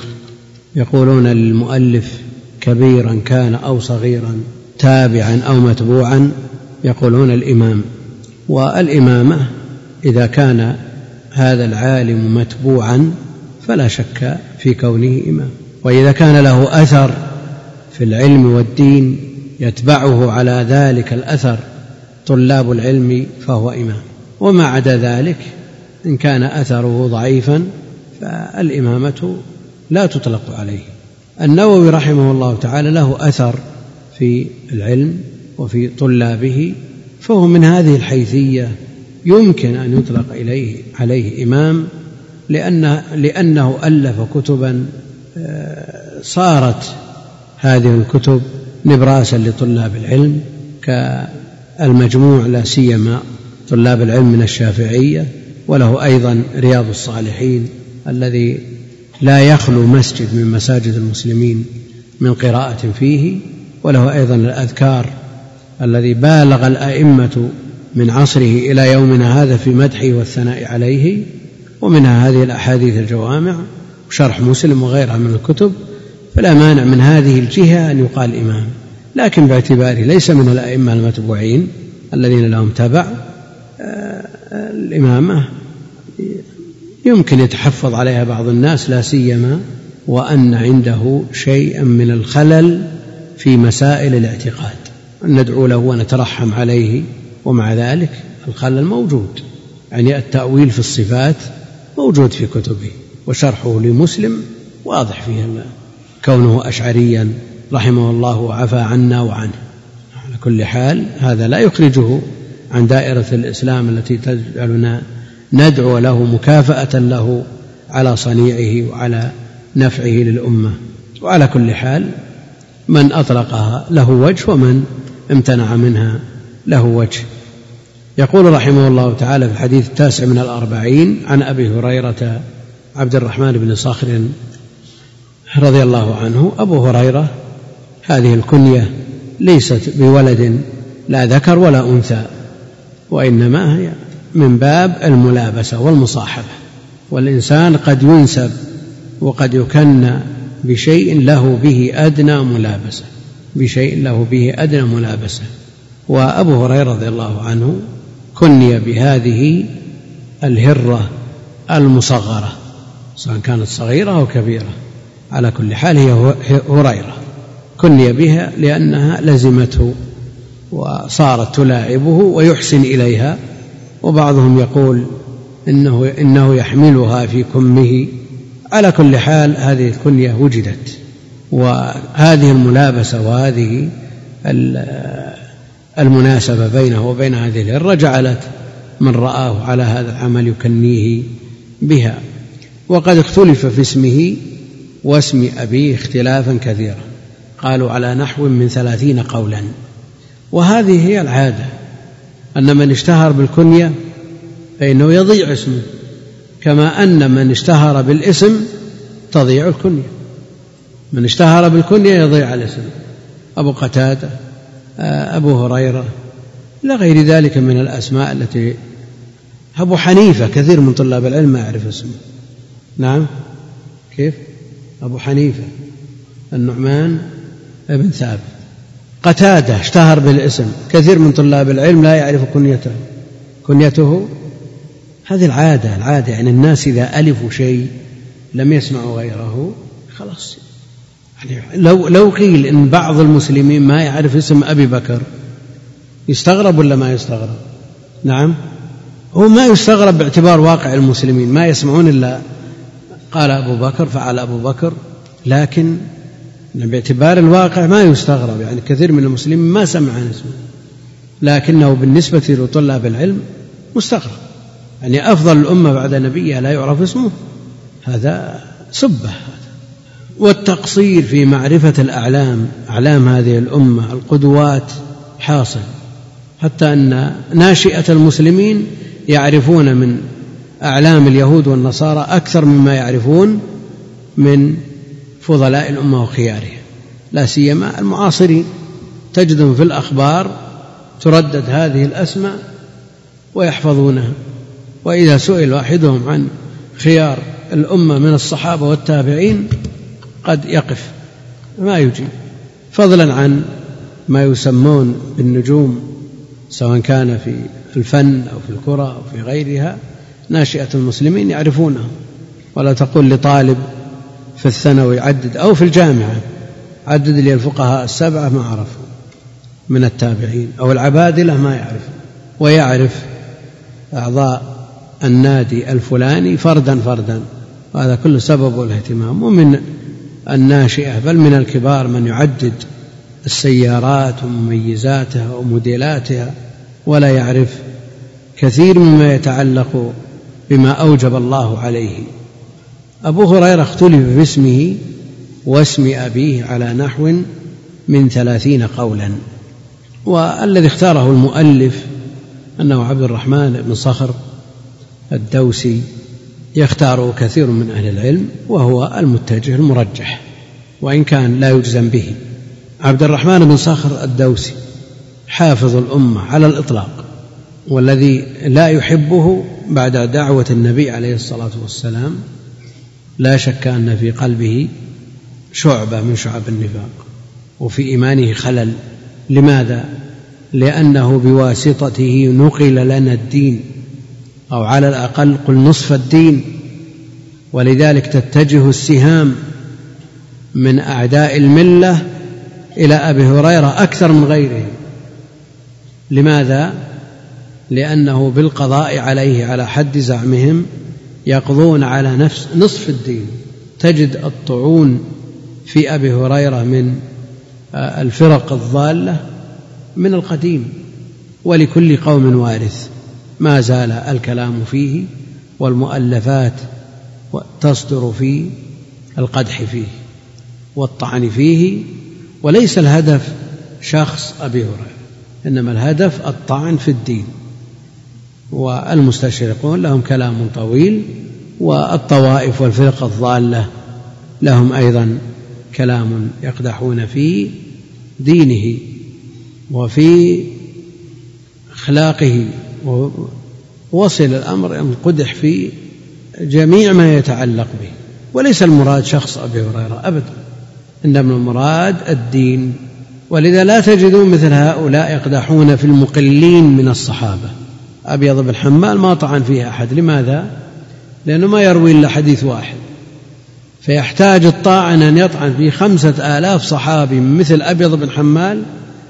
يقولون 0.77 1.27
للمؤلف 1.27 2.21
كبيرا 2.61 3.21
كان 3.25 3.55
أو 3.55 3.79
صغيرا 3.79 4.41
تابعا 4.79 5.41
أو 5.47 5.59
متبوعا 5.59 6.31
يقولون 6.83 7.31
الإمام. 7.31 7.81
والإمامة 8.49 9.47
إذا 10.05 10.25
كان 10.25 10.75
هذا 11.31 11.65
العالم 11.65 12.35
متبوعا 12.35 13.11
فلا 13.67 13.87
شك 13.87 14.37
في 14.59 14.73
كونه 14.73 15.21
إمام. 15.29 15.49
وإذا 15.83 16.11
كان 16.11 16.43
له 16.43 16.83
أثر 16.83 17.11
في 17.91 18.03
العلم 18.03 18.45
والدين 18.45 19.17
يتبعه 19.59 20.31
على 20.31 20.65
ذلك 20.69 21.13
الأثر 21.13 21.57
طلاب 22.27 22.71
العلم 22.71 23.25
فهو 23.47 23.71
إمام. 23.71 24.01
وما 24.39 24.67
عدا 24.67 24.97
ذلك 24.97 25.37
إن 26.05 26.17
كان 26.17 26.43
أثره 26.43 27.07
ضعيفا 27.11 27.63
فالإمامة 28.21 29.37
لا 29.89 30.05
تطلق 30.05 30.55
عليه. 30.59 30.83
النووي 31.41 31.89
رحمه 31.89 32.31
الله 32.31 32.55
تعالى 32.55 32.91
له 32.91 33.17
أثر 33.19 33.59
في 34.19 34.47
العلم 34.73 35.21
وفي 35.57 35.87
طلابه 35.87 36.73
فهو 37.21 37.47
من 37.47 37.63
هذه 37.63 37.95
الحيثية 37.95 38.71
يمكن 39.25 39.75
أن 39.75 39.97
يطلق 39.97 40.25
إليه 40.31 40.77
عليه 40.99 41.43
إمام 41.43 41.87
لأن 42.49 43.01
لأنه 43.15 43.77
ألف 43.83 44.15
كتبا 44.33 44.85
آه، 45.37 46.21
صارت 46.21 46.95
هذه 47.57 47.95
الكتب 47.95 48.41
نبراسا 48.85 49.37
لطلاب 49.37 49.95
العلم 49.95 50.41
كالمجموع 50.81 52.45
لا 52.45 52.63
سيما 52.63 53.19
طلاب 53.69 54.01
العلم 54.01 54.25
من 54.25 54.41
الشافعية 54.41 55.27
وله 55.67 56.03
أيضا 56.03 56.43
رياض 56.55 56.89
الصالحين 56.89 57.69
الذي 58.07 58.59
لا 59.21 59.39
يخلو 59.39 59.85
مسجد 59.85 60.35
من 60.35 60.51
مساجد 60.51 60.93
المسلمين 60.93 61.65
من 62.19 62.33
قراءة 62.33 62.91
فيه 62.99 63.37
وله 63.83 64.13
أيضا 64.13 64.35
الأذكار 64.35 65.09
الذي 65.81 66.13
بالغ 66.13 66.67
الأئمة 66.67 67.49
من 67.95 68.09
عصره 68.09 68.71
إلى 68.71 68.91
يومنا 68.91 69.43
هذا 69.43 69.57
في 69.57 69.69
مدحه 69.69 70.13
والثناء 70.13 70.65
عليه 70.65 71.23
ومنها 71.81 72.29
هذه 72.29 72.43
الأحاديث 72.43 72.97
الجوامع 72.97 73.55
وشرح 74.09 74.41
مسلم 74.41 74.83
وغيرها 74.83 75.17
من 75.17 75.33
الكتب 75.33 75.73
فلا 76.35 76.53
مانع 76.53 76.83
من 76.83 77.01
هذه 77.01 77.39
الجهة 77.39 77.91
أن 77.91 77.99
يقال 77.99 78.35
إمام. 78.35 78.65
لكن 79.15 79.47
باعتباره 79.47 80.01
ليس 80.01 80.31
من 80.31 80.49
الأئمة 80.49 80.93
المتبوعين 80.93 81.67
الذين 82.13 82.51
لهم 82.51 82.69
تبع 82.69 83.07
آه، 83.81 84.27
الإمامة. 84.51 85.47
يمكن 87.07 87.39
يتحفظ 87.39 87.93
عليها 87.93 88.23
بعض 88.23 88.47
الناس 88.47 88.89
لا 88.89 89.01
سيما 89.01 89.59
وأن 90.07 90.53
عنده 90.53 91.21
شيئا 91.33 91.83
من 91.83 92.11
الخلل 92.11 92.87
في 93.37 93.57
مسائل 93.57 94.15
الاعتقاد. 94.15 94.75
ندعو 95.23 95.67
له 95.67 95.77
ونترحم 95.77 96.53
عليه 96.53 97.01
ومع 97.45 97.73
ذلك 97.73 98.09
الخلل 98.47 98.85
موجود. 98.85 99.39
يعني 99.91 100.17
التأويل 100.17 100.69
في 100.69 100.79
الصفات 100.79 101.35
موجود 101.97 102.31
في 102.31 102.47
كتبه 102.47 102.91
وشرحه 103.27 103.79
لمسلم 103.79 104.43
واضح 104.85 105.21
فيه 105.21 105.65
كونه 106.25 106.67
أشعريا 106.67 107.33
رحمه 107.73 108.09
الله 108.09 108.37
وعفى 108.37 108.79
عنا 108.79 109.21
وعنه. 109.21 109.59
على 110.25 110.37
كل 110.43 110.65
حال 110.65 111.05
هذا 111.19 111.47
لا 111.47 111.59
يخرجه 111.59 112.19
عن 112.71 112.87
دائرة 112.87 113.25
الإسلام 113.31 113.89
التي 113.89 114.17
تجعلنا 114.17 115.01
ندعو 115.53 115.97
له 115.97 116.23
مكافأة 116.23 116.99
له 116.99 117.43
على 117.89 118.15
صنيعه 118.15 118.89
وعلى 118.89 119.31
نفعه 119.75 120.05
للأمة. 120.05 120.71
وعلى 121.21 121.47
كل 121.47 121.73
حال 121.73 122.09
من 122.87 123.11
أطلقها 123.11 123.87
له 123.89 124.09
وجه 124.09 124.51
ومن 124.51 124.85
امتنع 125.31 125.75
منها 125.75 126.19
له 126.67 126.83
وجه. 126.83 127.21
يقول 128.17 128.53
رحمه 128.53 128.87
الله 128.87 129.13
تعالى 129.13 129.47
في 129.47 129.53
الحديث 129.53 129.89
التاسع 129.89 130.25
من 130.25 130.37
الأربعين 130.37 131.21
عن 131.27 131.41
أبي 131.41 131.69
هريرة 131.69 132.41
عبد 132.95 133.15
الرحمن 133.15 133.51
بن 133.51 133.75
صخر 133.75 134.21
رضي 135.57 135.83
الله 135.83 136.15
عنه 136.15 136.51
أبو 136.59 136.85
هريرة 136.85 137.29
هذه 138.03 138.33
الكنية 138.33 138.91
ليست 139.39 139.89
بولد 139.97 140.61
لا 141.09 141.25
ذكر 141.25 141.59
ولا 141.59 141.89
أنثى 141.89 142.25
وإنما 143.09 143.77
هي 143.77 143.89
من 144.37 144.57
باب 144.57 144.97
الملابسة 145.03 145.81
والمصاحبة 145.81 146.45
والإنسان 147.11 147.77
قد 147.77 148.03
ينسب 148.03 148.51
وقد 149.21 149.53
يكنى 149.53 150.13
بشيء 150.63 151.21
له 151.21 151.59
به 151.63 151.91
أدنى 151.93 152.43
ملابسة 152.43 153.03
بشيء 153.55 154.03
له 154.03 154.27
به 154.31 154.53
أدنى 154.55 154.81
ملابسة. 154.81 155.41
وأبو 156.07 156.65
هريرة 156.65 156.93
رضي 156.93 157.07
الله 157.07 157.41
عنه 157.41 157.79
كني 158.35 158.79
بهذه 158.79 159.65
الهرة 160.43 161.09
المصغرة 161.71 162.51
سواء 163.15 163.37
كانت 163.37 163.67
صغيرة 163.67 164.11
أو 164.11 164.27
كبيرة 164.27 164.73
على 165.31 165.51
كل 165.51 165.75
حال 165.75 165.97
هي 165.97 166.33
هريرة. 166.69 167.17
كني 167.77 168.13
بها 168.13 168.51
لأنها 168.57 169.21
لزمته 169.21 169.93
وصارت 170.71 171.55
تلاعبه 171.55 172.07
ويحسن 172.07 172.81
إليها 172.81 173.37
وبعضهم 174.07 174.59
يقول 174.59 175.05
إنه 175.67 176.11
إنه 176.17 176.55
يحملها 176.55 177.25
في 177.25 177.43
كمه. 177.53 178.07
على 178.71 178.91
كل 178.91 179.17
حال 179.17 179.57
هذه 179.57 179.87
الكنية 179.87 180.33
وجدت 180.39 180.97
وهذه 181.51 182.51
الملابسة 182.51 183.21
وهذه 183.21 183.89
المناسبة 185.99 186.67
بينه 186.67 187.09
وبين 187.09 187.35
هذه 187.35 187.61
الهرة 187.61 187.93
جعلت 187.93 188.39
من 188.99 189.15
رآه 189.15 189.63
على 189.63 189.83
هذا 189.83 190.11
العمل 190.11 190.47
يكنيه 190.47 191.23
بها. 191.81 192.19
وقد 192.89 193.17
اختلف 193.17 193.65
في 193.65 193.81
اسمه 193.81 194.35
واسم 195.03 195.49
أبيه 195.57 195.95
اختلافا 195.95 196.57
كثيرا. 196.61 197.03
قالوا 197.57 197.91
على 197.91 198.15
نحو 198.15 198.47
من 198.47 198.67
ثلاثين 198.67 199.19
قولا. 199.19 199.61
وهذه 200.51 201.07
هي 201.07 201.21
العادة. 201.21 201.65
أن 202.57 202.77
من 202.77 202.91
اشتهر 202.91 203.31
بالكنية 203.31 203.91
فإنه 204.79 205.13
يضيع 205.13 205.53
اسمه 205.53 205.81
كما 206.61 207.03
أن 207.03 207.31
من 207.31 207.51
اشتهر 207.51 208.01
بالاسم 208.01 208.65
تضيع 209.31 209.67
الكنية. 209.67 210.07
من 211.13 211.25
اشتهر 211.25 211.67
بالكنية 211.67 212.19
يضيع 212.19 212.53
الاسم. 212.53 212.81
أبو 213.57 213.71
قتادة 213.71 214.29
أبو 214.99 215.65
هريرة 215.65 216.05
إلى 216.83 216.95
غير 216.95 217.21
ذلك 217.21 217.57
من 217.57 217.79
الأسماء 217.79 218.31
التي 218.31 218.73
أبو 219.77 219.97
حنيفة 219.97 220.47
كثير 220.47 220.79
من 220.79 220.93
طلاب 220.93 221.25
العلم 221.25 221.49
ما 221.49 221.59
يعرف 221.59 221.87
اسمه. 221.87 222.11
نعم؟ 222.97 223.25
كيف؟ 224.17 224.33
أبو 225.01 225.17
حنيفة 225.19 225.63
النعمان 226.53 227.19
بن 227.89 228.09
ثابت. 228.09 228.56
قتادة 229.27 229.79
اشتهر 229.79 230.19
بالاسم. 230.19 230.71
كثير 230.89 231.19
من 231.19 231.31
طلاب 231.31 231.69
العلم 231.69 232.03
لا 232.03 232.15
يعرف 232.15 232.41
كنيته. 232.53 232.91
كنيته؟ 233.63 234.27
هذه 235.25 235.45
العادة 235.45 235.95
العادة 235.95 236.31
يعني 236.31 236.49
الناس 236.49 236.87
إذا 236.87 237.19
ألفوا 237.19 237.49
شيء 237.49 237.87
لم 238.53 238.73
يسمعوا 238.73 239.17
غيره 239.17 239.75
خلاص. 240.17 240.57
يعني 241.49 241.77
لو 241.81 242.07
لو 242.07 242.29
قيل 242.29 242.65
إن 242.65 242.89
بعض 242.89 243.19
المسلمين 243.19 243.81
ما 243.81 244.03
يعرف 244.03 244.35
اسم 244.35 244.63
أبي 244.63 244.87
بكر 244.87 245.21
يستغرب 246.27 246.77
ولا 246.77 246.95
ما 246.95 247.13
يستغرب؟ 247.13 247.57
نعم. 248.23 248.55
هو 249.33 249.47
ما 249.47 249.65
يستغرب 249.65 250.17
باعتبار 250.17 250.59
واقع 250.59 250.93
المسلمين 250.93 251.49
ما 251.49 251.67
يسمعون 251.67 252.07
إلا 252.07 252.39
قال 253.31 253.51
أبو 253.51 253.75
بكر 253.75 254.05
فعل 254.05 254.39
أبو 254.39 254.57
بكر 254.57 254.93
لكن 255.45 255.97
باعتبار 256.85 257.37
الواقع 257.37 257.87
ما 257.87 258.01
يستغرب 258.01 258.61
يعني 258.61 258.81
كثير 258.81 259.11
من 259.11 259.23
المسلمين 259.23 259.59
ما 259.59 259.85
سمع 259.85 260.13
عن 260.13 260.29
اسمه 260.29 260.51
لكنه 261.41 261.93
بالنسبة 261.93 262.41
لطلاب 262.49 263.05
العلم 263.05 263.39
مستغرب. 263.95 264.37
يعني 265.01 265.31
أفضل 265.31 265.57
الأمة 265.57 265.93
بعد 265.93 266.15
نبيها 266.15 266.61
لا 266.61 266.71
يعرف 266.71 267.01
اسمه 267.01 267.31
هذا 268.03 268.63
سبة. 268.91 269.29
والتقصير 270.37 271.23
في 271.23 271.45
معرفة 271.45 271.93
الأعلام 271.99 272.67
أعلام 272.89 273.27
هذه 273.27 273.57
الأمة 273.57 274.13
القدوات 274.13 274.91
حاصل. 275.39 275.79
حتى 276.59 276.93
أن 276.93 277.31
ناشئة 277.53 278.11
المسلمين 278.11 278.87
يعرفون 279.27 279.93
من 279.93 280.21
أعلام 280.83 281.27
اليهود 281.27 281.67
والنصارى 281.67 282.27
أكثر 282.29 282.65
مما 282.65 282.93
يعرفون 282.93 283.59
من 284.37 284.77
فضلاء 285.47 285.89
الأمة 285.89 286.23
وخيارها 286.23 286.79
لا 287.31 287.45
سيما 287.45 287.99
المعاصرين. 287.99 288.65
تجدهم 289.33 289.75
في 289.75 289.83
الأخبار 289.83 290.51
تردد 291.21 291.63
هذه 291.67 292.05
الأسماء 292.05 292.73
ويحفظونها. 293.55 294.31
وإذا 295.05 295.37
سئل 295.37 295.73
واحدهم 295.73 296.29
عن 296.29 296.47
خيار 296.97 297.37
الأمة 297.73 298.19
من 298.19 298.33
الصحابة 298.33 298.87
والتابعين 298.87 299.67
قد 300.43 300.65
يقف. 300.65 301.11
ما 301.79 301.97
يجيب 301.97 302.27
فضلا 302.91 303.33
عن 303.33 303.63
ما 304.27 304.43
يسمون 304.43 305.15
بالنجوم 305.37 306.17
سواء 306.69 306.99
كان 306.99 307.37
في 307.93 307.99
الفن 307.99 308.41
أو 308.53 308.59
في 308.67 308.73
الكرة 308.73 309.15
أو 309.15 309.21
في 309.33 309.41
غيرها 309.41 309.97
ناشئة 310.49 310.87
المسلمين 310.93 311.49
يعرفونه 311.49 312.07
ولا 312.75 312.93
تقول 312.93 313.29
لطالب 313.29 313.77
في 314.57 314.65
الثانوي 314.65 315.19
عدد 315.19 315.57
أو 315.57 315.73
في 315.73 315.81
الجامعة 315.81 316.35
عدد 317.07 317.39
لي 317.39 317.53
الفقهاء 317.53 318.03
السبعة 318.03 318.49
ما 318.49 318.63
عرفوا 318.63 319.07
من 319.89 320.03
التابعين 320.03 320.71
أو 320.79 320.91
العبادلة 320.91 321.57
ما 321.57 321.75
يعرف 321.75 322.01
ويعرف 322.59 323.25
أعضاء 324.13 324.77
النادي 325.23 325.91
الفلاني 325.91 326.57
فردا 326.57 326.99
فردا 326.99 327.41
وهذا 327.93 328.15
كله 328.23 328.39
سبب 328.39 328.83
الاهتمام 328.83 329.43
ومن 329.43 329.79
الناشئة 330.49 331.19
بل 331.19 331.37
من 331.37 331.53
الكبار 331.53 332.07
من 332.07 332.27
يعدد 332.27 332.73
السيارات 333.45 334.43
ومميزاتها 334.43 335.53
وموديلاتها 335.53 336.53
ولا 337.05 337.29
يعرف 337.29 337.69
كثير 338.57 338.99
مما 338.99 339.35
يتعلق 339.35 340.13
بما 340.69 340.91
أوجب 340.91 341.35
الله 341.35 341.79
عليه 341.79 342.19
أبو 343.25 343.43
هريرة 343.43 343.81
اختلف 343.81 344.15
في 344.15 344.41
اسمه 344.41 344.95
واسم 345.65 346.11
أبيه 346.15 346.65
على 346.65 346.93
نحو 346.93 347.33
من 348.07 348.29
ثلاثين 348.29 348.83
قولا. 348.83 349.31
والذي 350.25 350.87
اختاره 350.87 351.31
المؤلف 351.31 352.05
أنه 352.81 353.03
عبد 353.03 353.21
الرحمن 353.21 353.83
بن 353.87 353.95
صخر 353.95 354.33
الدوسي 355.31 356.01
يختاره 356.75 357.33
كثير 357.39 357.67
من 357.67 357.91
أهل 357.91 358.09
العلم 358.09 358.49
وهو 358.69 359.13
المتجه 359.17 359.75
المرجح 359.75 360.41
وإن 361.01 361.23
كان 361.23 361.59
لا 361.59 361.69
يجزم 361.69 362.09
به. 362.09 362.33
عبد 363.01 363.23
الرحمن 363.23 363.59
بن 363.59 363.77
صخر 363.77 364.23
الدوسي 364.23 364.73
حافظ 365.47 365.95
الأمة 365.95 366.41
على 366.41 366.65
الإطلاق 366.65 367.25
والذي 367.87 368.45
لا 368.65 368.87
يحبه 368.87 369.63
بعد 369.89 370.17
دعوة 370.31 370.65
النبي 370.71 371.11
عليه 371.11 371.35
الصلاة 371.35 371.71
والسلام 371.81 372.35
لا 373.39 373.57
شك 373.57 373.87
أن 373.87 374.17
في 374.19 374.31
قلبه 374.31 374.87
شعبة 375.73 376.21
من 376.21 376.35
شعب 376.35 376.61
النفاق 376.67 377.09
وفي 377.79 378.01
إيمانه 378.01 378.53
خلل 378.53 378.93
لماذا؟ 379.49 380.05
لأنه 380.73 381.37
بواسطته 381.37 382.53
نقل 382.57 382.95
لنا 382.95 383.33
الدين 383.33 383.81
أو 384.71 384.83
على 384.83 385.09
الأقل 385.09 385.57
قل 385.67 385.73
نصف 385.73 386.13
الدين 386.13 386.63
ولذلك 387.73 388.27
تتجه 388.27 388.89
السهام 388.89 389.55
من 390.75 390.99
أعداء 390.99 391.57
الملة 391.57 392.21
إلى 392.97 393.15
أبي 393.15 393.43
هريرة 393.43 394.03
أكثر 394.03 394.31
من 394.31 394.43
غيره 394.43 394.85
لماذا؟ 396.31 396.93
لأنه 397.89 398.49
بالقضاء 398.49 399.17
عليه 399.17 399.65
على 399.65 399.87
حد 399.87 400.17
زعمهم 400.17 400.85
يقضون 401.47 402.03
على 402.03 402.37
نفس 402.37 402.67
نصف 402.75 403.09
الدين. 403.09 403.47
تجد 403.99 404.35
الطعون 404.35 405.23
في 405.85 406.15
أبي 406.15 406.33
هريرة 406.33 406.83
من 406.83 407.19
الفرق 407.95 408.73
الضالة 408.73 409.39
من 410.15 410.33
القديم 410.33 410.89
ولكل 411.65 412.17
قوم 412.17 412.55
وارث. 412.55 413.09
ما 413.59 413.81
زال 413.81 414.11
الكلام 414.11 414.83
فيه 414.91 415.23
والمؤلفات 415.79 416.73
تصدر 417.81 418.33
في 418.39 418.69
القدح 419.37 419.83
فيه 419.83 420.07
والطعن 420.95 421.49
فيه 421.49 422.03
وليس 422.63 422.97
الهدف 422.97 423.53
شخص 424.01 424.53
أبي 424.61 424.83
هريرة 424.83 425.17
إنما 425.65 425.91
الهدف 425.91 426.47
الطعن 426.47 426.97
في 426.97 427.11
الدين. 427.11 427.45
والمستشرقون 428.71 430.01
لهم 430.01 430.21
كلام 430.21 430.69
طويل 430.75 431.23
والطوائف 431.79 432.81
والفرق 432.81 433.23
الضالة 433.23 433.87
لهم 434.61 434.93
أيضا 434.93 435.37
كلام 435.95 436.49
يقدحون 436.63 437.25
في 437.25 437.69
دينه 438.39 438.97
وفي 439.91 440.63
أخلاقه 441.93 442.65
ووصل 443.05 444.43
الأمر 444.43 444.99
ان 444.99 445.15
قدح 445.23 445.53
في 445.55 445.89
جميع 446.61 447.13
ما 447.13 447.37
يتعلق 447.37 447.87
به. 448.01 448.09
وليس 448.53 448.83
المراد 448.83 449.25
شخص 449.25 449.57
أبي 449.57 449.81
هريرة 449.81 450.21
ابدا 450.23 450.53
إنما 451.25 451.55
المراد 451.55 452.15
الدين. 452.29 452.93
ولذا 453.49 453.83
لا 453.83 453.99
تجدون 453.99 454.49
مثل 454.49 454.73
هؤلاء 454.73 455.31
يقدحون 455.31 455.95
في 455.95 456.03
المقلين 456.03 456.83
من 456.83 457.07
الصحابة. 457.07 457.69
أبيض 458.27 458.59
بن 458.59 458.75
حمال 458.75 459.17
ما 459.17 459.33
طعن 459.33 459.63
فيه 459.63 459.89
أحد. 459.89 460.13
لماذا؟ 460.13 460.65
لأنه 461.45 461.67
ما 461.67 461.81
يروي 461.81 462.11
إلا 462.11 462.27
حديث 462.27 462.63
واحد. 462.63 462.95
فيحتاج 464.01 464.65
الطاعن 464.65 465.21
أن 465.21 465.37
يطعن 465.37 465.73
في 465.77 465.91
خمسة 465.91 466.57
آلاف 466.57 466.81
صحابي 466.81 467.39
مثل 467.39 467.81
أبيض 467.81 468.15
بن 468.15 468.29
حمال 468.29 468.83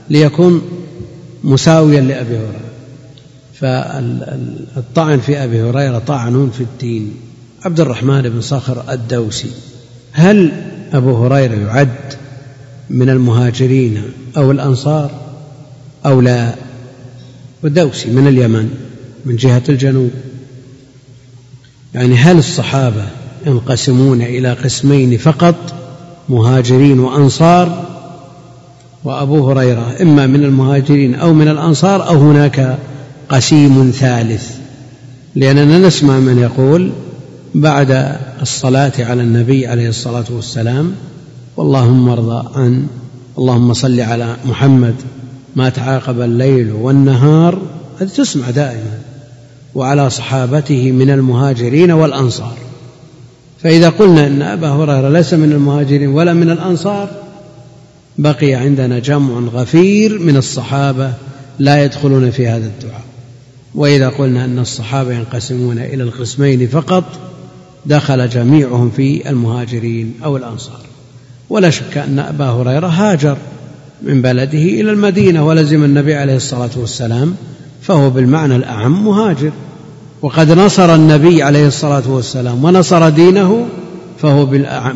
ليكون 0.09 0.61
مساويا 1.43 2.01
لأبي 2.01 2.37
هريرة. 2.37 2.67
فالطعن 3.53 5.19
في 5.19 5.43
أبي 5.43 5.61
هريرة 5.61 5.99
طعن 5.99 6.49
في 6.57 6.61
الدين. 6.61 7.13
عبد 7.65 7.79
الرحمن 7.79 8.21
بن 8.21 8.41
صخر 8.41 8.83
الدوسي. 8.89 9.51
هل 10.11 10.51
أبو 10.93 11.25
هريرة 11.25 11.55
يعد 11.55 12.13
من 12.89 13.09
المهاجرين 13.09 14.03
أو 14.37 14.51
الأنصار 14.51 15.11
أو 16.05 16.21
لا؟ 16.21 16.55
ودوسي 17.63 18.09
من 18.09 18.27
اليمن. 18.27 18.86
من 19.25 19.35
جهة 19.35 19.63
الجنوب. 19.69 20.11
يعني 21.93 22.15
هل 22.15 22.37
الصحابة 22.37 23.05
ينقسمون 23.45 24.21
إلى 24.21 24.53
قسمين 24.53 25.17
فقط 25.17 25.55
مهاجرين 26.29 26.99
وأنصار؟ 26.99 27.85
وأبو 29.03 29.49
هريرة 29.51 29.95
إما 30.01 30.27
من 30.27 30.43
المهاجرين 30.43 31.15
أو 31.15 31.33
من 31.33 31.47
الأنصار 31.47 32.07
أو 32.07 32.17
هناك 32.17 32.77
قسيم 33.29 33.91
ثالث. 33.91 34.51
لأننا 35.35 35.87
نسمع 35.87 36.19
من 36.19 36.39
يقول 36.39 36.91
بعد 37.55 38.17
الصلاة 38.41 38.91
على 38.99 39.21
النبي 39.21 39.67
عليه 39.67 39.89
الصلاة 39.89 40.25
والسلام 40.29 40.95
واللهم 41.57 42.09
ارضى 42.09 42.49
عن 42.55 42.87
اللهم 43.37 43.73
صل 43.73 43.99
على 43.99 44.35
محمد 44.45 44.95
ما 45.55 45.69
تعاقب 45.69 46.21
الليل 46.21 46.71
والنهار. 46.71 47.61
هذه 47.99 48.07
تسمع 48.07 48.49
دائما. 48.49 49.06
وعلى 49.75 50.09
صحابته 50.09 50.91
من 50.91 51.09
المهاجرين 51.09 51.91
والأنصار. 51.91 52.57
فإذا 53.63 53.89
قلنا 53.89 54.27
إن 54.27 54.41
أبا 54.41 54.69
هريرة 54.69 55.09
ليس 55.09 55.33
من 55.33 55.51
المهاجرين 55.51 56.09
ولا 56.09 56.33
من 56.33 56.49
الأنصار 56.49 57.09
بقي 58.17 58.53
عندنا 58.53 58.99
جمع 58.99 59.39
غفير 59.39 60.19
من 60.19 60.37
الصحابة 60.37 61.13
لا 61.59 61.83
يدخلون 61.83 62.31
في 62.31 62.47
هذا 62.47 62.65
الدعاء. 62.65 63.03
وإذا 63.75 64.09
قلنا 64.09 64.45
إن 64.45 64.59
الصحابة 64.59 65.13
ينقسمون 65.13 65.79
إلى 65.79 66.03
القسمين 66.03 66.67
فقط 66.67 67.03
دخل 67.85 68.29
جميعهم 68.29 68.89
في 68.89 69.29
المهاجرين 69.29 70.13
أو 70.23 70.37
الأنصار. 70.37 70.79
ولا 71.49 71.69
شك 71.69 71.97
أن 71.97 72.19
أبا 72.19 72.45
هريرة 72.45 72.87
هاجر 72.87 73.37
من 74.01 74.21
بلده 74.21 74.57
إلى 74.57 74.91
المدينة 74.91 75.47
ولزم 75.47 75.83
النبي 75.83 76.15
عليه 76.15 76.35
الصلاة 76.35 76.69
والسلام 76.75 77.35
فهو 77.81 78.09
بالمعنى 78.09 78.55
الأعم 78.55 79.05
مهاجر. 79.05 79.51
وقد 80.21 80.51
نصر 80.51 80.95
النبي 80.95 81.43
عليه 81.43 81.67
الصلاة 81.67 82.03
والسلام 82.07 82.63
ونصر 82.63 83.09
دينه 83.09 83.67
فهو 84.17 84.45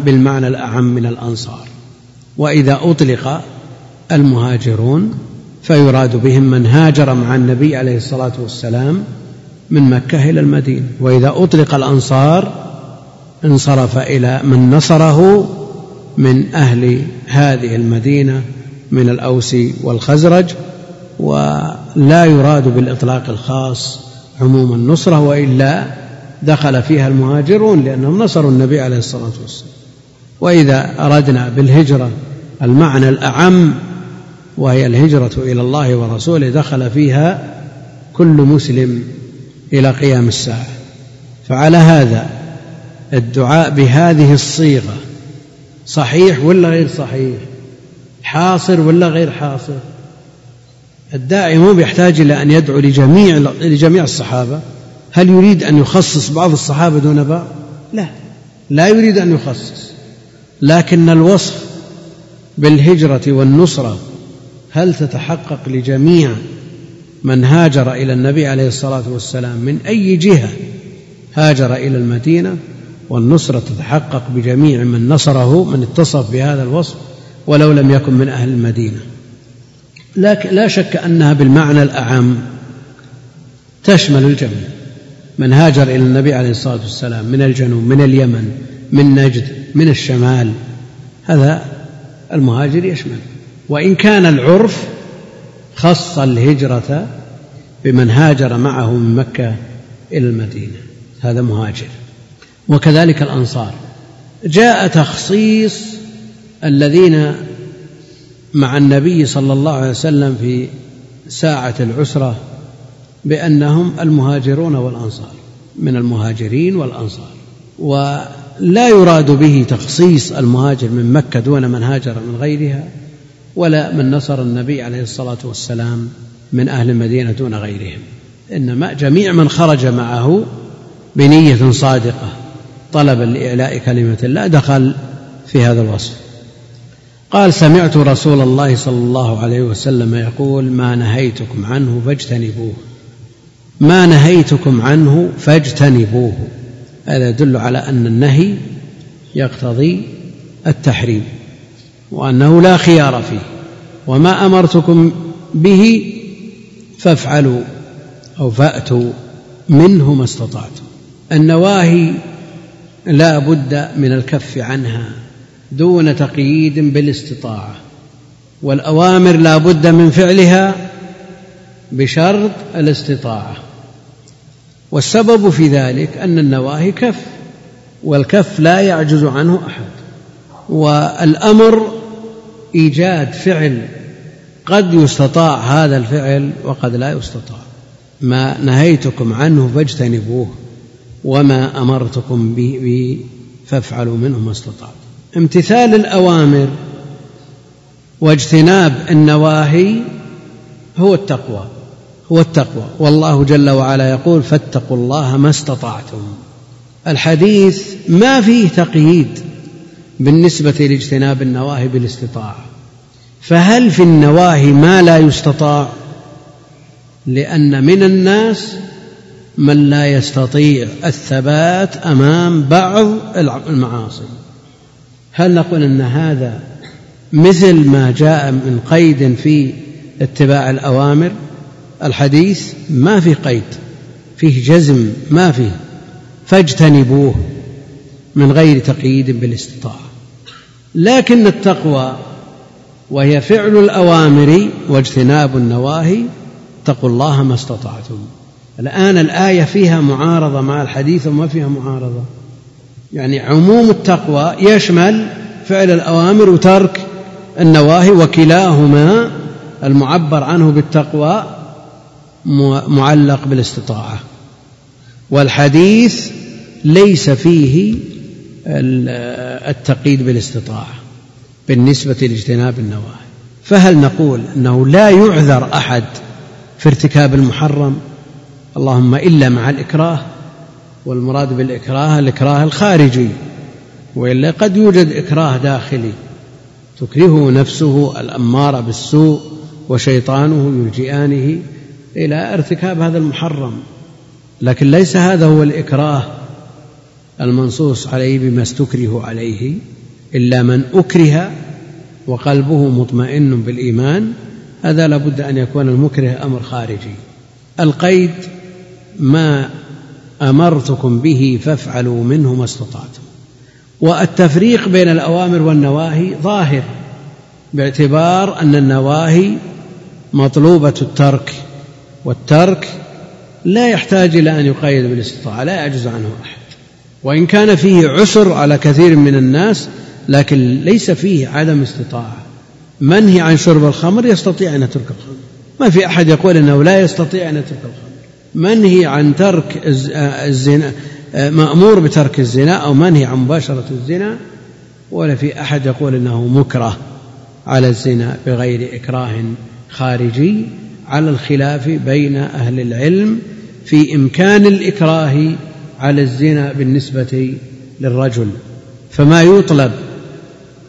بالمعنى 0.05 0.47
الأعم 0.47 0.83
من 0.83 1.05
الأنصار. 1.05 1.67
وإذا 2.37 2.79
أطلق 2.83 3.41
المهاجرون 4.11 5.11
فيراد 5.63 6.15
بهم 6.23 6.43
من 6.43 6.65
هاجر 6.65 7.13
مع 7.13 7.35
النبي 7.35 7.75
عليه 7.75 7.97
الصلاة 7.97 8.31
والسلام 8.39 9.03
من 9.69 9.89
مكة 9.89 10.29
إلى 10.29 10.39
المدينة. 10.39 10.85
وإذا 10.99 11.33
أطلق 11.35 11.75
الأنصار 11.75 12.71
انصرف 13.45 13.97
إلى 13.97 14.41
من 14.43 14.71
نصره 14.71 15.49
من 16.17 16.55
أهل 16.55 17.01
هذه 17.27 17.75
المدينة 17.75 18.41
من 18.91 19.09
الأوس 19.09 19.55
والخزرج 19.83 20.45
ولا 21.21 22.25
يراد 22.25 22.75
بالإطلاق 22.75 23.29
الخاص 23.29 23.99
عموم 24.41 24.73
النصرة 24.73 25.19
وإلا 25.19 25.85
دخل 26.43 26.83
فيها 26.83 27.07
المهاجرون 27.07 27.83
لأنهم 27.83 28.23
نصروا 28.23 28.51
النبي 28.51 28.81
عليه 28.81 28.97
الصلاة 28.97 29.31
والسلام. 29.41 29.73
وإذا 30.41 30.95
أردنا 30.99 31.49
بالهجرة 31.49 32.09
المعنى 32.61 33.09
الأعم 33.09 33.73
وهي 34.57 34.85
الهجرة 34.85 35.31
إلى 35.37 35.61
الله 35.61 35.95
ورسوله 35.95 36.49
دخل 36.49 36.89
فيها 36.89 37.53
كل 38.13 38.25
مسلم 38.25 39.03
إلى 39.73 39.91
قيام 39.91 40.27
الساعة. 40.27 40.67
فعلى 41.47 41.77
هذا 41.77 42.29
الدعاء 43.13 43.69
بهذه 43.69 44.33
الصيغة 44.33 44.95
صحيح 45.85 46.45
ولا 46.45 46.69
غير 46.69 46.87
صحيح؟ 46.87 47.37
حاصر 48.23 48.79
ولا 48.79 49.07
غير 49.07 49.31
حاصر؟ 49.31 49.73
الداعي 51.13 51.57
مو 51.57 51.73
بيحتاج 51.73 52.21
إلى 52.21 52.41
أن 52.41 52.51
يدعو 52.51 52.79
لجميع 52.79 53.37
لجميع 53.61 54.03
الصحابة. 54.03 54.59
هل 55.11 55.29
يريد 55.29 55.63
أن 55.63 55.77
يخصص 55.77 56.29
بعض 56.29 56.51
الصحابة 56.51 56.99
دون 56.99 57.23
بعض؟ 57.23 57.47
لا. 57.93 58.07
لا 58.69 58.87
يريد 58.87 59.17
أن 59.17 59.35
يخصص. 59.35 59.91
لكن 60.61 61.09
الوصف 61.09 61.65
بالهجرة 62.57 63.31
والنصرة 63.31 63.99
هل 64.71 64.95
تتحقق 64.95 65.59
لجميع 65.67 66.31
من 67.23 67.43
هاجر 67.43 67.93
إلى 67.93 68.13
النبي 68.13 68.47
عليه 68.47 68.67
الصلاة 68.67 69.03
والسلام؟ 69.09 69.57
من 69.57 69.77
أي 69.87 70.17
جهة 70.17 70.49
هاجر 71.33 71.75
إلى 71.75 71.97
المدينة؟ 71.97 72.57
والنصرة 73.09 73.59
تتحقق 73.59 74.23
بجميع 74.35 74.83
من 74.83 75.09
نصره 75.09 75.63
من 75.63 75.83
اتصف 75.83 76.31
بهذا 76.31 76.63
الوصف 76.63 76.95
ولو 77.47 77.71
لم 77.71 77.91
يكن 77.91 78.13
من 78.13 78.29
أهل 78.29 78.49
المدينة. 78.49 78.99
لكن 80.15 80.49
لا 80.55 80.67
شك 80.67 80.95
أنها 80.95 81.33
بالمعنى 81.33 81.83
الأعم 81.83 82.37
تشمل 83.83 84.23
الجميع 84.23 84.69
من 85.39 85.53
هاجر 85.53 85.83
إلى 85.83 85.95
النبي 85.95 86.33
عليه 86.33 86.49
الصلاة 86.49 86.81
والسلام 86.81 87.25
من 87.25 87.41
الجنوب 87.41 87.83
من 87.83 88.01
اليمن 88.01 88.51
من 88.91 89.15
نجد 89.15 89.47
من 89.75 89.87
الشمال 89.87 90.51
هذا 91.25 91.65
المهاجر 92.33 92.85
يشمل. 92.85 93.17
وإن 93.69 93.95
كان 93.95 94.25
العرف 94.25 94.83
خص 95.75 96.19
الهجرة 96.19 97.07
بمن 97.83 98.09
هاجر 98.09 98.57
معه 98.57 98.91
من 98.91 99.15
مكة 99.15 99.55
إلى 100.11 100.27
المدينة 100.27 100.77
هذا 101.21 101.41
مهاجر. 101.41 101.87
وكذلك 102.67 103.21
الأنصار. 103.21 103.73
جاء 104.45 104.87
تخصيص 104.87 105.85
الذين 106.63 107.33
مع 108.53 108.77
النبي 108.77 109.25
صلى 109.25 109.53
الله 109.53 109.71
عليه 109.71 109.89
وسلم 109.89 110.37
في 110.41 110.67
ساعة 111.29 111.75
العسرة 111.79 112.35
بأنهم 113.25 113.93
المهاجرون 113.99 114.75
والأنصار 114.75 115.31
من 115.79 115.95
المهاجرين 115.95 116.75
والأنصار. 116.75 117.29
ولا 117.79 118.89
يراد 118.89 119.31
به 119.31 119.65
تخصيص 119.69 120.31
المهاجر 120.31 120.89
من 120.89 121.13
مكة 121.13 121.39
دون 121.39 121.67
من 121.67 121.83
هاجر 121.83 122.13
من 122.13 122.37
غيرها 122.39 122.83
ولا 123.55 123.95
من 123.95 124.11
نصر 124.11 124.41
النبي 124.41 124.81
عليه 124.81 125.01
الصلاة 125.01 125.37
والسلام 125.43 126.09
من 126.53 126.69
أهل 126.69 126.89
المدينة 126.89 127.31
دون 127.31 127.55
غيرهم. 127.55 127.99
إنما 128.53 128.93
جميع 128.93 129.31
من 129.31 129.49
خرج 129.49 129.85
معه 129.85 130.43
بنية 131.15 131.71
صادقة 131.71 132.29
طلبا 132.93 133.23
لإعلاء 133.23 133.77
كلمة 133.77 134.17
الله 134.23 134.47
دخل 134.47 134.95
في 135.47 135.63
هذا 135.63 135.81
الوصف. 135.81 136.20
قال 137.31 137.53
سمعت 137.53 137.97
رسول 137.97 138.41
الله 138.41 138.75
صلى 138.75 138.97
الله 138.97 139.39
عليه 139.39 139.61
وسلم 139.61 140.15
يقول 140.15 140.63
ما 140.63 140.95
نهيتكم 140.95 141.65
عنه 141.65 142.01
فاجتنبوه. 142.05 142.73
ما 143.79 144.05
نهيتكم 144.05 144.81
عنه 144.81 145.29
فاجتنبوه. 145.37 146.33
هذا 147.05 147.29
يدل 147.29 147.57
على 147.57 147.77
أن 147.77 148.07
النهي 148.07 148.55
يقتضي 149.35 150.01
التحريم 150.67 151.23
وأنه 152.11 152.61
لا 152.61 152.77
خيار 152.77 153.21
فيه. 153.29 153.41
وما 154.07 154.45
أمرتكم 154.45 155.11
به 155.53 156.13
فافعلوا 156.99 157.61
أو 158.39 158.51
فأتوا 158.51 159.11
منه 159.69 160.13
ما 160.13 160.23
استطعتم. 160.23 160.83
النواهي 161.31 162.13
لا 163.05 163.39
بد 163.39 163.87
من 163.97 164.11
الكف 164.11 164.57
عنها. 164.57 165.09
دون 165.71 166.15
تقييد 166.15 166.93
بالاستطاعة 166.93 167.75
والأوامر 168.61 169.35
لا 169.35 169.57
بد 169.57 169.87
من 169.87 170.09
فعلها 170.09 170.75
بشرط 171.91 172.51
الاستطاعة. 172.75 173.55
والسبب 174.91 175.49
في 175.49 175.67
ذلك 175.67 176.17
أن 176.17 176.39
النواهي 176.39 176.91
كف 176.91 177.15
والكف 178.03 178.59
لا 178.59 178.79
يعجز 178.79 179.23
عنه 179.23 179.61
أحد. 179.67 179.91
والأمر 180.69 181.91
إيجاد 182.75 183.33
فعل 183.33 183.87
قد 184.65 184.93
يستطاع 184.93 185.57
هذا 185.57 185.97
الفعل 185.97 186.51
وقد 186.63 186.95
لا 186.95 187.11
يستطاع. 187.11 187.59
ما 188.21 188.57
نهيتكم 188.63 189.33
عنه 189.33 189.71
فاجتنبوه 189.75 190.47
وما 191.23 191.81
أمرتكم 191.81 192.53
به 192.55 193.19
فافعلوا 193.67 194.17
منه 194.17 194.39
ما 194.39 194.51
استطعتم. 194.51 195.00
امتثال 195.37 195.95
الأوامر 195.95 196.67
واجتناب 198.21 198.93
النواهي 199.09 199.95
هو 200.97 201.13
التقوى 201.13 201.67
هو 202.31 202.41
التقوى. 202.41 202.85
والله 202.99 203.43
جل 203.43 203.69
وعلا 203.69 204.09
يقول 204.09 204.43
فاتقوا 204.43 204.97
الله 204.97 205.37
ما 205.37 205.49
استطعتم. 205.49 206.21
الحديث 207.07 207.87
ما 208.09 208.41
فيه 208.41 208.67
تقييد 208.67 209.39
بالنسبة 210.19 210.71
لاجتناب 210.71 211.41
النواهي 211.41 211.87
بالاستطاعة. 211.87 212.65
فهل 213.41 213.91
في 213.91 214.03
النواهي 214.03 214.71
ما 214.71 215.01
لا 215.01 215.17
يستطاع؟ 215.17 215.89
لأن 217.27 217.83
من 217.83 218.03
الناس 218.03 218.75
من 219.57 219.89
لا 219.89 220.07
يستطيع 220.07 220.87
الثبات 221.05 221.97
أمام 221.97 222.63
بعض 222.63 223.07
المعاصي. 223.69 224.40
هل 225.31 225.53
نقول 225.53 225.83
أن 225.83 226.01
هذا 226.01 226.59
مثل 227.33 227.73
ما 227.73 228.13
جاء 228.17 228.51
من 228.51 228.79
قيد 228.89 229.35
في 229.35 229.73
اتباع 230.21 230.69
الأوامر؟ 230.69 231.31
الحديث 232.03 232.73
ما 232.89 233.19
في 233.19 233.33
قيد 233.33 233.63
فيه 234.37 234.63
جزم 234.63 235.09
ما 235.29 235.51
فيه 235.51 235.75
فاجتنبوه 236.45 237.35
من 238.35 238.51
غير 238.51 238.79
تقييد 238.79 239.39
بالاستطاعة. 239.39 239.99
لكن 240.95 241.47
التقوى 241.47 242.17
وهي 243.11 243.41
فعل 243.41 243.77
الأوامر 243.77 244.69
واجتناب 244.89 245.57
النواهي 245.57 246.23
اتقوا 246.83 247.09
الله 247.09 247.43
ما 247.43 247.53
استطعتم. 247.53 248.19
الآن 248.79 249.17
الآية 249.17 249.63
فيها 249.63 250.01
معارضة 250.01 250.61
مع 250.61 250.81
الحديث 250.81 251.27
وما 251.27 251.47
فيها 251.47 251.67
معارضة. 251.67 252.23
يعني 253.13 253.39
عموم 253.39 253.89
التقوى 253.89 254.55
يشمل 254.59 255.27
فعل 255.65 255.91
الأوامر 255.91 256.49
وترك 256.49 257.01
النواهي 257.59 258.11
وكلاهما 258.11 259.31
المعبر 259.83 260.43
عنه 260.43 260.71
بالتقوى 260.71 261.45
معلق 262.87 263.45
بالاستطاعة. 263.45 264.19
والحديث 265.29 266.31
ليس 266.83 267.29
فيه 267.29 267.95
التقييد 268.67 270.25
بالاستطاعة 270.25 270.93
بالنسبة 271.67 272.17
لاجتناب 272.21 272.79
النواهي. 272.79 273.21
فهل 273.63 273.97
نقول 273.97 274.41
أنه 274.55 274.87
لا 274.87 275.09
يعذر 275.09 275.69
أحد 275.73 276.03
في 276.77 276.89
ارتكاب 276.89 277.33
المحرم؟ 277.33 277.97
اللهم 278.77 279.15
إلا 279.15 279.49
مع 279.49 279.69
الإكراه 279.69 280.19
والمراد 281.05 281.57
بالإكراه 281.57 282.19
الإكراه 282.19 282.63
الخارجي. 282.63 283.27
وإلا 284.15 284.51
قد 284.51 284.77
يوجد 284.77 285.11
إكراه 285.11 285.57
داخلي. 285.57 286.11
تكرهه 286.99 287.51
نفسه 287.51 288.21
الأمارة 288.21 288.79
بالسوء 288.79 289.41
وشيطانه 289.89 290.85
يلجئانه 290.85 291.59
إلى 292.17 292.53
ارتكاب 292.53 293.01
هذا 293.01 293.17
المحرم. 293.17 293.73
لكن 294.61 294.91
ليس 294.91 295.17
هذا 295.17 295.45
هو 295.45 295.63
الإكراه 295.63 296.23
المنصوص 297.41 298.07
عليه 298.07 298.39
بما 298.39 298.61
استكره 298.61 299.25
عليه 299.25 299.73
إلا 300.35 300.63
من 300.63 300.83
أكره 300.93 301.51
وقلبه 302.27 302.89
مطمئن 302.89 303.61
بالإيمان 303.61 304.33
هذا 304.81 305.07
لابد 305.07 305.41
أن 305.41 305.57
يكون 305.57 305.89
المكره 305.89 306.39
أمر 306.43 306.59
خارجي. 306.59 307.15
القيد 307.79 308.31
ما 309.19 309.69
أمرتكم 310.41 311.19
به 311.19 311.59
فافعلوا 311.63 312.23
منه 312.23 312.53
ما 312.53 312.63
استطعتم. 312.63 313.21
والتفريق 314.01 314.87
بين 314.87 315.09
الأوامر 315.09 315.61
والنواهي 315.61 316.35
ظاهر 316.43 316.83
باعتبار 317.73 318.61
أن 318.61 318.75
النواهي 318.75 319.53
مطلوبة 320.33 320.93
الترك 321.01 321.53
والترك 322.25 322.87
لا 323.65 323.89
يحتاج 323.89 324.35
إلى 324.35 324.59
أن 324.59 324.65
يقيد 324.65 325.05
بالاستطاعة 325.05 325.63
لا 325.63 325.73
يعجز 325.73 326.07
عنه 326.07 326.29
أحد. 326.43 326.57
وإن 327.23 327.45
كان 327.45 327.75
فيه 327.75 328.07
عسر 328.07 328.53
على 328.53 328.77
كثير 328.77 329.15
من 329.15 329.35
الناس 329.35 329.89
لكن 330.29 330.81
ليس 330.83 331.11
فيه 331.11 331.47
عدم 331.47 331.81
استطاعة. 331.81 332.37
منهي 333.01 333.41
عن 333.41 333.57
شرب 333.57 333.85
الخمر 333.85 334.25
يستطيع 334.25 334.75
أن 334.75 334.83
يترك 334.83 335.05
الخمر. 335.19 335.35
ما 335.79 335.89
في 335.89 336.05
أحد 336.05 336.27
يقول 336.27 336.57
إنه 336.57 336.83
لا 336.83 337.01
يستطيع 337.01 337.49
أن 337.49 337.57
يترك 337.57 337.79
الخمر. 337.83 338.10
منهي 338.55 339.05
عن 339.05 339.35
ترك 339.35 339.81
الزنا 340.45 340.91
مأمور 341.35 341.99
بترك 341.99 342.39
الزنا 342.39 342.73
أو 342.73 342.93
منهي 342.93 343.25
عن 343.25 343.37
مباشرة 343.37 343.85
الزنا 343.91 344.37
ولا 345.11 345.35
في 345.35 345.61
أحد 345.61 345.85
يقول 345.85 346.15
أنه 346.15 346.47
مكره 346.47 346.97
على 347.67 347.87
الزنا 347.87 348.37
بغير 348.45 348.95
إكراه 348.95 349.31
خارجي 349.89 350.65
على 351.07 351.29
الخلاف 351.29 351.89
بين 351.89 352.35
أهل 352.35 352.79
العلم 352.79 353.39
في 353.85 354.15
إمكان 354.15 354.65
الإكراه 354.65 355.51
على 355.99 356.21
الزنا 356.21 356.73
بالنسبة 356.73 357.53
للرجل. 358.01 358.47
فما 359.11 359.43
يطلب 359.43 359.91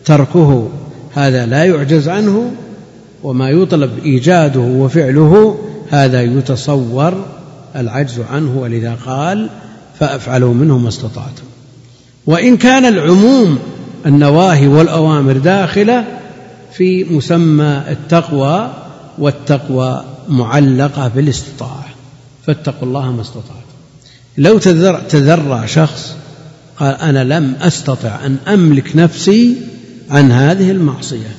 تركه 0.05 0.69
هذا 1.15 1.47
لا 1.47 1.65
يعجز 1.65 2.09
عنه 2.09 2.51
وما 3.23 3.51
يطلب 3.51 3.91
إيجاده 4.05 4.61
وفعله 4.61 5.59
هذا 5.91 6.23
يتصور 6.23 7.25
العجز 7.77 8.21
عنه 8.33 8.59
ولذا 8.59 8.97
قال 9.07 9.49
فأفعلوا 10.01 10.55
منه 10.55 10.79
ما 10.79 10.89
استطعتم. 10.89 11.43
وإن 12.27 12.57
كان 12.57 12.85
العموم 12.85 13.59
النواهي 14.07 14.67
والأوامر 14.67 15.33
داخلة 15.33 16.05
في 16.73 17.05
مسمى 17.05 17.83
التقوى 17.89 18.71
والتقوى 19.19 20.05
معلقة 20.29 21.09
بالاستطاعة 21.09 21.89
فاتقوا 22.47 22.89
الله 22.89 23.13
ما 23.13 23.21
استطعتم. 23.23 23.73
لو 24.39 24.59
تذرع 25.09 25.67
شخص 25.67 26.15
قال 26.79 26.95
أنا 26.95 27.25
لم 27.39 27.55
أستطع 27.61 28.27
أن 28.27 28.37
أملك 28.49 28.97
نفسي 28.97 29.57
عن 30.11 30.33
هذه 30.33 30.71
المعصية 30.71 31.37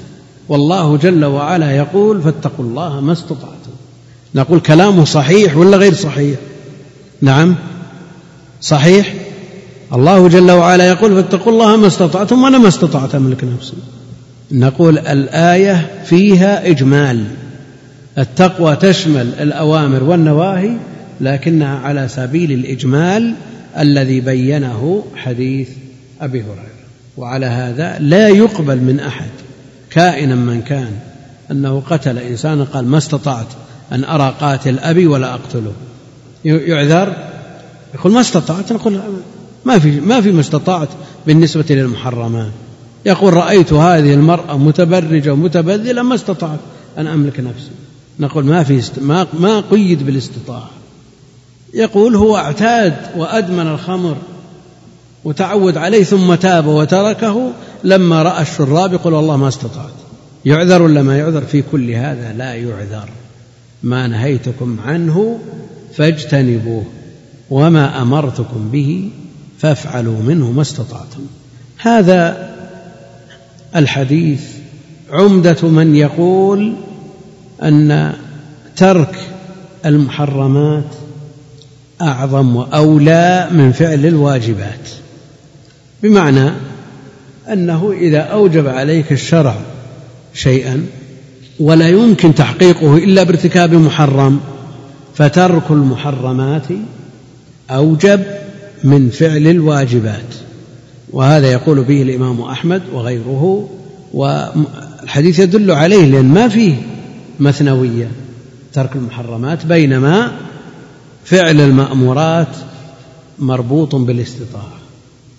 والله 0.49 0.97
جل 0.97 1.25
وعلا 1.25 1.71
يقول 1.71 2.21
فاتقوا 2.21 2.65
الله 2.65 3.01
ما 3.01 3.13
استطعتم. 3.13 3.62
نقول 4.35 4.59
كلامه 4.59 5.05
صحيح 5.05 5.57
ولا 5.57 5.77
غير 5.77 5.93
صحيح؟ 5.93 6.37
نعم. 7.21 7.55
صحيح؟ 8.61 9.13
الله 9.93 10.27
جل 10.27 10.51
وعلا 10.51 10.87
يقول 10.87 11.23
فاتقوا 11.23 11.53
الله 11.53 11.77
ما 11.77 11.87
استطعتم 11.87 12.43
وأنا 12.43 12.57
ما 12.57 12.67
استطعت 12.67 13.15
املك 13.15 13.43
نفسي 13.43 13.73
نقول 14.51 14.97
الآية 14.97 16.03
فيها 16.05 16.67
إجمال. 16.69 17.23
التقوى 18.17 18.75
تشمل 18.75 19.33
الأوامر 19.39 20.03
والنواهي 20.03 20.77
لكنها 21.21 21.79
على 21.79 22.07
سبيل 22.07 22.51
الإجمال 22.51 23.33
الذي 23.79 24.19
بينه 24.19 25.03
حديث 25.15 25.69
أبي 26.21 26.41
هريرة. 26.41 26.73
وعلى 27.17 27.45
هذا 27.45 27.99
لا 27.99 28.27
يقبل 28.27 28.77
من 28.77 28.99
أحد 28.99 29.29
كائنا 29.89 30.35
من 30.35 30.61
كان 30.61 30.91
أنه 31.51 31.83
قتل 31.89 32.17
انسانا 32.17 32.63
قال 32.63 32.87
ما 32.87 32.97
استطعت. 32.97 33.47
أن 33.93 34.03
أرى 34.03 34.35
قاتل 34.41 34.79
أبي 34.79 35.07
ولا 35.07 35.33
أقتله. 35.33 35.73
يعذر؟ 36.45 37.13
يقول 37.93 38.11
ما 38.11 38.21
استطعت. 38.21 38.73
نقول 38.73 38.99
ما 39.65 39.79
في 39.79 39.99
ما 39.99 40.21
في 40.21 40.31
ما 40.31 40.39
استطعت 40.39 40.89
بالنسبة 41.27 41.65
للمحرمات. 41.69 42.51
يقول 43.05 43.33
رأيت 43.33 43.73
هذه 43.73 44.13
المرأة 44.13 44.57
متبرجة 44.57 45.33
ومتبذلة 45.33 46.01
ما 46.01 46.15
استطعت 46.15 46.59
أن 46.97 47.07
أملك 47.07 47.39
نفسي. 47.39 47.71
نقول 48.19 48.45
ما 48.45 48.63
في 48.63 48.79
است... 48.79 48.99
ما 48.99 49.27
ما 49.39 49.63
قيد 49.71 50.05
بالاستطاعة. 50.05 50.69
يقول 51.73 52.15
هو 52.15 52.37
اعتاد 52.37 52.93
وأدمن 53.17 53.67
الخمر 53.67 54.15
وتعود 55.23 55.77
عليه 55.77 56.03
ثم 56.03 56.35
تاب 56.35 56.65
وتركه 56.65 57.51
لما 57.83 58.23
رأى 58.23 58.41
الشراب 58.41 58.93
يقول 58.93 59.13
والله 59.13 59.37
ما 59.37 59.47
استطعت. 59.47 59.93
يعذر 60.45 60.81
ولا 60.81 61.01
ما 61.01 61.17
يعذر؟ 61.17 61.41
في 61.41 61.63
كل 61.71 61.91
هذا 61.91 62.33
لا 62.33 62.53
يعذر. 62.53 63.09
ما 63.83 64.07
نهيتكم 64.07 64.77
عنه 64.85 65.39
فاجتنبوه 65.93 66.83
وما 67.49 68.01
أمرتكم 68.01 68.69
به 68.71 69.09
فافعلوا 69.59 70.21
منه 70.21 70.51
ما 70.51 70.61
استطعتم. 70.61 71.25
هذا 71.77 72.49
الحديث 73.75 74.41
عمدة 75.11 75.67
من 75.67 75.95
يقول 75.95 76.73
أن 77.63 78.13
ترك 78.75 79.15
المحرمات 79.85 80.95
أعظم 82.01 82.55
وأولى 82.55 83.47
من 83.51 83.71
فعل 83.71 84.05
الواجبات 84.05 84.89
بمعنى 86.03 86.51
أنه 87.53 87.91
إذا 87.91 88.19
أوجب 88.19 88.67
عليك 88.67 89.11
الشرع 89.11 89.55
شيئا 90.33 90.85
ولا 91.59 91.89
يمكن 91.89 92.35
تحقيقه 92.35 92.97
إلا 92.97 93.23
بارتكاب 93.23 93.73
محرم 93.73 94.39
فترك 95.15 95.71
المحرمات 95.71 96.67
أوجب 97.69 98.23
من 98.83 99.09
فعل 99.09 99.47
الواجبات. 99.47 100.35
وهذا 101.11 101.51
يقول 101.51 101.83
به 101.83 102.01
الإمام 102.01 102.41
أحمد 102.41 102.81
وغيره 102.93 103.69
والحديث 104.13 105.39
يدل 105.39 105.71
عليه 105.71 106.05
لأن 106.05 106.25
ما 106.25 106.47
فيه 106.47 106.75
مثنوية. 107.39 108.11
ترك 108.73 108.95
المحرمات 108.95 109.65
بينما 109.65 110.31
فعل 111.25 111.61
المأمورات 111.61 112.55
مربوط 113.39 113.95
بالاستطاعة. 113.95 114.77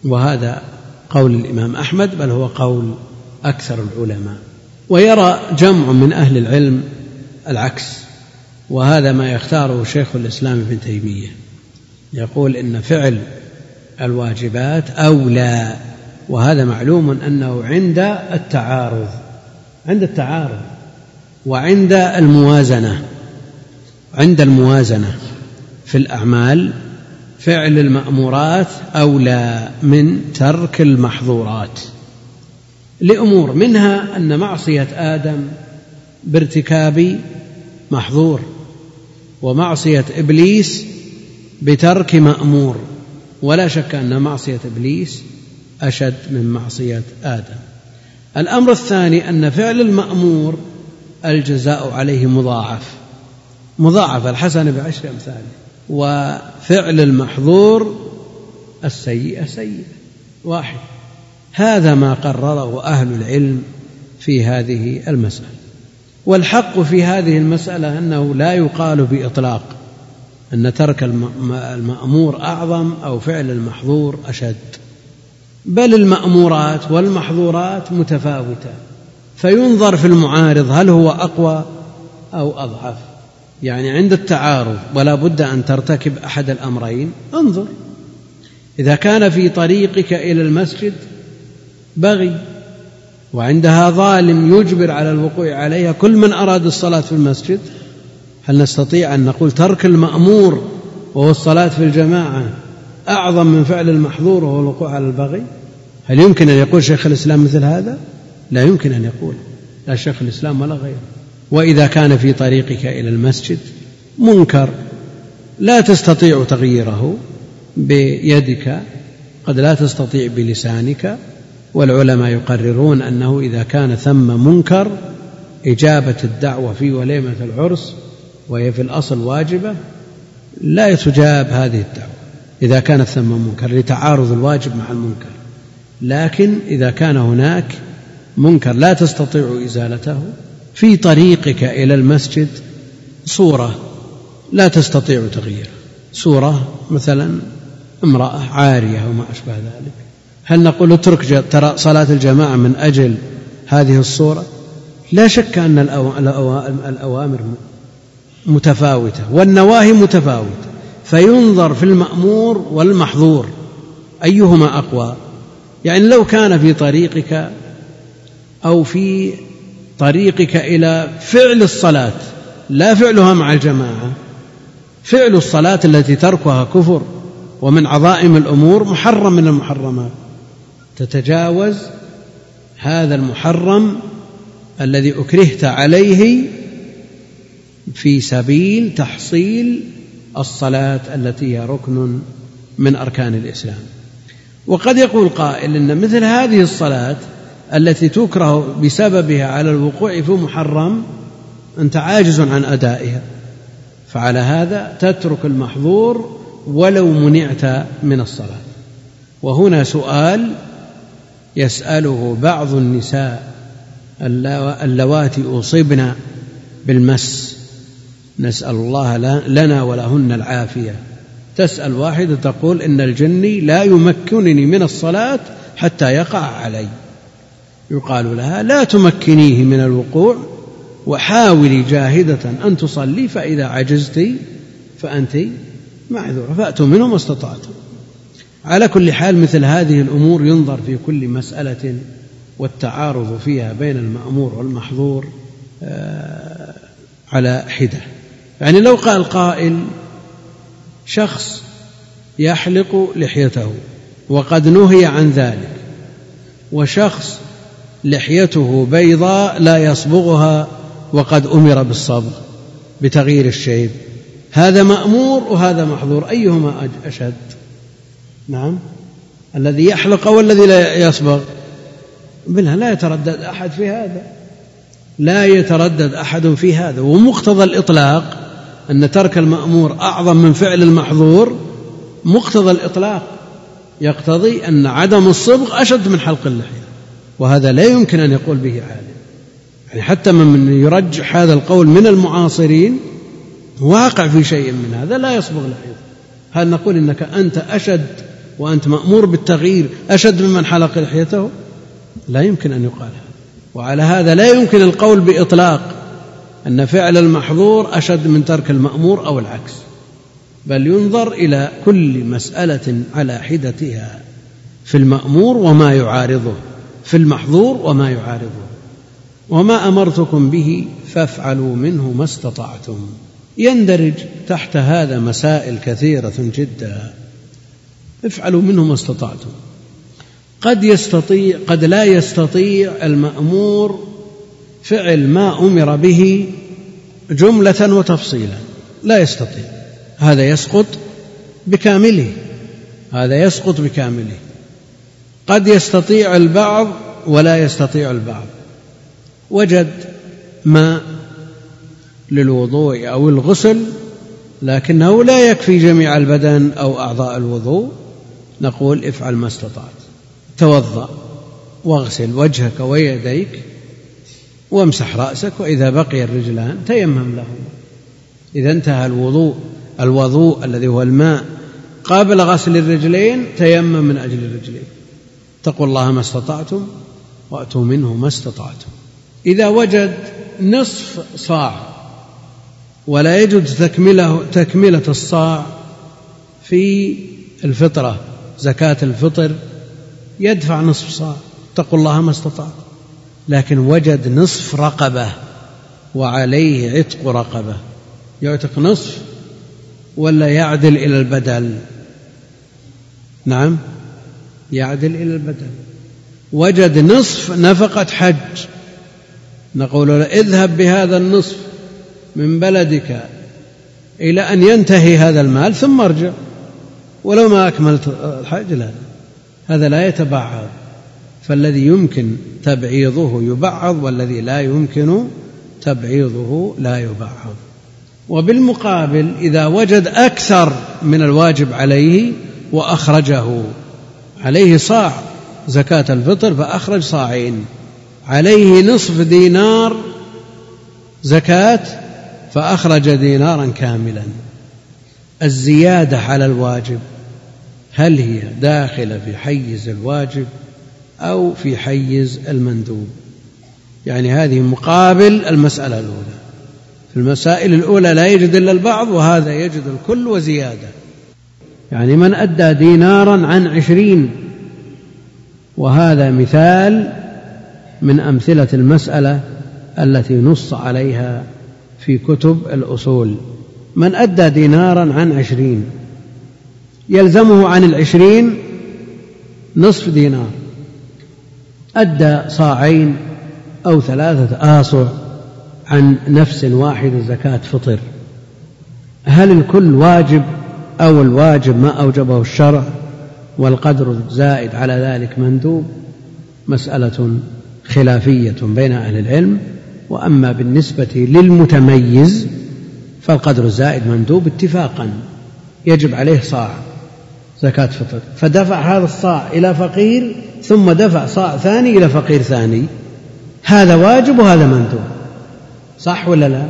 وهذا 0.04 0.62
قول 1.10 1.34
الإمام 1.34 1.76
أحمد 1.76 2.18
بل 2.18 2.30
هو 2.30 2.46
قول 2.46 2.94
أكثر 3.44 3.78
العلماء. 3.96 4.38
ويرى 4.88 5.40
جمع 5.58 5.92
من 5.92 6.12
أهل 6.12 6.36
العلم 6.36 6.82
العكس 7.48 7.84
وهذا 8.70 9.12
ما 9.12 9.32
يختاره 9.32 9.84
شيخ 9.84 10.06
الإسلام 10.14 10.60
ابن 10.60 10.80
تيمية. 10.80 11.28
يقول 12.12 12.56
إن 12.56 12.80
فعل 12.80 13.18
الواجبات 14.00 14.90
أولى 14.90 15.76
وهذا 16.28 16.64
معلوم 16.64 17.10
أنه 17.10 17.64
عند 17.64 17.98
التعارض 18.32 19.08
عند 19.86 20.02
التعارض 20.02 20.60
وعند 21.46 21.92
الموازنة 21.92 23.02
عند 24.14 24.40
الموازنة 24.40 25.14
في 25.86 25.98
الأعمال 25.98 26.72
فعل 27.38 27.78
المأمورات 27.78 28.66
أولى 28.94 29.68
من 29.82 30.32
ترك 30.34 30.80
المحظورات. 30.80 31.80
لأمور 33.04 33.52
منها 33.52 34.16
أن 34.16 34.38
معصية 34.38 34.88
آدم 34.92 35.48
بارتكاب 36.24 37.20
محظور 37.90 38.40
ومعصية 39.42 40.04
إبليس 40.16 40.84
بترك 41.62 42.14
مأمور. 42.14 42.76
ولا 43.42 43.68
شك 43.68 43.94
أن 43.94 44.22
معصية 44.22 44.58
إبليس 44.64 45.22
أشد 45.82 46.14
من 46.30 46.50
معصية 46.50 47.02
آدم. 47.24 47.56
الأمر 48.36 48.72
الثاني 48.72 49.28
أن 49.28 49.50
فعل 49.50 49.80
المأمور 49.80 50.58
الجزاء 51.24 51.90
عليه 51.90 52.26
مضاعف. 52.26 52.94
مضاعف 53.78 54.26
الحسن 54.26 54.72
بعشر 54.72 55.08
امثاله 55.10 55.52
وفعل 55.88 57.00
المحظور 57.00 58.10
السيئه 58.84 59.46
سيئه 59.46 59.84
واحد. 60.44 60.93
هذا 61.56 61.94
ما 61.94 62.14
قرره 62.14 62.84
أهل 62.84 63.12
العلم 63.12 63.62
في 64.20 64.44
هذه 64.44 65.08
المسألة. 65.08 65.48
والحق 66.26 66.80
في 66.80 67.04
هذه 67.04 67.38
المسألة 67.38 67.98
أنه 67.98 68.34
لا 68.34 68.54
يقال 68.54 69.04
بإطلاق 69.04 69.62
أن 70.52 70.74
ترك 70.74 71.02
المأمور 71.02 72.40
أعظم 72.40 72.92
أو 73.04 73.20
فعل 73.20 73.50
المحظور 73.50 74.18
أشد 74.26 74.56
بل 75.64 75.94
المأمورات 75.94 76.90
والمحظورات 76.90 77.92
متفاوتة 77.92 78.72
فينظر 79.36 79.96
في 79.96 80.06
المعارض 80.06 80.70
هل 80.70 80.88
هو 80.90 81.10
أقوى 81.10 81.64
أو 82.34 82.58
أضعف. 82.58 82.96
يعني 83.62 83.90
عند 83.90 84.12
التعارض 84.12 84.78
ولا 84.94 85.14
بد 85.14 85.42
أن 85.42 85.64
ترتكب 85.64 86.18
أحد 86.24 86.50
الأمرين 86.50 87.12
انظر. 87.34 87.66
إذا 88.78 88.94
كان 88.94 89.30
في 89.30 89.48
طريقك 89.48 90.12
إلى 90.12 90.42
المسجد 90.42 90.92
بغي 91.96 92.36
وعندها 93.32 93.90
ظالم 93.90 94.60
يجبر 94.60 94.90
على 94.90 95.10
الوقوع 95.10 95.54
عليها. 95.54 95.92
كل 95.92 96.16
من 96.16 96.32
أراد 96.32 96.66
الصلاة 96.66 97.00
في 97.00 97.12
المسجد 97.12 97.60
هل 98.44 98.58
نستطيع 98.58 99.14
أن 99.14 99.24
نقول 99.24 99.50
ترك 99.50 99.86
المأمور 99.86 100.70
وهو 101.14 101.30
الصلاة 101.30 101.68
في 101.68 101.84
الجماعة 101.84 102.44
أعظم 103.08 103.46
من 103.46 103.64
فعل 103.64 103.88
المحظور 103.88 104.44
وهو 104.44 104.60
الوقوع 104.60 104.94
على 104.94 105.06
البغي؟ 105.06 105.42
هل 106.06 106.20
يمكن 106.20 106.48
أن 106.48 106.56
يقول 106.56 106.84
شيخ 106.84 107.06
الإسلام 107.06 107.44
مثل 107.44 107.64
هذا؟ 107.64 107.98
لا 108.50 108.62
يمكن 108.62 108.92
أن 108.92 109.04
يقول 109.04 109.34
لا 109.88 109.96
شيخ 109.96 110.16
الإسلام 110.22 110.60
ولا 110.60 110.74
غيره. 110.74 111.00
وإذا 111.50 111.86
كان 111.86 112.18
في 112.18 112.32
طريقك 112.32 112.86
إلى 112.86 113.08
المسجد 113.08 113.58
منكر 114.18 114.68
لا 115.58 115.80
تستطيع 115.80 116.44
تغييره 116.44 117.16
بيدك 117.76 118.80
قد 119.46 119.60
لا 119.60 119.74
تستطيع 119.74 120.26
بلسانك. 120.36 121.18
والعلماء 121.74 122.30
يقررون 122.30 123.02
أنه 123.02 123.40
إذا 123.40 123.62
كان 123.62 123.94
ثم 123.96 124.46
منكر 124.46 124.90
إجابة 125.66 126.16
الدعوة 126.24 126.72
في 126.72 126.92
وليمة 126.92 127.34
العرس 127.40 127.94
وهي 128.48 128.72
في 128.72 128.82
الأصل 128.82 129.18
واجبة 129.18 129.74
لا 130.60 130.94
تجاب 130.94 131.46
هذه 131.46 131.80
الدعوة. 131.80 132.14
إذا 132.62 132.80
كانت 132.80 133.08
ثم 133.08 133.32
منكر 133.32 133.72
لتعارض 133.72 134.32
الواجب 134.32 134.76
مع 134.76 134.90
المنكر. 134.90 135.30
لكن 136.02 136.58
إذا 136.68 136.90
كان 136.90 137.16
هناك 137.16 137.64
منكر 138.36 138.72
لا 138.72 138.92
تستطيع 138.92 139.60
إزالته 139.64 140.18
في 140.74 140.96
طريقك 140.96 141.64
إلى 141.64 141.94
المسجد 141.94 142.48
صورة 143.24 143.78
لا 144.52 144.68
تستطيع 144.68 145.22
تغييرها. 145.32 145.70
صورة 146.12 146.68
مثلا 146.90 147.38
امرأة 148.04 148.40
عارية 148.50 149.08
وما 149.08 149.24
أشبه 149.32 149.52
ذلك. 149.52 150.03
هل 150.44 150.62
نقول 150.62 150.92
اترك 150.92 151.44
ترى 151.50 151.72
صلاة 151.76 152.06
الجماعة 152.10 152.56
من 152.56 152.76
أجل 152.76 153.14
هذه 153.66 153.98
الصورة؟ 153.98 154.44
لا 155.12 155.28
شك 155.28 155.58
أن 155.58 155.78
الأوامر 156.88 157.38
متفاوتة 158.46 159.22
والنواهي 159.32 159.92
متفاوتة 159.92 160.68
فينظر 161.04 161.74
في 161.74 161.82
المأمور 161.82 162.58
والمحظور 162.70 163.46
أيهما 164.24 164.78
أقوى؟ 164.78 165.16
يعني 165.84 166.08
لو 166.08 166.24
كان 166.24 166.58
في 166.58 166.74
طريقك 166.74 167.50
أو 168.64 168.82
في 168.82 169.32
طريقك 169.98 170.56
إلى 170.56 171.08
فعل 171.20 171.62
الصلاة 171.62 172.12
لا 172.70 172.94
فعلها 172.94 173.34
مع 173.34 173.52
الجماعة 173.52 174.12
فعل 175.02 175.34
الصلاة 175.34 175.80
التي 175.84 176.16
تركها 176.16 176.64
كفر 176.64 177.02
ومن 177.62 177.86
عظائم 177.86 178.36
الأمور 178.36 178.84
محرم 178.84 179.32
من 179.32 179.46
المحرمات. 179.46 180.10
تتجاوز 180.96 181.76
هذا 182.76 183.14
المحرم 183.14 183.96
الذي 184.80 185.12
أكرهت 185.12 185.64
عليه 185.64 186.42
في 187.94 188.20
سبيل 188.20 188.94
تحصيل 188.94 189.84
الصلاة 190.38 191.00
التي 191.14 191.56
هي 191.56 191.66
ركن 191.66 192.18
من 192.78 192.96
أركان 192.96 193.34
الإسلام. 193.34 193.78
وقد 194.66 194.96
يقول 194.96 195.28
قائل 195.28 195.76
إن 195.76 196.00
مثل 196.00 196.24
هذه 196.24 196.60
الصلاة 196.60 197.16
التي 197.74 198.08
تكره 198.08 198.80
بسببها 198.82 199.46
على 199.46 199.70
الوقوع 199.70 200.20
في 200.20 200.32
محرم 200.32 201.02
أنت 201.78 201.96
عاجز 201.96 202.40
عن 202.40 202.64
أدائها 202.64 203.22
فعلى 204.08 204.38
هذا 204.38 204.96
تترك 205.00 205.38
المحظور 205.44 206.40
ولو 206.66 207.12
منعت 207.12 207.86
من 208.02 208.20
الصلاة. 208.20 208.60
وهنا 209.42 209.84
سؤال 209.84 210.54
يسأله 211.56 212.36
بعض 212.42 212.74
النساء 212.74 213.54
اللواتي 214.82 215.42
أصبن 215.46 216.12
بالمس. 216.86 217.56
نسأل 218.38 218.74
الله 218.74 219.16
لنا 219.46 219.82
ولهن 219.82 220.32
العافية. 220.32 220.94
تسأل 221.56 221.92
واحدة 221.92 222.34
تقول 222.34 222.82
إن 222.82 223.00
الجني 223.00 223.60
لا 223.60 223.82
يمكنني 223.82 224.66
من 224.66 224.82
الصلاة 224.82 225.40
حتى 225.76 226.04
يقع 226.04 226.38
علي. 226.38 226.88
يقال 227.90 228.36
لها 228.36 228.62
لا 228.62 228.84
تمكنيه 228.84 229.64
من 229.64 229.80
الوقوع 229.80 230.36
وحاولي 231.06 231.82
جاهدة 231.82 232.38
أن 232.64 232.76
تصلي 232.76 233.28
فإذا 233.28 233.64
عجزت 233.64 234.28
فأنت 234.98 235.38
معذورة 236.10 236.54
فأتوا 236.58 236.86
منه 236.86 237.06
ما 237.06 237.16
استطعتم. 237.16 237.70
على 238.64 238.88
كل 238.88 239.12
حال 239.12 239.38
مثل 239.38 239.64
هذه 239.64 240.00
الأمور 240.00 240.44
ينظر 240.46 240.78
في 240.86 240.98
كل 241.06 241.28
مسألة 241.28 241.94
والتعارض 242.58 243.38
فيها 243.44 243.72
بين 243.72 243.96
المأمور 243.96 244.54
والمحظور 244.54 245.26
آه، 245.82 246.74
على 247.32 247.64
حدة. 247.68 248.00
يعني 248.60 248.80
لو 248.80 248.94
قال 248.94 249.24
قائل 249.24 249.84
شخص 251.06 251.62
يحلق 252.38 253.12
لحيته 253.16 253.72
وقد 254.28 254.68
نهي 254.68 255.04
عن 255.04 255.30
ذلك 255.30 255.68
وشخص 256.72 257.38
لحيته 258.04 258.86
بيضاء 258.90 259.62
لا 259.62 259.78
يصبغها 259.84 260.68
وقد 261.12 261.46
أمر 261.46 261.82
بالصبغ 261.82 262.32
بتغيير 263.00 263.46
الشيب 263.46 263.90
هذا 264.52 264.82
مأمور 264.82 265.42
وهذا 265.42 265.84
محظور 265.84 266.30
أيهما 266.30 266.88
أشد؟ 267.06 267.53
نعم. 268.48 268.78
الذي 269.56 269.84
يحلق 269.84 270.28
والذي 270.28 270.66
لا 270.66 270.96
يصبغ. 270.96 271.40
منها 272.46 272.76
لا 272.76 272.92
يتردد 272.92 273.40
أحد 273.40 273.70
في 273.70 273.88
هذا. 273.88 274.22
لا 275.18 275.46
يتردد 275.46 276.14
أحد 276.14 276.54
في 276.54 276.76
هذا. 276.76 277.00
ومقتضى 277.00 277.64
الإطلاق 277.64 278.36
أن 278.90 279.10
ترك 279.10 279.38
المأمور 279.38 280.00
أعظم 280.00 280.36
من 280.36 280.52
فعل 280.52 280.82
المحظور 280.82 281.56
مقتضى 282.24 282.70
الإطلاق 282.70 283.22
يقتضي 284.00 284.68
أن 284.68 284.86
عدم 284.86 285.28
الصبغ 285.28 285.82
أشد 285.82 286.08
من 286.08 286.20
حلق 286.20 286.46
اللحية. 286.46 286.84
وهذا 287.38 287.72
لا 287.72 287.84
يمكن 287.84 288.20
أن 288.20 288.32
يقول 288.32 288.56
به 288.56 288.72
عالم. 288.72 289.14
يعني 289.88 290.02
حتى 290.02 290.32
من 290.32 290.82
يرجح 290.82 291.36
هذا 291.36 291.52
القول 291.52 291.86
من 291.86 292.06
المعاصرين 292.06 292.98
واقع 293.80 294.28
في 294.28 294.44
شيء 294.44 294.72
من 294.72 294.94
هذا 295.00 295.18
لا 295.18 295.34
يصبغ 295.34 295.60
لحيته. 295.60 296.04
هل 296.52 296.70
نقول 296.70 296.96
إنك 296.96 297.22
أنت 297.22 297.58
أشد 297.58 298.06
وأنت 298.58 298.88
مأمور 298.88 299.26
بالتغيير. 299.26 299.88
أشد 300.10 300.42
ممن 300.42 300.66
حلق 300.66 300.98
لحيته؟ 300.98 301.50
لا 302.28 302.42
يمكن 302.42 302.72
أن 302.72 302.84
يقال 302.84 303.08
هذا. 303.08 303.24
وعلى 303.74 304.02
هذا 304.02 304.34
لا 304.34 304.48
يمكن 304.48 304.82
القول 304.82 305.20
بإطلاق 305.20 305.94
أن 306.66 306.86
فعل 306.86 307.16
المحظور 307.16 307.98
أشد 307.98 308.26
من 308.26 308.44
ترك 308.44 308.70
المأمور 308.70 309.26
أو 309.26 309.38
العكس. 309.38 309.72
بل 310.66 310.86
ينظر 310.86 311.32
إلى 311.32 311.68
كل 311.84 312.24
مسألة 312.24 313.02
على 313.14 313.38
حدتها 313.38 314.20
في 314.84 314.96
المأمور 314.96 315.56
وما 315.56 315.94
يعارضه 315.94 316.54
في 317.04 317.16
المحظور 317.16 317.76
وما 317.82 318.10
يعارضه. 318.10 318.64
وما 319.48 319.88
أمرتكم 319.88 320.50
به 320.50 320.86
فافعلوا 321.14 321.76
منه 321.76 322.12
ما 322.12 322.24
استطعتم. 322.24 323.06
يندرج 323.58 324.12
تحت 324.48 324.76
هذا 324.76 325.18
مسائل 325.18 325.78
كثيرة 325.78 326.32
جدا. 326.38 327.14
افعلوا 328.24 328.62
منه 328.62 328.84
ما 328.84 328.94
استطعتم. 328.94 329.50
قد 330.60 330.84
يستطيع 330.84 331.58
قد 331.66 331.84
لا 331.84 332.04
يستطيع 332.04 332.92
المأمور 333.02 334.08
فعل 334.82 335.28
ما 335.28 335.58
أمر 335.58 335.96
به 335.96 336.48
جملة 337.30 337.94
وتفصيلا. 337.94 338.58
لا 339.02 339.18
يستطيع. 339.18 339.64
هذا 340.16 340.48
يسقط 340.48 340.86
بكامله. 341.66 342.32
هذا 343.12 343.42
يسقط 343.42 343.80
بكامله. 343.80 344.36
قد 345.46 345.68
يستطيع 345.68 346.36
البعض 346.36 346.88
ولا 347.26 347.58
يستطيع 347.64 348.10
البعض. 348.10 348.46
وجد 349.50 349.90
ماء 350.64 351.00
للوضوء 352.30 353.08
أو 353.08 353.28
الغسل 353.28 353.84
لكنه 354.62 355.24
لا 355.24 355.50
يكفي 355.50 355.78
جميع 355.78 356.16
البدن 356.16 356.70
أو 356.78 357.00
أعضاء 357.00 357.36
الوضوء. 357.36 357.92
نقول 358.60 359.04
افعل 359.04 359.34
ما 359.34 359.46
استطعت. 359.46 359.84
توضأ 360.58 361.08
واغسل 361.84 362.34
وجهك 362.34 362.80
ويديك 362.80 363.62
وامسح 364.70 365.16
رأسك 365.16 365.52
وإذا 365.58 365.90
بقي 365.90 366.24
الرجلان 366.24 366.78
تيمم 366.86 367.36
لهما. 367.36 367.68
إذا 368.56 368.70
انتهى 368.70 369.06
الوضوء 369.06 369.54
الوضوء 370.00 370.64
الذي 370.64 370.86
هو 370.86 371.02
الماء 371.02 371.44
قبل 372.04 372.40
غسل 372.40 372.76
الرجلين 372.76 373.46
تيمم 373.58 374.04
من 374.04 374.16
أجل 374.16 374.44
الرجلين. 374.44 374.84
اتقوا 375.62 375.86
الله 375.86 376.12
ما 376.12 376.20
استطعتم 376.20 376.86
وأتوا 377.50 377.84
منه 377.84 378.14
ما 378.14 378.28
استطعتم. 378.28 378.88
إذا 379.46 379.68
وجد 379.68 380.14
نصف 380.60 381.24
صاع 381.36 381.94
ولا 383.06 383.42
يجد 383.42 383.64
تكمله 383.64 384.44
تكملة 384.52 385.02
الصاع 385.08 385.66
في 386.64 387.16
الفطرة 387.64 388.20
زكاة 388.58 388.96
الفطر 389.02 389.52
يدفع 390.40 390.80
نصف 390.80 391.10
صاع. 391.10 391.36
اتقوا 391.74 391.98
الله 391.98 392.20
ما 392.20 392.30
استطعت. 392.30 392.72
لكن 393.48 393.78
وجد 393.78 394.28
نصف 394.28 394.74
رقبة 394.74 395.28
وعليه 396.14 396.98
عتق 396.98 397.28
رقبة. 397.28 397.76
يعتق 398.42 398.78
نصف 398.78 399.18
ولا 400.16 400.48
يعدل 400.48 400.96
إلى 400.96 401.18
البدل. 401.18 401.78
نعم 403.44 403.78
يعدل 404.72 405.14
إلى 405.14 405.22
البدن 405.22 405.70
وجد 406.52 406.98
نصف 406.98 407.50
نفقة 407.50 408.04
حج. 408.04 408.66
نقول 409.74 410.08
له 410.08 410.24
اذهب 410.24 410.76
بهذا 410.76 411.16
النصف 411.16 411.56
من 412.36 412.60
بلدك 412.60 413.20
إلى 414.20 414.40
أن 414.40 414.62
ينتهي 414.62 415.18
هذا 415.18 415.40
المال 415.40 415.74
ثم 415.74 416.00
ارجع. 416.00 416.30
ولو 417.24 417.48
ما 417.48 417.68
أكملت 417.68 418.08
الحج 418.40 418.72
لا. 418.72 418.90
هذا 419.66 419.88
لا 419.88 420.06
يتبعض. 420.06 420.66
فالذي 421.42 421.86
يمكن 421.86 422.36
تبعيضه 422.64 423.42
يبعض 423.42 424.02
والذي 424.02 424.40
لا 424.40 424.60
يمكن 424.60 425.24
تبعيضه 425.82 426.74
لا 426.78 426.98
يبعض. 426.98 427.54
وبالمقابل 428.28 429.34
إذا 429.40 429.66
وجد 429.66 430.06
أكثر 430.06 430.72
من 431.02 431.22
الواجب 431.22 431.72
عليه 431.72 432.32
وأخرجه 432.72 433.44
عليه 434.40 434.76
صاع 434.76 435.12
زكاة 435.68 436.04
الفطر 436.10 436.54
فأخرج 436.54 437.02
صاعين. 437.02 437.64
عليه 438.28 438.82
نصف 438.94 439.20
دينار 439.20 439.96
زكاة 441.22 441.80
فأخرج 442.54 443.14
دينارا 443.14 443.66
كاملا. 443.66 444.22
الزيادة 445.42 446.18
على 446.18 446.46
الواجب. 446.46 446.98
هل 447.94 448.18
هي 448.18 448.40
داخلة 448.60 449.18
في 449.18 449.36
حيز 449.36 449.88
الواجب 449.88 450.46
أو 451.20 451.54
في 451.54 451.76
حيز 451.76 452.40
المندوب؟ 452.48 453.08
يعني 454.06 454.32
هذه 454.32 454.60
مقابل 454.60 455.44
المسألة 455.44 456.00
الأولى. 456.00 456.34
في 457.14 457.20
المسائل 457.20 457.74
الأولى 457.74 458.14
لا 458.14 458.26
يجد 458.26 458.54
إلا 458.54 458.72
البعض 458.72 459.08
وهذا 459.08 459.52
يجد 459.52 459.82
الكل 459.86 460.28
وزيادة. 460.28 460.88
يعني 461.92 462.16
من 462.16 462.34
أدى 462.34 462.72
دينارا 462.72 463.46
عن 463.46 463.66
عشرين. 463.66 464.30
وهذا 465.76 466.30
مثال 466.30 467.12
من 468.02 468.20
أمثلة 468.20 468.68
المسألة 468.72 469.40
التي 469.98 470.34
نص 470.34 470.74
عليها 470.74 471.44
في 471.98 472.18
كتب 472.18 472.62
الأصول. 472.72 473.34
من 473.96 474.14
أدى 474.14 474.48
دينارا 474.48 475.12
عن 475.12 475.32
عشرين. 475.32 475.84
يلزمه 477.08 477.68
عن 477.68 477.84
العشرين 477.84 478.54
نصف 479.76 480.08
دينار. 480.08 480.48
أدى 481.96 482.50
صاعين 482.50 483.16
أو 483.86 484.00
ثلاثة 484.00 484.80
آصع 484.80 485.04
عن 485.86 486.16
نفس 486.28 486.64
واحدة 486.64 487.20
زكاة 487.28 487.56
فطر. 487.56 487.98
هل 489.24 489.50
الكل 489.50 489.94
واجب 489.94 490.42
أو 491.00 491.22
الواجب 491.22 491.78
ما 491.78 491.88
أوجبه 491.88 492.40
الشرع 492.40 492.84
والقدر 493.58 494.10
الزائد 494.10 494.74
على 494.74 494.92
ذلك 494.92 495.38
مندوب؟ 495.38 495.84
مسألة 496.68 497.38
خلافية 497.84 498.56
بين 498.62 498.92
أهل 498.92 499.18
العلم 499.18 499.58
وأما 500.10 500.52
بالنسبة 500.52 501.08
للمتميز 501.14 502.46
فالقدر 503.22 503.64
الزائد 503.64 504.06
مندوب 504.06 504.46
اتفاقا. 504.46 505.10
يجب 505.86 506.14
عليه 506.14 506.40
صاع. 506.40 506.74
زكاة 507.62 507.86
فطر. 507.86 508.18
فدفع 508.36 508.96
هذا 508.96 509.04
الصاع 509.04 509.46
إلى 509.52 509.74
فقير 509.74 510.36
ثم 510.62 510.92
دفع 510.92 511.26
صاع 511.26 511.56
ثاني 511.56 511.98
إلى 511.98 512.08
فقير 512.08 512.42
ثاني. 512.42 512.84
هذا 513.64 513.94
واجب 513.94 514.38
وهذا 514.38 514.66
مندوب. 514.66 515.00
صح 515.98 516.28
ولا 516.28 516.48
لا؟ 516.48 516.66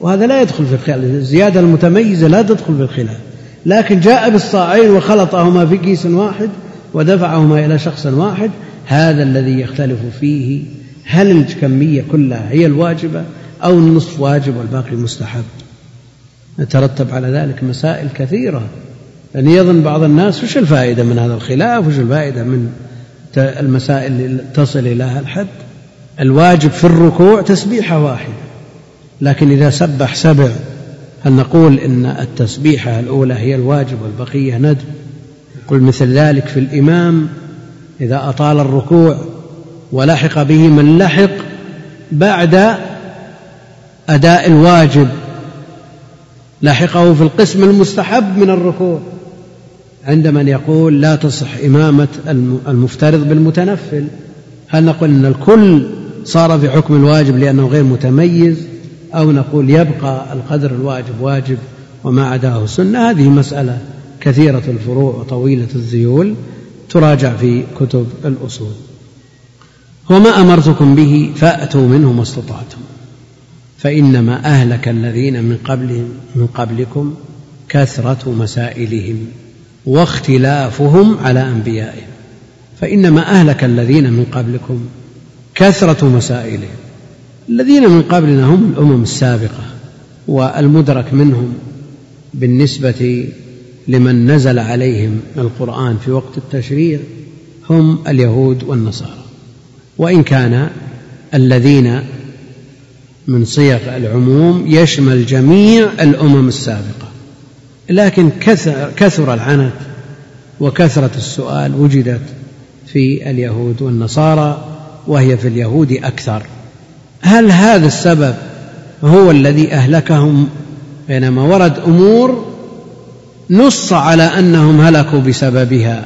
وهذا 0.00 0.26
لا 0.26 0.42
يدخل 0.42 0.66
في 0.66 0.74
الخلاف 0.74 1.04
الزيادة 1.04 1.60
المتميزة 1.60 2.28
لا 2.28 2.42
تدخل 2.42 2.76
في 2.76 2.82
الخلاف 2.82 3.18
لكن 3.66 4.00
جاء 4.00 4.30
بالصاعين 4.30 4.90
وخلطهما 4.90 5.66
في 5.66 5.76
كيس 5.76 6.06
واحد 6.06 6.50
ودفعهما 6.94 7.66
إلى 7.66 7.78
شخص 7.78 8.06
واحد 8.06 8.50
هذا 8.86 9.22
الذي 9.22 9.60
يختلف 9.60 9.98
فيه 10.20 10.62
هل 11.04 11.30
الكمية 11.30 12.04
كلها 12.12 12.50
هي 12.50 12.66
الواجبة 12.66 13.24
أو 13.64 13.78
النصف 13.78 14.20
واجب 14.20 14.56
والباقي 14.56 14.96
مستحب. 14.96 15.44
يترتب 16.58 17.14
على 17.14 17.28
ذلك 17.28 17.64
مسائل 17.64 18.08
كثيرة. 18.14 18.62
يعني 19.34 19.54
يظن 19.54 19.82
بعض 19.82 20.02
الناس 20.02 20.44
وش 20.44 20.58
الفائدة 20.58 21.02
من 21.04 21.18
هذا 21.18 21.34
الخلاف؟ 21.34 21.86
وش 21.86 21.98
الفائدة 21.98 22.42
من 22.42 22.70
المسائل 23.36 24.12
اللي 24.12 24.44
تصل 24.54 24.78
إلى 24.78 25.18
الحد؟ 25.18 25.46
الواجب 26.20 26.70
في 26.70 26.84
الركوع 26.84 27.42
تسبيحة 27.42 28.04
واحدة. 28.04 28.32
لكن 29.20 29.50
إذا 29.50 29.70
سبح 29.70 30.14
سبع 30.14 30.48
هل 31.24 31.32
نقول 31.32 31.78
إن 31.78 32.06
التسبيحة 32.06 33.00
الأولى 33.00 33.34
هي 33.34 33.54
الواجب 33.54 34.02
والبقية 34.02 34.58
ندب؟ 34.58 34.78
يقول 35.64 35.82
مثل 35.82 36.06
ذلك 36.06 36.46
في 36.46 36.60
الإمام 36.60 37.28
إذا 38.00 38.28
أطال 38.28 38.60
الركوع 38.60 39.18
ولحق 39.92 40.42
به 40.42 40.68
من 40.68 40.98
لحق 40.98 41.30
بعد 42.12 42.76
أداء 44.08 44.46
الواجب 44.46 45.08
لحقه 46.62 47.14
في 47.14 47.22
القسم 47.22 47.64
المستحب 47.64 48.38
من 48.38 48.50
الركوع. 48.50 49.00
عند 50.08 50.26
من 50.26 50.48
يقول 50.48 51.00
لا 51.00 51.16
تصح 51.16 51.56
إمامة 51.64 52.08
المفترض 52.68 53.28
بالمتنفل. 53.28 54.04
هل 54.68 54.84
نقول 54.84 55.10
أن 55.10 55.26
الكل 55.26 55.86
صار 56.24 56.58
في 56.58 56.70
حكم 56.70 56.96
الواجب 56.96 57.36
لأنه 57.36 57.66
غير 57.66 57.84
متميز؟ 57.84 58.56
أو 59.14 59.32
نقول 59.32 59.70
يبقى 59.70 60.32
القدر 60.32 60.70
الواجب 60.70 61.20
واجب 61.20 61.58
وما 62.04 62.26
عداه 62.26 62.66
سنة؟ 62.66 63.10
هذه 63.10 63.28
مسألة 63.28 63.78
كثيرة 64.20 64.62
الفروع 64.68 65.14
وطويلة 65.14 65.68
الذيول 65.74 66.34
تراجع 66.90 67.36
في 67.36 67.64
كتب 67.80 68.06
الأصول. 68.24 68.72
وما 70.10 70.40
أمرتكم 70.40 70.94
به 70.94 71.32
فأتوا 71.36 71.88
منه 71.88 72.12
ما 72.12 72.22
استطعتم. 72.22 72.80
فإنما 73.78 74.44
أهلك 74.44 74.88
الذين 74.88 75.44
من 75.44 75.58
قبلهم 75.64 76.08
من 76.34 76.46
قبلكم 76.46 77.14
كثرة 77.68 78.30
مسائلهم. 78.30 79.26
واختلافهم 79.86 81.18
على 81.18 81.48
أنبيائهم. 81.48 82.08
فإنما 82.80 83.30
أهلك 83.30 83.64
الذين 83.64 84.12
من 84.12 84.26
قبلكم 84.32 84.80
كثرة 85.54 86.08
مسائلهم. 86.08 86.78
الذين 87.48 87.90
من 87.90 88.02
قبلنا 88.02 88.44
هم 88.46 88.72
الأمم 88.72 89.02
السابقة 89.02 89.64
والمدرك 90.28 91.14
منهم 91.14 91.54
بالنسبة 92.34 93.28
لمن 93.88 94.30
نزل 94.30 94.58
عليهم 94.58 95.20
القرآن 95.38 95.96
في 96.04 96.10
وقت 96.10 96.38
التشريع 96.38 97.00
هم 97.70 97.98
اليهود 98.08 98.62
والنصارى. 98.62 99.24
وإن 99.98 100.22
كان 100.22 100.70
الذين 101.34 102.00
من 103.26 103.44
صيغ 103.44 103.96
العموم 103.96 104.64
يشمل 104.66 105.26
جميع 105.26 105.88
الأمم 106.00 106.48
السابقة. 106.48 107.08
لكن 107.90 108.30
كثر, 108.40 108.90
كثر 108.96 109.34
العنت 109.34 109.72
وكثرة 110.60 111.10
السؤال 111.16 111.74
وجدت 111.74 112.20
في 112.86 113.30
اليهود 113.30 113.82
والنصارى 113.82 114.64
وهي 115.06 115.36
في 115.36 115.48
اليهود 115.48 115.92
أكثر. 115.92 116.42
هل 117.20 117.50
هذا 117.50 117.86
السبب 117.86 118.34
هو 119.04 119.30
الذي 119.30 119.72
أهلكهم؟ 119.72 120.48
بينما 121.08 121.42
ورد 121.42 121.78
أمور 121.78 122.44
نص 123.50 123.92
على 123.92 124.22
أنهم 124.22 124.80
هلكوا 124.80 125.20
بسببها 125.20 126.04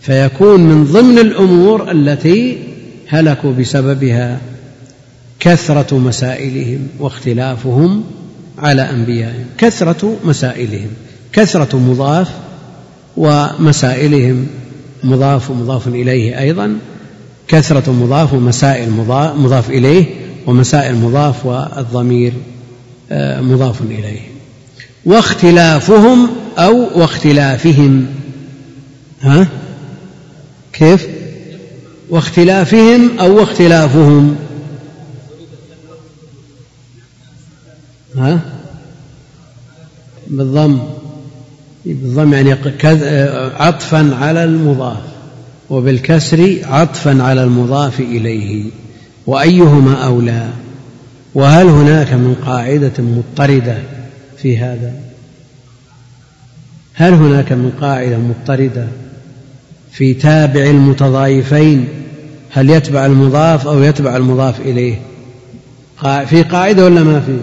فيكون 0.00 0.60
من 0.60 0.84
ضمن 0.84 1.18
الأمور 1.18 1.90
التي 1.90 2.58
هلكوا 3.08 3.52
بسببها 3.52 4.40
كثرة 5.40 5.98
مسائلهم 5.98 6.88
واختلافهم 6.98 8.04
على 8.58 8.90
أنبيائهم 8.90 9.44
كثرة 9.58 10.16
مسائلهم 10.24 10.90
كثرة 11.32 11.76
مضاف 11.78 12.28
ومسائلهم 13.16 14.46
مضاف 15.04 15.50
ومضاف 15.50 15.88
إليه 15.88 16.40
أيضا 16.40 16.78
كثرة 17.48 17.92
مضاف 17.92 18.32
ومسائل 18.32 18.90
مضاف 19.36 19.70
إليه 19.70 20.04
ومسائل 20.46 20.94
مضاف 20.96 21.46
والضمير 21.46 22.32
آه، 23.10 23.40
مضاف 23.40 23.82
إليه. 23.82 24.20
واختلافهم 25.04 26.28
أو 26.58 27.00
واختلافهم. 27.00 28.06
ها؟ 29.22 29.48
كيف؟ 30.72 31.06
واختلافهم 32.10 33.18
أو 33.18 33.38
واختلافهم. 33.38 34.36
ها؟ 38.18 38.40
بالضم. 40.26 40.78
بالضم 41.84 42.34
يعني 42.34 42.52
عطفا 43.60 44.16
على 44.20 44.44
المضاف. 44.44 45.02
وبالكسر 45.70 46.58
عطفا 46.64 47.22
على 47.22 47.44
المضاف 47.44 48.00
إليه. 48.00 48.64
وأيهما 49.26 49.94
أولى؟ 49.94 50.48
وهل 51.34 51.66
هناك 51.66 52.12
من 52.12 52.34
قاعدة 52.46 52.92
مضطردة 52.98 53.78
في 54.36 54.58
هذا؟ 54.58 54.92
هل 56.94 57.12
هناك 57.12 57.52
من 57.52 57.72
قاعدة 57.80 58.18
مضطردة 58.18 58.86
في 59.92 60.14
تابع 60.14 60.60
المتضايفين؟ 60.60 61.88
هل 62.50 62.70
يتبع 62.70 63.06
المضاف 63.06 63.66
أو 63.66 63.82
يتبع 63.82 64.16
المضاف 64.16 64.60
إليه؟ 64.60 64.94
في 66.02 66.42
قاعدة 66.42 66.84
ولا 66.84 67.02
ما 67.02 67.20
في؟ 67.20 67.38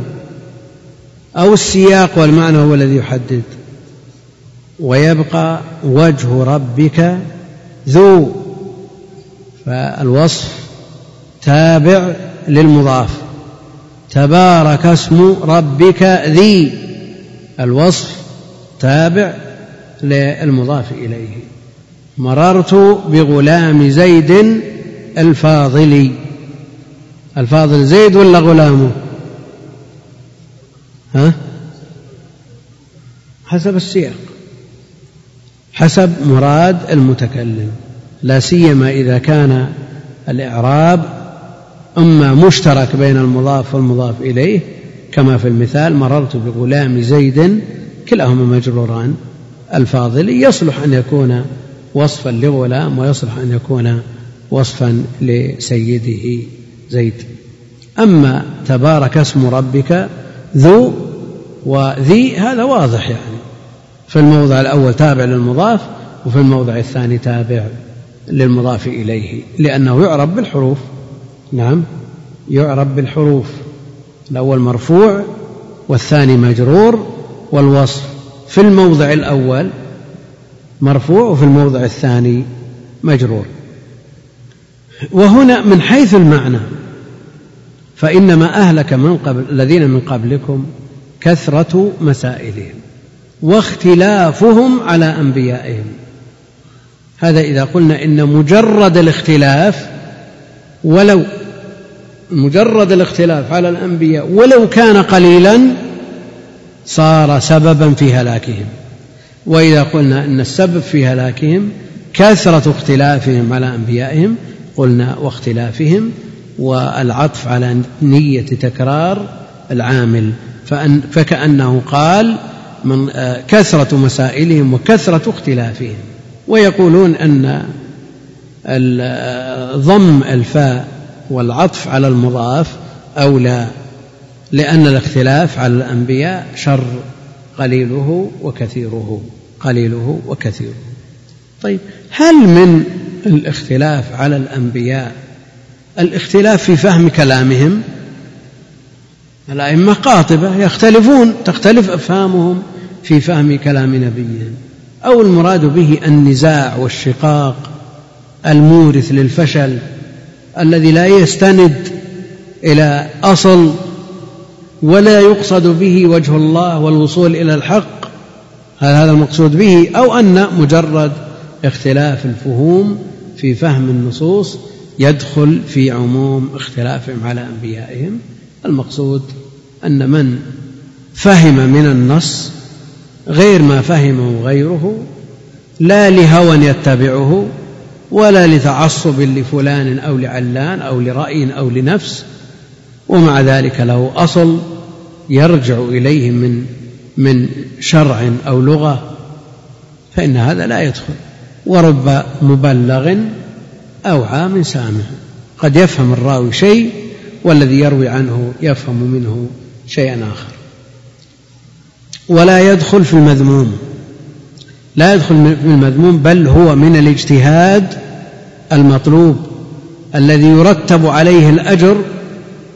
أو 1.38 1.54
السياق 1.54 2.10
والمعنى 2.18 2.58
هو 2.58 2.74
الذي 2.74 2.96
يحدد. 2.96 3.44
ويبقى 4.80 5.60
وجه 5.84 6.44
ربك 6.44 7.18
ذو. 7.90 8.32
فالوصف 9.66 10.54
تابع 11.42 12.12
للمضاف. 12.48 13.10
تبارك 14.12 14.86
اسم 14.86 15.36
ربك 15.44 16.04
ذي. 16.28 16.74
الوصف 17.60 18.16
تابع 18.80 19.34
للمضاف 20.02 20.92
إليه. 20.92 21.38
مررت 22.18 22.74
بغلام 23.08 23.90
زيد 23.90 24.62
الفاضل 25.18 26.12
الفاضل 27.38 27.86
زيد 27.86 28.16
ولا 28.16 28.40
غلامه؟ 28.40 28.92
ها؟ 31.16 31.34
حسب 33.46 33.76
السياق. 33.76 34.14
حسب 35.74 36.28
مراد 36.28 36.78
المتكلم 36.92 37.72
لا 38.24 38.40
سيما 38.40 38.92
إذا 38.92 39.18
كان 39.18 39.68
الإعراب 40.30 41.06
إما 41.98 42.34
مشترك 42.34 42.96
بين 42.96 43.18
المضاف 43.18 43.76
والمضاف 43.76 44.22
إليه 44.22 44.60
كما 45.12 45.38
في 45.38 45.48
المثال 45.48 45.96
مررت 45.96 46.36
بغلام 46.36 47.02
زيد 47.02 47.62
كلاهما 48.10 48.58
مجروران. 48.58 49.16
الفاضل 49.74 50.30
يصلح 50.30 50.80
أن 50.80 50.94
يكون 50.94 51.46
وصفا 51.94 52.30
لغلام 52.30 53.00
ويصلح 53.00 53.38
أن 53.38 53.52
يكون 53.52 54.02
وصفا 54.52 55.04
لسيده 55.22 56.44
زيد. 56.90 57.14
أما 58.00 58.46
تبارك 58.68 59.18
اسم 59.18 59.46
ربك 59.48 60.10
ذو 60.58 60.94
وذي 61.66 62.38
هذا 62.38 62.64
واضح 62.64 63.10
يعني. 63.10 63.38
في 64.08 64.20
الموضع 64.20 64.62
الأول 64.62 64.94
تابع 64.94 65.24
للمضاف 65.24 65.82
وفي 66.26 66.36
الموضع 66.36 66.78
الثاني 66.78 67.18
تابع 67.18 67.64
للمضاف 68.28 68.88
إليه 68.88 69.44
لأنه 69.60 70.04
يعرب 70.04 70.36
بالحروف. 70.36 70.78
نعم 71.52 71.84
يعرب 72.50 72.96
بالحروف. 72.96 73.46
الأول 74.32 74.60
مرفوع 74.60 75.24
والثاني 75.88 76.38
مجرور 76.38 77.08
والوصف 77.52 78.04
في 78.48 78.62
الموضع 78.62 79.14
الأول 79.14 79.70
مرفوع 80.82 81.22
وفي 81.22 81.44
الموضع 81.44 81.84
الثاني 81.84 82.44
مجرور. 83.04 83.46
وهنا 85.12 85.62
من 85.62 85.82
حيث 85.82 86.14
المعنى 86.14 86.60
فإنما 87.96 88.62
أهلك 88.62 88.94
من 88.94 89.18
قبل 89.18 89.46
الذين 89.50 89.90
من 89.90 90.00
قبلكم 90.00 90.66
كثرة 91.26 91.92
مسائلهم 92.02 92.74
واختلافهم 93.42 94.80
على 94.80 95.06
أنبيائهم. 95.06 95.86
هذا 97.18 97.40
إذا 97.40 97.64
قلنا 97.64 98.04
إن 98.04 98.26
مجرد 98.26 98.98
الاختلاف 98.98 99.86
ولو 100.84 101.24
مجرد 102.32 102.92
الاختلاف 102.92 103.54
على 103.54 103.70
الأنبياء 103.70 104.28
ولو 104.28 104.70
كان 104.70 104.98
قليلا 104.98 105.60
صار 106.86 107.40
سببا 107.40 107.94
في 107.94 108.14
هلاكهم. 108.14 108.66
وإذا 109.46 109.84
قلنا 109.84 110.26
أن 110.26 110.40
السبب 110.40 110.80
في 110.80 111.06
هلاكهم 111.06 111.70
كثرة 112.14 112.72
اختلافهم 112.72 113.54
على 113.54 113.76
أنبيائهم 113.76 114.36
قلنا 114.78 115.18
واختلافهم 115.18 116.12
والعطف 116.60 117.48
على 117.48 117.78
نية 118.02 118.46
تكرار 118.46 119.30
العامل 119.72 120.32
فأن 120.66 121.02
فكأنه 121.12 121.82
قال 121.86 122.36
من 122.84 123.10
آه، 123.10 123.42
كثرة 123.48 123.98
مسائلهم 123.98 124.74
وكثرة 124.74 125.30
اختلافهم. 125.30 125.96
ويقولون 126.48 127.16
أن 127.16 127.66
آه، 128.66 129.76
ضم 129.76 130.24
الفاء 130.24 130.88
والعطف 131.30 131.88
على 131.88 132.08
المضاف 132.08 132.76
أولى 133.18 133.68
لأن 134.52 134.88
الاختلاف 134.88 135.60
على 135.60 135.74
الأنبياء 135.74 136.48
شر 136.56 136.86
قليله 137.58 138.32
وكثيره 138.42 139.22
قليله 139.60 140.20
وكثيره. 140.28 140.74
طيب 141.62 141.80
هل 142.10 142.36
من 142.36 142.84
الاختلاف 143.26 144.14
على 144.14 144.38
الأنبياء 144.38 145.12
الاختلاف 146.00 146.64
في 146.64 146.76
فهم 146.76 147.10
كلامهم؟ 147.10 147.82
الأئمة 149.52 149.94
قاطبة 149.94 150.56
يختلفون 150.56 151.34
تختلف 151.46 151.90
أفهامهم 151.90 152.64
في 153.04 153.22
فهم 153.22 153.58
كلام 153.58 153.96
نبيهم 153.96 154.56
أو 155.06 155.22
المراد 155.22 155.66
به 155.66 156.00
النزاع 156.06 156.76
والشقاق 156.76 157.56
المورث 158.46 159.12
للفشل 159.12 159.78
الذي 160.60 160.92
لا 160.92 161.08
يستند 161.08 161.88
إلى 162.64 163.10
أصل 163.24 163.74
ولا 164.82 165.20
يقصد 165.20 165.68
به 165.80 166.08
وجه 166.08 166.36
الله 166.36 166.80
والوصول 166.80 167.36
إلى 167.36 167.56
الحق. 167.56 168.06
هل 168.80 168.94
هذا 168.94 169.12
المقصود 169.12 169.58
به؟ 169.58 169.90
أو 169.96 170.20
أن 170.20 170.48
مجرد 170.58 171.12
اختلاف 171.66 172.26
الفهوم 172.26 173.00
في 173.38 173.54
فهم 173.54 173.90
النصوص 173.90 174.58
يدخل 175.00 175.62
في 175.68 175.92
عموم 175.92 176.50
اختلافهم 176.56 177.20
على 177.26 177.46
أنبيائهم. 177.46 178.20
المقصود 178.66 179.22
أن 179.86 180.10
من 180.10 180.40
فهم 181.14 181.56
من 181.56 181.86
النص 181.86 182.52
غير 183.28 183.62
ما 183.62 183.82
فهمه 183.82 184.42
غيره 184.44 185.04
لا 185.80 186.10
لهوى 186.10 186.58
يتبعه 186.58 187.48
ولا 188.12 188.48
لتعصب 188.48 189.22
لفلان 189.22 190.00
أو 190.00 190.18
لعلان 190.18 190.82
أو 190.82 191.02
لرأي 191.02 191.58
أو 191.58 191.70
لنفس 191.70 192.26
ومع 193.08 193.42
ذلك 193.42 193.80
له 193.80 194.12
أصل 194.16 194.60
يرجع 195.30 195.78
إليه 195.80 196.32
من 196.32 196.66
من 197.18 197.50
شرع 197.80 198.32
أو 198.48 198.62
لغة 198.62 199.18
فإن 200.16 200.38
هذا 200.38 200.68
لا 200.68 200.84
يدخل. 200.84 201.14
ورب 201.66 202.24
مبلغ 202.42 203.16
أوعى 204.06 204.48
من 204.48 204.64
سامع 204.64 205.04
قد 205.58 205.76
يفهم 205.76 206.14
الراوي 206.14 206.54
شيء 206.54 207.05
والذي 207.46 207.80
يروي 207.80 208.08
عنه 208.08 208.54
يفهم 208.62 208.96
منه 208.96 209.48
شيئا 209.88 210.16
آخر. 210.34 210.54
ولا 212.28 212.72
يدخل 212.72 213.06
في 213.06 213.14
المذموم. 213.14 213.78
لا 214.96 215.14
يدخل 215.14 215.56
في 215.62 215.68
المذموم 215.68 216.18
بل 216.18 216.48
هو 216.48 216.76
من 216.76 216.96
الاجتهاد 216.96 217.94
المطلوب 218.72 219.38
الذي 220.16 220.48
يرتب 220.48 221.08
عليه 221.08 221.50
الأجر 221.50 221.98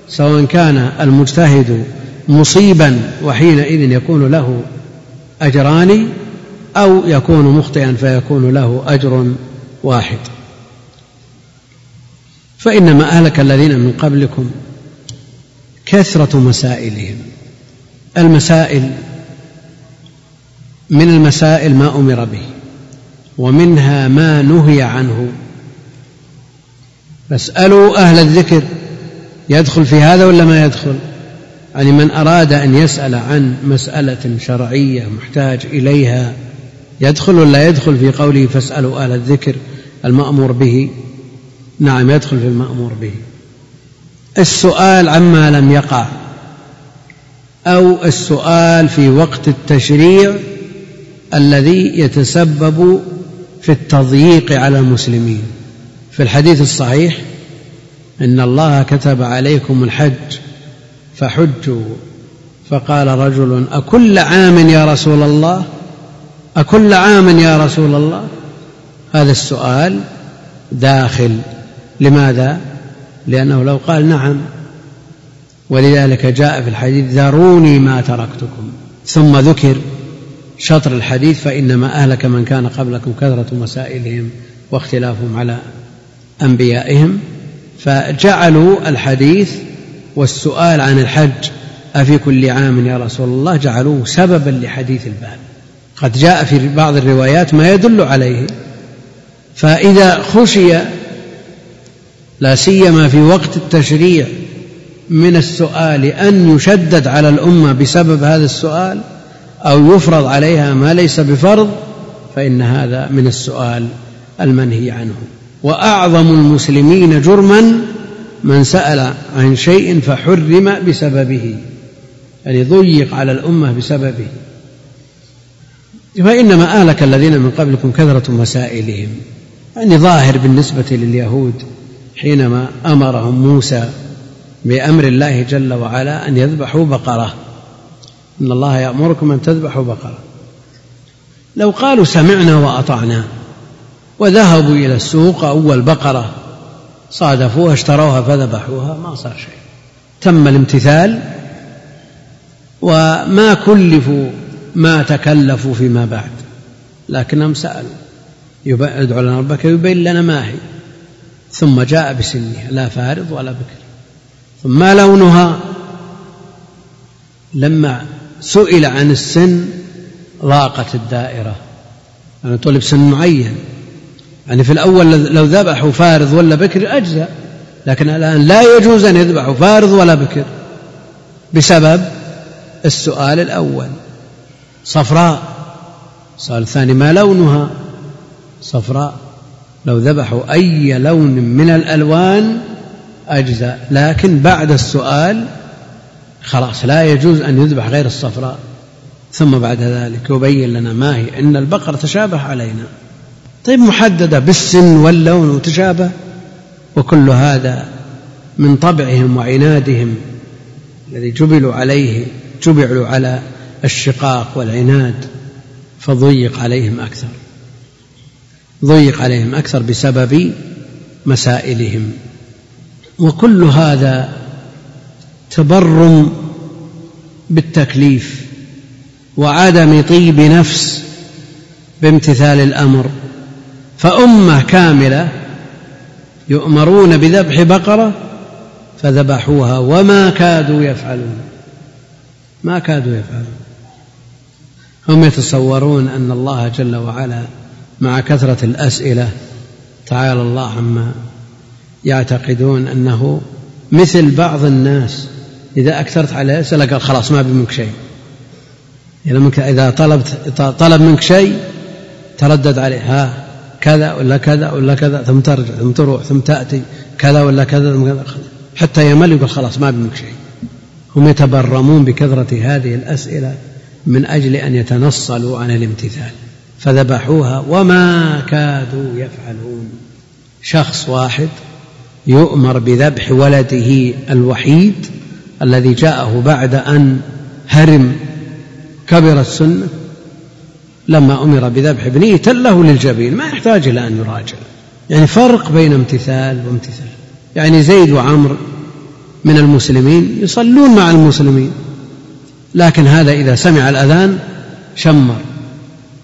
سواء 0.09 0.45
كان 0.45 0.91
المجتهد 1.01 1.83
مصيبا 2.27 2.99
وحينئذ 3.23 3.91
يكون 3.91 4.31
له 4.31 4.61
أجران 5.41 6.07
أو 6.77 7.01
يكون 7.05 7.45
مخطئا 7.45 7.95
فيكون 7.99 8.53
له 8.53 8.83
أجر 8.87 9.31
واحد. 9.83 10.17
فإنما 12.59 13.03
أهلك 13.03 13.39
الذين 13.39 13.79
من 13.79 13.91
قبلكم 13.91 14.51
كثرة 15.85 16.39
مسائلهم. 16.39 17.15
المسائل 18.17 18.91
من 20.89 21.09
المسائل 21.09 21.75
ما 21.75 21.95
أمر 21.95 22.25
به 22.25 22.41
ومنها 23.37 24.07
ما 24.07 24.41
نهي 24.41 24.81
عنه. 24.81 25.27
فاسألوا 27.29 27.97
أهل 27.97 28.19
الذكر 28.19 28.63
يدخل 29.49 29.85
في 29.85 29.95
هذا 29.95 30.25
ولا 30.25 30.45
ما 30.45 30.65
يدخل؟ 30.65 30.95
يعني 31.75 31.91
من 31.91 32.11
أراد 32.11 32.53
أن 32.53 32.75
يسأل 32.75 33.15
عن 33.15 33.55
مسألة 33.63 34.37
شرعية 34.39 35.07
محتاج 35.07 35.59
إليها 35.65 36.33
يدخل 37.01 37.35
ولا 37.35 37.67
يدخل 37.67 37.97
في 37.97 38.11
قوله 38.11 38.47
فاسألوا 38.47 39.03
أهل 39.03 39.11
الذكر 39.11 39.55
المأمور 40.05 40.51
به؟ 40.51 40.89
نعم 41.79 42.09
يدخل 42.09 42.39
في 42.39 42.47
المأمور 42.47 42.93
به. 43.01 43.11
السؤال 44.37 45.09
عما 45.09 45.51
لم 45.51 45.71
يقع 45.71 46.05
أو 47.67 48.05
السؤال 48.05 48.89
في 48.89 49.09
وقت 49.09 49.47
التشريع 49.47 50.35
الذي 51.33 51.99
يتسبب 51.99 53.01
في 53.61 53.71
التضييق 53.71 54.51
على 54.51 54.79
المسلمين. 54.79 55.43
في 56.11 56.23
الحديث 56.23 56.61
الصحيح 56.61 57.17
إن 58.21 58.39
الله 58.39 58.83
كتب 58.83 59.21
عليكم 59.21 59.83
الحج 59.83 60.37
فحجوا. 61.15 61.95
فقال 62.69 63.07
رجل 63.07 63.65
أكل 63.71 64.17
عام 64.17 64.69
يا 64.69 64.85
رسول 64.85 65.23
الله؟ 65.23 65.65
أكل 66.57 66.93
عام 66.93 67.39
يا 67.39 67.65
رسول 67.65 67.95
الله؟ 67.95 68.27
هذا 69.13 69.31
السؤال 69.31 69.99
داخل. 70.71 71.37
لماذا؟ 72.01 72.59
لأنه 73.27 73.63
لو 73.63 73.79
قال 73.87 74.09
نعم 74.09 74.37
ولذلك 75.69 76.25
جاء 76.25 76.61
في 76.61 76.69
الحديث 76.69 77.05
ذروني 77.13 77.79
ما 77.79 78.01
تركتكم 78.01 78.71
ثم 79.05 79.37
ذكر 79.37 79.75
شطر 80.57 80.91
الحديث 80.91 81.39
فإنما 81.39 82.03
أهلك 82.03 82.25
من 82.25 82.45
كان 82.45 82.67
قبلكم 82.67 83.13
كثرة 83.21 83.45
مسائلهم 83.51 84.29
واختلافهم 84.71 85.37
على 85.37 85.57
أنبيائهم. 86.41 87.19
فجعلوا 87.79 88.89
الحديث 88.89 89.51
والسؤال 90.15 90.81
عن 90.81 90.99
الحج 90.99 91.49
أفي 91.95 92.17
كل 92.17 92.49
عام 92.49 92.85
يا 92.87 92.97
رسول 92.97 93.27
الله؟ 93.29 93.55
جعلوه 93.55 94.05
سببا 94.05 94.49
لحديث 94.49 95.07
الباب. 95.07 95.37
قد 95.97 96.17
جاء 96.17 96.43
في 96.43 96.67
بعض 96.75 96.95
الروايات 96.95 97.53
ما 97.53 97.71
يدل 97.71 98.01
عليه. 98.01 98.47
فإذا 99.55 100.21
خشي 100.21 100.77
لا 102.41 102.55
سيما 102.55 103.07
في 103.07 103.21
وقت 103.21 103.57
التشريع 103.57 104.27
من 105.09 105.35
السؤال 105.35 106.05
أن 106.05 106.55
يشدد 106.55 107.07
على 107.07 107.29
الأمة 107.29 107.71
بسبب 107.71 108.23
هذا 108.23 108.45
السؤال 108.45 109.01
أو 109.61 109.95
يفرض 109.95 110.25
عليها 110.25 110.73
ما 110.73 110.93
ليس 110.93 111.19
بفرض 111.19 111.69
فإن 112.35 112.61
هذا 112.61 113.09
من 113.11 113.27
السؤال 113.27 113.87
المنهي 114.41 114.91
عنه. 114.91 115.13
وأعظم 115.63 116.27
المسلمين 116.27 117.21
جرما 117.21 117.81
من 118.43 118.63
سأل 118.63 119.13
عن 119.37 119.55
شيء 119.55 119.99
فحرم 119.99 120.73
بسببه 120.87 121.55
يعني 122.45 122.63
ضيق 122.63 123.13
على 123.13 123.31
الأمة 123.31 123.71
بسببه. 123.71 124.27
فإنما 126.17 126.81
أهلك 126.81 127.03
الذين 127.03 127.39
من 127.39 127.51
قبلكم 127.57 127.91
كثرة 127.91 128.31
مسائلهم 128.31 129.09
يعني 129.75 129.97
ظاهر 129.97 130.37
بالنسبة 130.37 130.85
لليهود. 130.91 131.53
حينما 132.15 132.67
أمرهم 132.85 133.47
موسى 133.47 133.89
بأمر 134.65 135.03
الله 135.03 135.41
جل 135.41 135.73
وعلا 135.73 136.27
أن 136.27 136.37
يذبحوا 136.37 136.85
بقرة. 136.85 137.33
إن 138.41 138.51
الله 138.51 138.77
يأمركم 138.77 139.31
أن 139.31 139.41
تذبحوا 139.41 139.83
بقرة. 139.83 140.17
لو 141.55 141.69
قالوا 141.69 142.05
سمعنا 142.05 142.55
وأطعنا 142.55 143.23
وذهبوا 144.19 144.75
إلى 144.75 144.95
السوق 144.95 145.43
أول 145.43 145.81
بقرة 145.81 146.31
صادفوها 147.11 147.73
اشتروها 147.73 148.21
فذبحوها 148.21 148.97
ما 149.03 149.15
صار 149.15 149.33
شيء. 149.37 149.59
تم 150.21 150.47
الامتثال 150.47 151.19
وما 152.81 153.53
كلفوا 153.65 154.29
ما 154.75 155.03
تكلفوا 155.03 155.73
فيما 155.73 156.05
بعد. 156.05 156.31
لكنهم 157.09 157.53
سألوا 157.53 157.91
ادعوا 158.67 159.21
لنا 159.21 159.39
ربك 159.39 159.65
يبين 159.65 160.03
لنا 160.03 160.21
ما 160.21 160.47
هي. 160.47 160.53
ثم 161.51 161.81
جاء 161.81 162.13
بسنها 162.13 162.71
لا 162.71 162.89
فارض 162.89 163.31
ولا 163.31 163.51
بكر. 163.51 163.79
ثم 164.63 164.79
ما 164.79 164.93
لونها؟ 164.93 165.59
لما 167.53 168.05
سئل 168.41 168.85
عن 168.85 169.11
السن 169.11 169.65
ضاقت 170.45 170.95
الدائرة. 170.95 171.55
يعني 172.43 172.57
طلب 172.57 172.81
سن 172.81 172.99
معين. 172.99 173.55
يعني 174.47 174.63
في 174.63 174.71
الأول 174.71 175.11
لو 175.11 175.43
ذبحوا 175.43 175.91
فارض 175.91 176.33
ولا 176.33 176.55
بكر 176.55 176.97
أجزأ. 176.97 177.27
لكن 177.85 178.09
الآن 178.09 178.41
لا 178.41 178.77
يجوز 178.77 179.05
أن 179.05 179.15
يذبحوا 179.15 179.53
فارض 179.53 179.89
ولا 179.89 180.15
بكر. 180.15 180.43
بسبب 181.53 182.05
السؤال 182.85 183.39
الأول. 183.39 183.87
صفراء. 184.85 185.41
السؤال 186.37 186.61
الثاني 186.61 186.93
ما 186.93 187.13
لونها؟ 187.13 187.69
صفراء. 188.61 189.28
لو 189.85 189.97
ذبحوا 189.97 190.53
أي 190.53 190.99
لون 190.99 191.31
من 191.31 191.69
الألوان 191.69 192.61
أجزاء 193.27 193.87
لكن 193.91 194.39
بعد 194.39 194.71
السؤال 194.71 195.45
خلاص 196.43 196.85
لا 196.85 197.03
يجوز 197.03 197.41
أن 197.41 197.61
يذبح 197.61 197.87
غير 197.87 198.05
الصفراء. 198.05 198.59
ثم 199.33 199.59
بعد 199.59 199.81
ذلك 199.81 200.29
يبين 200.29 200.73
لنا 200.73 200.93
ما 200.93 201.15
هي. 201.15 201.39
إن 201.39 201.55
البقرة 201.55 201.95
تشابه 201.95 202.41
علينا. 202.41 202.83
طيب 203.65 203.79
محددة 203.79 204.39
بالسن 204.39 204.95
واللون 204.95 205.49
وتشابه. 205.49 206.11
وكل 206.95 207.29
هذا 207.29 207.85
من 208.57 208.75
طبعهم 208.75 209.37
وعنادهم 209.37 210.15
الذي 211.11 211.31
جبلوا 211.31 211.73
عليه 211.73 212.25
جبلوا 212.63 213.07
على 213.07 213.39
الشقاق 213.83 214.47
والعناد 214.55 215.25
فضيق 215.99 216.59
عليهم 216.59 216.99
أكثر. 216.99 217.27
ضيق 218.85 219.21
عليهم 219.21 219.55
أكثر 219.55 219.81
بسبب 219.81 220.51
مسائلهم. 221.25 222.11
وكل 223.19 223.63
هذا 223.63 224.29
تبرم 225.51 226.33
بالتكليف 227.49 228.45
وعدم 229.37 230.01
طيب 230.01 230.39
نفس 230.39 231.03
بامتثال 232.01 232.59
الأمر. 232.59 233.09
فأمة 233.97 234.61
كاملة 234.61 235.31
يؤمرون 236.49 237.17
بذبح 237.17 237.61
بقرة 237.61 238.13
فذبحوها 239.01 239.77
وما 239.77 240.29
كادوا 240.29 240.83
يفعلون. 240.83 241.37
ما 242.63 242.79
كادوا 242.79 243.15
يفعلون. 243.15 243.59
هم 245.09 245.23
يتصورون 245.23 246.07
أن 246.07 246.31
الله 246.31 246.67
جل 246.67 246.95
وعلا 246.95 247.43
مع 248.01 248.19
كثرة 248.19 248.65
الأسئلة. 248.65 249.29
تعالى 250.07 250.41
الله 250.41 250.69
عما 250.69 251.11
يعتقدون 252.05 252.87
أنه 252.87 253.41
مثل 253.91 254.35
بعض 254.35 254.63
الناس. 254.65 255.27
إذا 255.77 255.99
أكثرت 255.99 256.33
عليه 256.33 256.59
أسئلة 256.59 256.85
قال 256.85 257.01
خلاص 257.01 257.31
ما 257.31 257.43
منك 257.43 257.71
شيء. 257.71 257.91
إذا 259.25 259.39
منك 259.39 259.59
إذا 259.59 259.89
طلبت 259.89 260.27
طلب 260.79 261.01
منك 261.01 261.21
شيء 261.21 261.59
تردد 262.37 262.79
عليه. 262.79 262.99
ها 262.99 263.45
كذا 263.81 264.13
ولا 264.13 264.37
كذا 264.37 264.71
ولا 264.71 264.95
كذا 264.95 265.23
ثم 265.23 265.39
ترجع 265.39 265.73
ثم 265.73 265.91
تروح 265.91 266.23
ثم 266.23 266.39
تأتي 266.39 266.81
كذا 267.17 267.41
ولا 267.41 267.63
كذا 267.63 267.93
ثم 267.93 268.05
كذا. 268.05 268.23
حتى 268.75 269.11
يمل 269.11 269.31
يقول 269.31 269.49
خلاص 269.49 269.79
ما 269.79 269.91
منك 269.91 270.15
شيء. 270.15 270.33
هم 271.15 271.27
يتبرمون 271.27 272.05
بكثرة 272.05 272.59
هذه 272.61 272.95
الأسئلة 272.95 273.55
من 274.07 274.25
أجل 274.25 274.55
أن 274.55 274.75
يتنصلوا 274.75 275.59
عن 275.59 275.71
الامتثال. 275.71 276.31
فذبحوها 276.79 277.65
وما 277.69 278.39
كادوا 278.49 279.09
يفعلون. 279.15 279.89
شخص 280.61 281.09
واحد 281.09 281.49
يؤمر 282.27 282.79
بذبح 282.79 283.31
ولده 283.31 284.13
الوحيد 284.29 284.93
الذي 285.61 285.93
جاءه 285.93 286.41
بعد 286.45 286.75
أن 286.75 287.21
هرم. 287.69 288.15
كبر 289.07 289.41
السنة. 289.41 289.87
لما 291.07 291.43
أمر 291.43 291.69
بذبح 291.69 292.05
ابنه 292.05 292.37
تله 292.37 292.83
للجبين 292.83 293.35
ما 293.35 293.47
يحتاج 293.47 293.87
إلى 293.87 294.07
أن 294.07 294.17
يراجع. 294.17 294.57
يعني 295.09 295.27
فرق 295.27 295.71
بين 295.71 295.93
امتثال 295.93 296.61
وامتثال. 296.67 297.07
يعني 297.55 297.83
زيد 297.83 298.11
وعمر 298.11 298.57
من 299.45 299.57
المسلمين 299.57 300.37
يصلون 300.41 300.95
مع 300.95 301.11
المسلمين 301.11 301.71
لكن 302.75 303.07
هذا 303.07 303.31
إذا 303.31 303.55
سمع 303.55 303.89
الأذان 303.89 304.39
شمر. 304.95 305.35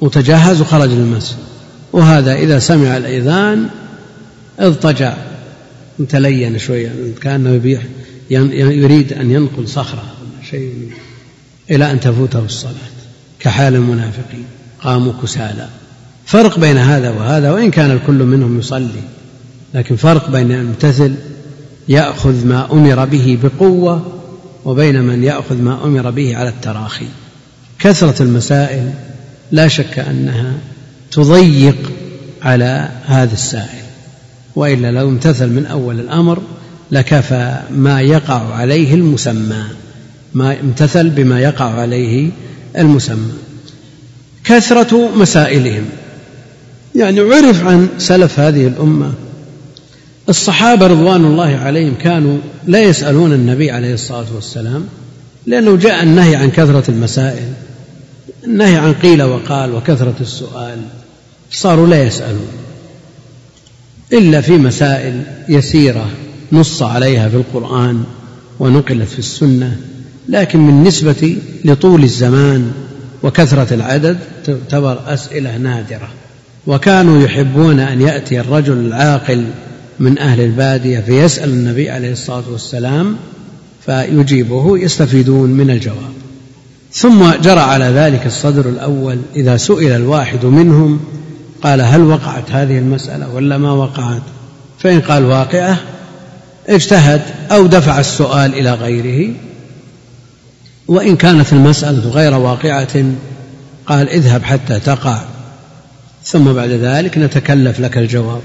وتجهز 0.06 0.62
وخرج 0.62 0.90
للمسجد. 0.90 1.38
وهذا 1.94 2.34
إذا 2.34 2.60
سمع 2.60 2.98
الأذان 2.98 3.70
اضطجع. 4.60 5.14
متلين 6.00 6.58
شوية 6.58 6.92
كأنه 7.22 7.80
يريد 8.30 9.14
أن 9.14 9.32
ينقل 9.32 9.68
صخرة 9.68 10.04
شيء. 10.52 10.92
إلى 11.72 11.92
أن 11.92 12.00
تفوته 12.00 12.46
الصلاة. 12.46 12.96
كحال 13.40 13.76
المنافقين. 13.76 14.46
قاموا 14.82 15.14
كسالى. 15.24 15.68
فرق 16.26 16.60
بين 16.60 16.78
هذا 16.78 17.10
وهذا 17.10 17.52
وإن 17.52 17.72
كان 17.72 17.92
الكل 17.92 18.24
منهم 18.24 18.60
يصلي. 18.60 19.04
لكن 19.74 19.96
فرق 19.96 20.30
بين 20.30 20.52
الممتثل 20.52 21.16
يأخذ 21.88 22.46
ما 22.46 22.72
أمر 22.72 23.06
به 23.06 23.38
بقوة 23.44 24.22
وبين 24.66 25.02
من 25.02 25.24
يأخذ 25.24 25.62
ما 25.62 25.84
أمر 25.84 26.12
به 26.12 26.38
على 26.38 26.50
التراخي. 26.50 27.08
كثرة 27.80 28.24
المسائل 28.24 28.94
لا 29.52 29.68
شك 29.68 30.00
أنها 30.00 30.54
تضيق 31.12 31.92
على 32.42 32.90
هذا 33.06 33.34
السائل 33.34 33.86
وإلا 34.56 34.92
لو 34.92 35.10
امتثل 35.10 35.48
من 35.48 35.66
أول 35.66 36.00
الأمر 36.00 36.42
لكفى 36.92 37.60
ما 37.72 38.02
يقع 38.02 38.54
عليه 38.54 38.94
المسمى 38.94 39.64
ما 40.34 40.60
امتثل 40.60 41.10
بما 41.10 41.40
يقع 41.40 41.66
عليه 41.66 42.30
المسمى. 42.78 43.34
كثرة 44.44 45.16
مسائلهم 45.16 45.86
يعني 46.96 47.20
عرف 47.20 47.64
عن 47.64 47.88
سلف 47.98 48.40
هذه 48.40 48.68
الأمة. 48.68 49.14
الصحابة 50.30 50.88
رضوان 50.88 51.26
الله 51.26 51.58
عليهم 51.58 51.94
كانوا 51.96 52.38
لا 52.68 52.82
يسألون 52.82 53.34
النبي 53.34 53.72
عليه 53.72 53.94
الصلاة 53.94 54.26
والسلام 54.36 54.86
لأنه 55.46 55.76
جاء 55.76 56.04
النهي 56.04 56.36
عن 56.36 56.52
كثرة 56.52 56.84
المسائل. 56.90 57.54
النهي 58.48 58.76
عن 58.76 58.94
قيل 58.94 59.24
وقال 59.24 59.76
وكثرة 59.76 60.16
السؤال 60.22 60.82
صاروا 61.52 61.88
لا 61.88 62.04
يسألون 62.04 62.48
إلا 64.14 64.42
في 64.42 64.58
مسائل 64.58 65.24
يسيرة 65.50 66.10
نص 66.52 66.82
عليها 66.82 67.30
في 67.30 67.36
القرآن 67.36 68.04
ونقلت 68.60 69.10
في 69.10 69.20
السنة 69.20 69.78
لكن 70.30 70.60
من 70.60 70.84
نسبة 70.84 71.38
لطول 71.66 72.04
الزمان 72.04 72.72
وكثرة 73.24 73.74
العدد 73.74 74.18
تعتبر 74.46 75.00
أسئلة 75.08 75.58
نادرة. 75.58 76.10
وكانوا 76.68 77.24
يحبون 77.24 77.80
أن 77.80 78.02
يأتي 78.02 78.40
الرجل 78.40 78.78
العاقل 78.78 79.46
من 80.00 80.20
أهل 80.20 80.42
البادية 80.42 81.00
فيسأل 81.00 81.50
النبي 81.50 81.90
عليه 81.90 82.12
الصلاة 82.12 82.44
والسلام 82.52 83.16
فيجيبه 83.86 84.78
يستفيدون 84.78 85.50
من 85.50 85.70
الجواب. 85.70 86.25
ثم 86.96 87.32
جرى 87.42 87.60
على 87.60 87.86
ذلك 87.86 88.26
الصدر 88.26 88.70
الأول 88.70 89.20
إذا 89.36 89.58
سئل 89.58 89.92
الواحد 89.92 90.46
منهم 90.46 91.00
قال 91.64 91.82
هل 91.82 92.02
وقعت 92.02 92.52
هذه 92.52 92.78
المسألة 92.78 93.34
ولا 93.34 93.58
ما 93.58 93.72
وقعت؟ 93.72 94.22
فإن 94.80 95.02
قال 95.02 95.26
واقعة 95.26 95.78
اجتهد 96.68 97.22
أو 97.52 97.68
دفع 97.68 98.00
السؤال 98.00 98.54
إلى 98.54 98.74
غيره. 98.74 99.34
وإن 100.88 101.16
كانت 101.16 101.54
المسألة 101.54 102.10
غير 102.10 102.34
واقعة 102.34 103.06
قال 103.86 104.10
اذهب 104.10 104.44
حتى 104.44 104.80
تقع. 104.80 105.20
ثم 106.24 106.54
بعد 106.54 106.70
ذلك 106.70 107.18
نتكلف 107.18 107.80
لك 107.80 107.98
الجواب. 107.98 108.42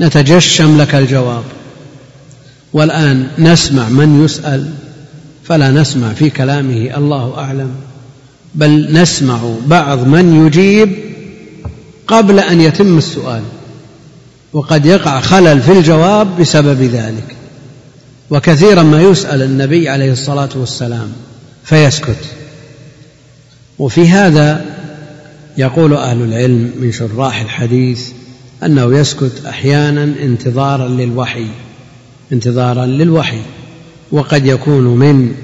نتجشم 0.00 0.80
لك 0.80 0.94
الجواب. 0.94 1.44
والآن 2.72 3.28
نسمع 3.38 3.88
من 3.88 4.24
يسأل 4.24 4.74
فلا 5.48 5.70
نسمع 5.70 6.12
في 6.12 6.30
كلامه 6.30 6.96
الله 6.96 7.38
أعلم 7.38 7.70
بل 8.54 8.92
نسمع 8.92 9.40
بعض 9.66 10.06
من 10.06 10.46
يجيب 10.46 10.96
قبل 12.06 12.38
أن 12.38 12.60
يتم 12.60 12.98
السؤال 12.98 13.42
وقد 14.52 14.86
يقع 14.86 15.20
خلل 15.20 15.62
في 15.62 15.72
الجواب 15.72 16.40
بسبب 16.40 16.82
ذلك. 16.82 17.36
وكثيرا 18.30 18.82
ما 18.82 19.02
يسأل 19.02 19.42
النبي 19.42 19.88
عليه 19.88 20.12
الصلاة 20.12 20.48
والسلام 20.54 21.12
فيسكت. 21.64 22.24
وفي 23.78 24.08
هذا 24.08 24.64
يقول 25.58 25.94
أهل 25.94 26.22
العلم 26.22 26.72
من 26.80 26.92
شراح 26.92 27.40
الحديث 27.40 28.10
أنه 28.64 28.98
يسكت 28.98 29.44
أحيانا 29.46 30.02
انتظارا 30.04 30.88
للوحي 30.88 31.46
انتظارا 32.32 32.86
للوحي. 32.86 33.40
وقد 34.12 34.46
يكون 34.46 34.84
من 34.84 35.34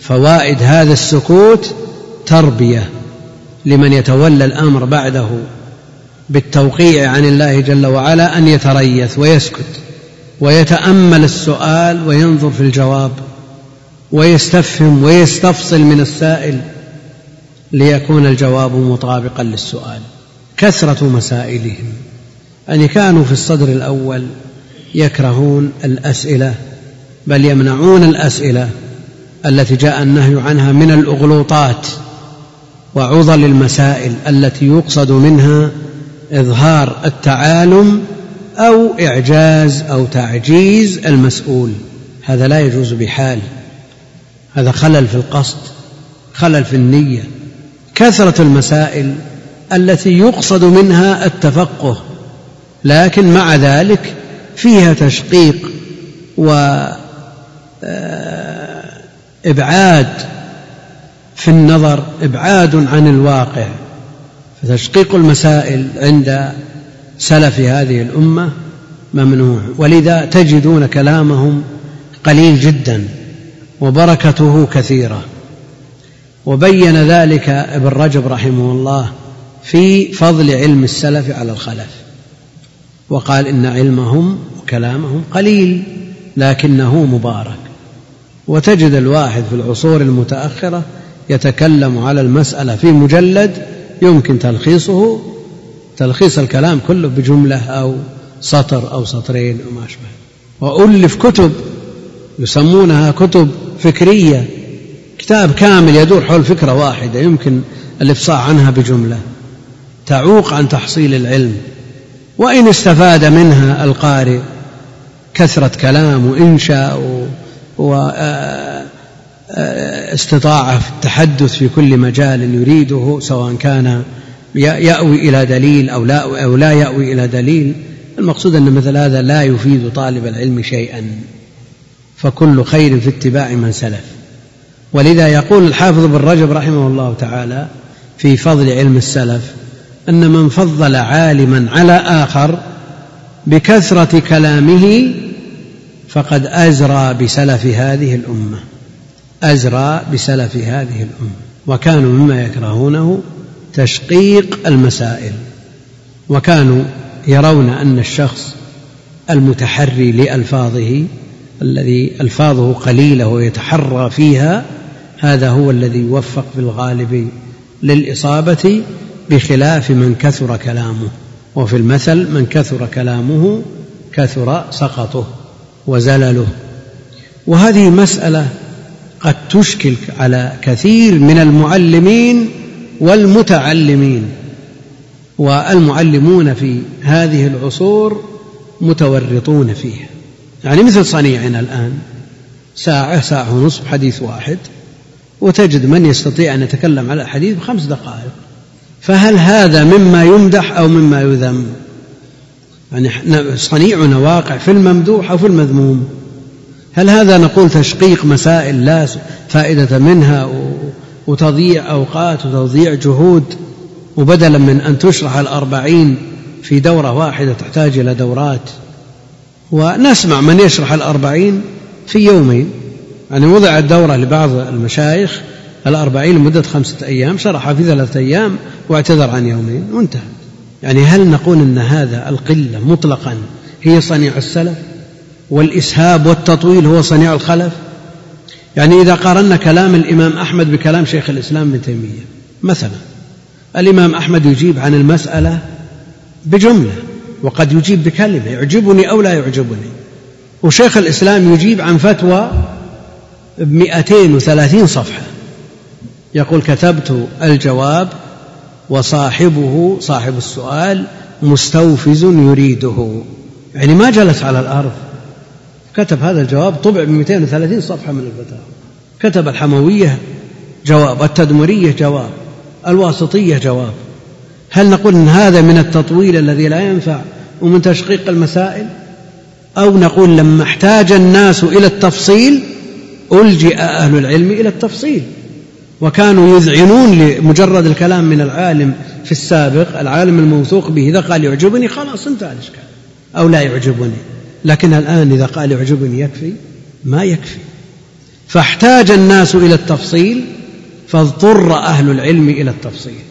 فوائد 0.00 0.62
هذا 0.62 0.92
السكوت 0.92 1.74
تربية 2.26 2.88
لمن 3.66 3.92
يتولى 3.92 4.44
الأمر 4.44 4.84
بعده 4.84 5.28
بالتوقيع 6.30 7.10
عن 7.10 7.24
الله 7.24 7.60
جل 7.60 7.86
وعلا 7.86 8.38
أن 8.38 8.48
يتريث 8.48 9.18
ويسكت 9.18 9.80
ويتأمل 10.40 11.24
السؤال 11.24 12.08
وينظر 12.08 12.50
في 12.50 12.60
الجواب 12.60 13.12
ويستفهم 14.12 15.04
ويستفصل 15.04 15.80
من 15.80 16.00
السائل 16.00 16.60
ليكون 17.72 18.26
الجواب 18.26 18.74
مطابقا 18.74 19.42
للسؤال. 19.42 20.00
كثرة 20.56 21.04
مسائلهم. 21.04 21.92
أن 22.70 22.86
كانوا 22.86 23.24
في 23.24 23.32
الصدر 23.32 23.68
الأول 23.68 24.26
يكرهون 24.94 25.72
الأسئلة 25.84 26.54
بل 27.26 27.44
يمنعون 27.44 28.02
الأسئلة 28.02 28.70
التي 29.46 29.76
جاء 29.76 30.02
النهي 30.02 30.40
عنها 30.40 30.72
من 30.72 30.90
الأغلوطات 30.90 31.86
وعضل 32.94 33.44
المسائل 33.44 34.14
التي 34.28 34.66
يقصد 34.66 35.10
منها 35.10 35.70
إظهار 36.32 36.96
التعالم 37.04 38.02
أو 38.56 38.94
إعجاز 39.00 39.82
أو 39.82 40.06
تعجيز 40.06 40.98
المسؤول. 41.06 41.72
هذا 42.22 42.48
لا 42.48 42.60
يجوز 42.60 42.92
بحال. 42.92 43.38
هذا 44.54 44.72
خلل 44.72 45.06
في 45.06 45.14
القصد 45.14 45.58
خلل 46.34 46.64
في 46.64 46.76
النية. 46.76 47.24
كثرة 47.94 48.42
المسائل 48.42 49.14
التي 49.72 50.18
يقصد 50.18 50.64
منها 50.64 51.26
التفقه 51.26 52.02
لكن 52.84 53.34
مع 53.34 53.54
ذلك 53.54 54.14
فيها 54.56 54.92
تشقيق 54.92 55.70
وإبعاد 56.36 57.03
آه، 57.84 58.84
في 61.36 61.48
النظر 61.48 62.04
إبعاد 62.22 62.74
عن 62.74 63.08
الواقع. 63.08 63.66
فتشقيق 64.62 65.14
المسائل 65.14 65.88
عند 65.96 66.52
سلف 67.18 67.60
هذه 67.60 68.02
الأمة 68.02 68.50
ممنوع. 69.14 69.60
ولذا 69.78 70.24
تجدون 70.24 70.86
كلامهم 70.86 71.62
قليل 72.24 72.60
جدا 72.60 73.08
وبركته 73.80 74.66
كثيرة. 74.66 75.24
وبين 76.46 76.96
ذلك 76.96 77.48
ابن 77.48 77.88
رجب 77.88 78.26
رحمه 78.26 78.72
الله 78.72 79.12
في 79.64 80.12
فضل 80.12 80.50
علم 80.50 80.84
السلف 80.84 81.30
على 81.30 81.52
الخلف. 81.52 81.90
وقال 83.10 83.46
إن 83.46 83.66
علمهم 83.66 84.38
وكلامهم 84.58 85.24
قليل 85.32 85.82
لكنه 86.36 87.04
مبارك. 87.04 87.63
وتجد 88.48 88.92
الواحد 88.92 89.44
في 89.50 89.54
العصور 89.54 90.00
المتأخرة 90.00 90.82
يتكلم 91.30 91.98
على 91.98 92.20
المسألة 92.20 92.76
في 92.76 92.86
مجلد 92.86 93.66
يمكن 94.02 94.38
تلخيصه 94.38 95.20
تلخيص 95.96 96.38
الكلام 96.38 96.80
كله 96.88 97.08
بجملة 97.08 97.56
أو 97.56 97.94
سطر 98.40 98.92
أو 98.92 99.04
سطرين 99.04 99.58
وما 99.68 99.86
أشبه. 99.86 100.08
وألف 100.60 101.16
كتب 101.16 101.52
يسمونها 102.38 103.10
كتب 103.10 103.50
فكرية 103.78 104.48
كتاب 105.18 105.52
كامل 105.52 105.96
يدور 105.96 106.22
حول 106.22 106.44
فكرة 106.44 106.74
واحدة 106.74 107.20
يمكن 107.20 107.60
الإفصاح 108.02 108.48
عنها 108.48 108.70
بجملة. 108.70 109.18
تعوق 110.06 110.52
عن 110.52 110.68
تحصيل 110.68 111.14
العلم. 111.14 111.56
وإن 112.38 112.68
استفاد 112.68 113.24
منها 113.24 113.84
القارئ 113.84 114.38
كثرة 115.34 115.70
كلام 115.80 116.26
وإنشاء 116.26 117.26
واستطاعة 119.48 120.78
في 120.78 120.90
التحدث 120.90 121.52
في 121.54 121.68
كل 121.68 121.96
مجال 121.96 122.54
يريده 122.54 123.18
سواء 123.20 123.54
كان 123.54 124.02
يأوي 124.54 125.28
إلى 125.28 125.46
دليل 125.46 125.90
أو 125.90 126.04
لا 126.04 126.44
أو 126.44 126.56
لا 126.56 126.72
يأوي 126.72 127.12
إلى 127.12 127.26
دليل. 127.26 127.74
المقصود 128.18 128.54
أن 128.54 128.70
مثل 128.70 128.96
هذا 128.96 129.22
لا 129.22 129.42
يفيد 129.42 129.92
طالب 129.94 130.26
العلم 130.26 130.62
شيئا. 130.62 131.04
فكل 132.16 132.64
خير 132.64 133.00
في 133.00 133.08
اتباع 133.08 133.48
من 133.48 133.72
سلف. 133.72 134.04
ولذا 134.92 135.28
يقول 135.28 135.66
الحافظ 135.66 136.04
بن 136.04 136.16
رجب 136.16 136.52
رحمه 136.52 136.86
الله 136.86 137.14
تعالى 137.20 137.66
في 138.18 138.36
فضل 138.36 138.72
علم 138.72 138.96
السلف 138.96 139.42
أن 140.08 140.30
من 140.30 140.48
فضل 140.48 140.96
عالما 140.96 141.66
على 141.70 141.92
آخر 141.96 142.58
بكثرة 143.46 144.18
كلامه 144.28 145.14
فقد 146.14 146.46
أزرى 146.46 147.14
بسلف 147.14 147.66
هذه 147.66 148.14
الأمة. 148.14 148.58
أزرى 149.42 150.02
بسلف 150.12 150.56
هذه 150.56 151.02
الأمة. 151.02 151.34
وكانوا 151.66 152.12
مما 152.12 152.42
يكرهونه 152.42 153.22
تشقيق 153.72 154.58
المسائل. 154.66 155.32
وكانوا 156.28 156.84
يرون 157.26 157.68
أن 157.68 157.98
الشخص 157.98 158.54
المتحري 159.30 160.12
لألفاظه 160.12 161.04
الذي 161.62 162.12
ألفاظه 162.20 162.72
قليلة 162.72 163.28
ويتحرى 163.28 164.10
فيها 164.10 164.64
هذا 165.18 165.50
هو 165.50 165.70
الذي 165.70 165.98
يوفق 165.98 166.44
في 166.54 166.60
الغالب 166.60 167.28
للإصابة 167.82 168.82
بخلاف 169.30 169.90
من 169.90 170.14
كثر 170.14 170.56
كلامه. 170.56 171.08
وفي 171.54 171.76
المثل 171.76 172.30
من 172.30 172.46
كثر 172.46 172.86
كلامه 172.86 173.62
كثر 174.12 174.64
سقطه. 174.70 175.43
وزلله. 175.86 176.46
وهذه 177.46 177.90
مسألة 177.90 178.48
قد 179.20 179.34
تشكل 179.50 179.94
على 180.18 180.52
كثير 180.62 181.14
من 181.14 181.38
المعلمين 181.38 182.50
والمتعلمين 183.00 184.26
والمعلمون 185.38 186.54
في 186.54 186.80
هذه 187.02 187.46
العصور 187.46 188.24
متورطون 188.80 189.74
فيها 189.74 190.08
يعني 190.64 190.82
مثل 190.82 191.04
صنيعنا 191.06 191.60
الآن 191.60 191.92
ساعة 192.76 193.20
ساعة 193.20 193.54
ونصف 193.54 193.86
حديث 193.86 194.22
واحد 194.22 194.58
وتجد 195.40 195.86
من 195.86 196.06
يستطيع 196.06 196.54
أن 196.54 196.62
يتكلم 196.62 197.10
على 197.10 197.22
الحديث 197.22 197.56
بخمس 197.56 197.82
دقائق. 197.82 198.30
فهل 199.00 199.38
هذا 199.38 199.84
مما 199.84 200.24
يمدح 200.24 200.76
أو 200.76 200.88
مما 200.88 201.22
يذم؟ 201.22 201.66
يعني 202.92 203.10
صنيعنا 203.56 204.18
واقع 204.18 204.58
في 204.58 204.70
الممدوح 204.70 205.30
أو 205.30 205.38
في 205.38 205.46
المذموم. 205.46 206.08
هل 206.92 207.10
هذا 207.10 207.38
نقول 207.38 207.70
تشقيق 207.70 208.24
مسائل 208.24 208.84
لا 208.84 209.06
فائدة 209.48 209.98
منها 209.98 210.48
وتضييع 211.26 211.90
أوقات 211.90 212.46
وتضييع 212.46 212.94
جهود؟ 212.94 213.44
وبدلا 214.16 214.58
من 214.58 214.80
أن 214.80 214.98
تشرح 214.98 215.36
الأربعين 215.36 216.16
في 216.62 216.80
دورة 216.80 217.12
واحدة 217.12 217.52
تحتاج 217.52 217.98
إلى 217.98 218.14
دورات. 218.14 218.70
ونسمع 219.72 220.40
من 220.40 220.60
يشرح 220.60 220.92
الأربعين 220.92 221.62
في 222.06 222.18
يومين. 222.18 222.70
يعني 223.30 223.46
وضعت 223.46 223.84
دورة 223.84 224.16
لبعض 224.16 224.50
المشايخ 224.50 225.40
الأربعين 225.86 226.36
لمدة 226.36 226.62
خمسة 226.62 227.06
أيام 227.06 227.38
شرحها 227.38 227.74
في 227.74 227.84
ثلاثة 227.84 228.20
أيام 228.20 228.56
واعتذر 228.88 229.30
عن 229.30 229.46
يومين. 229.46 229.84
وانتهى. 229.92 230.33
يعني 230.84 231.04
هل 231.04 231.26
نقول 231.28 231.58
أن 231.58 231.78
هذا 231.78 232.28
القلة 232.28 232.78
مطلقا 232.86 233.36
هي 233.82 234.00
صنيع 234.00 234.36
السلف 234.36 234.78
والإسهاب 235.50 236.26
والتطويل 236.26 236.86
هو 236.86 237.02
صنيع 237.02 237.32
الخلف؟ 237.32 237.72
يعني 238.76 239.02
إذا 239.02 239.14
قارنا 239.14 239.56
كلام 239.56 239.94
الإمام 239.94 240.32
أحمد 240.32 240.70
بكلام 240.70 241.06
شيخ 241.06 241.30
الإسلام 241.30 241.68
ابن 241.68 241.82
تيمية 241.82 242.24
مثلا 242.62 242.96
الإمام 243.76 244.14
أحمد 244.14 244.46
يجيب 244.46 244.78
عن 244.78 244.94
المسألة 244.94 245.58
بجملة 246.46 246.92
وقد 247.42 247.72
يجيب 247.72 248.04
بكلمة 248.04 248.46
يعجبني 248.46 249.10
أو 249.10 249.22
لا 249.22 249.32
يعجبني. 249.34 249.90
وشيخ 250.62 250.96
الإسلام 250.96 251.54
يجيب 251.54 251.80
عن 251.80 251.98
فتوى 251.98 252.50
بمئتين 253.58 254.34
وثلاثين 254.34 254.86
صفحة. 254.86 255.22
يقول 256.34 256.62
كتبت 256.62 257.26
الجواب 257.42 258.08
وصاحبه 258.90 259.96
صاحب 260.00 260.38
السؤال 260.38 261.04
مستوفز 261.42 262.24
يريده. 262.24 263.22
يعني 263.74 263.94
ما 263.94 264.10
جلس 264.10 264.42
على 264.42 264.60
الأرض. 264.60 264.92
كتب 265.96 266.22
هذا 266.22 266.40
الجواب 266.40 266.74
طبع 266.74 267.04
ب 267.04 267.08
230 267.08 267.80
صفحة 267.80 268.12
من 268.12 268.20
الفتاوى. 268.20 268.60
كتب 269.20 269.48
الحموية 269.48 270.18
جواب 270.86 271.22
التدمرية 271.22 271.96
جواب 271.98 272.30
الواسطية 272.86 273.58
جواب. 273.58 273.92
هل 274.70 274.90
نقول 274.90 275.14
إن 275.14 275.28
هذا 275.28 275.60
من 275.60 275.78
التطويل 275.78 276.36
الذي 276.36 276.68
لا 276.68 276.80
ينفع 276.80 277.20
ومن 277.60 277.82
تشقيق 277.82 278.28
المسائل؟ 278.28 278.86
أو 279.78 279.98
نقول 279.98 280.36
لما 280.36 280.62
احتاج 280.62 281.12
الناس 281.12 281.64
إلى 281.64 281.86
التفصيل 281.86 282.62
ألجئ 283.32 283.78
أهل 283.78 284.18
العلم 284.18 284.50
إلى 284.50 284.68
التفصيل. 284.68 285.22
وكانوا 286.00 286.56
يذعنون 286.56 287.18
لمجرد 287.18 287.86
الكلام 287.86 288.24
من 288.24 288.40
العالم 288.40 288.94
في 289.24 289.32
السابق. 289.32 289.98
العالم 289.98 290.38
الموثوق 290.38 290.88
به 290.88 291.08
إذا 291.08 291.20
قال 291.20 291.44
يعجبني 291.44 291.88
خلاص 291.88 292.26
انتهى 292.26 292.52
الإشكال 292.52 292.82
أو 293.36 293.48
لا 293.48 293.60
يعجبني. 293.60 294.16
لكن 294.64 294.94
الآن 294.94 295.32
إذا 295.32 295.46
قال 295.46 295.72
يعجبني 295.72 296.20
يكفي؟ 296.20 296.52
ما 297.04 297.24
يكفي. 297.24 297.58
فاحتاج 298.48 299.10
الناس 299.10 299.54
إلى 299.54 299.74
التفصيل 299.74 300.44
فاضطر 301.08 301.74
أهل 301.74 302.10
العلم 302.10 302.48
إلى 302.48 302.70
التفصيل. 302.70 303.22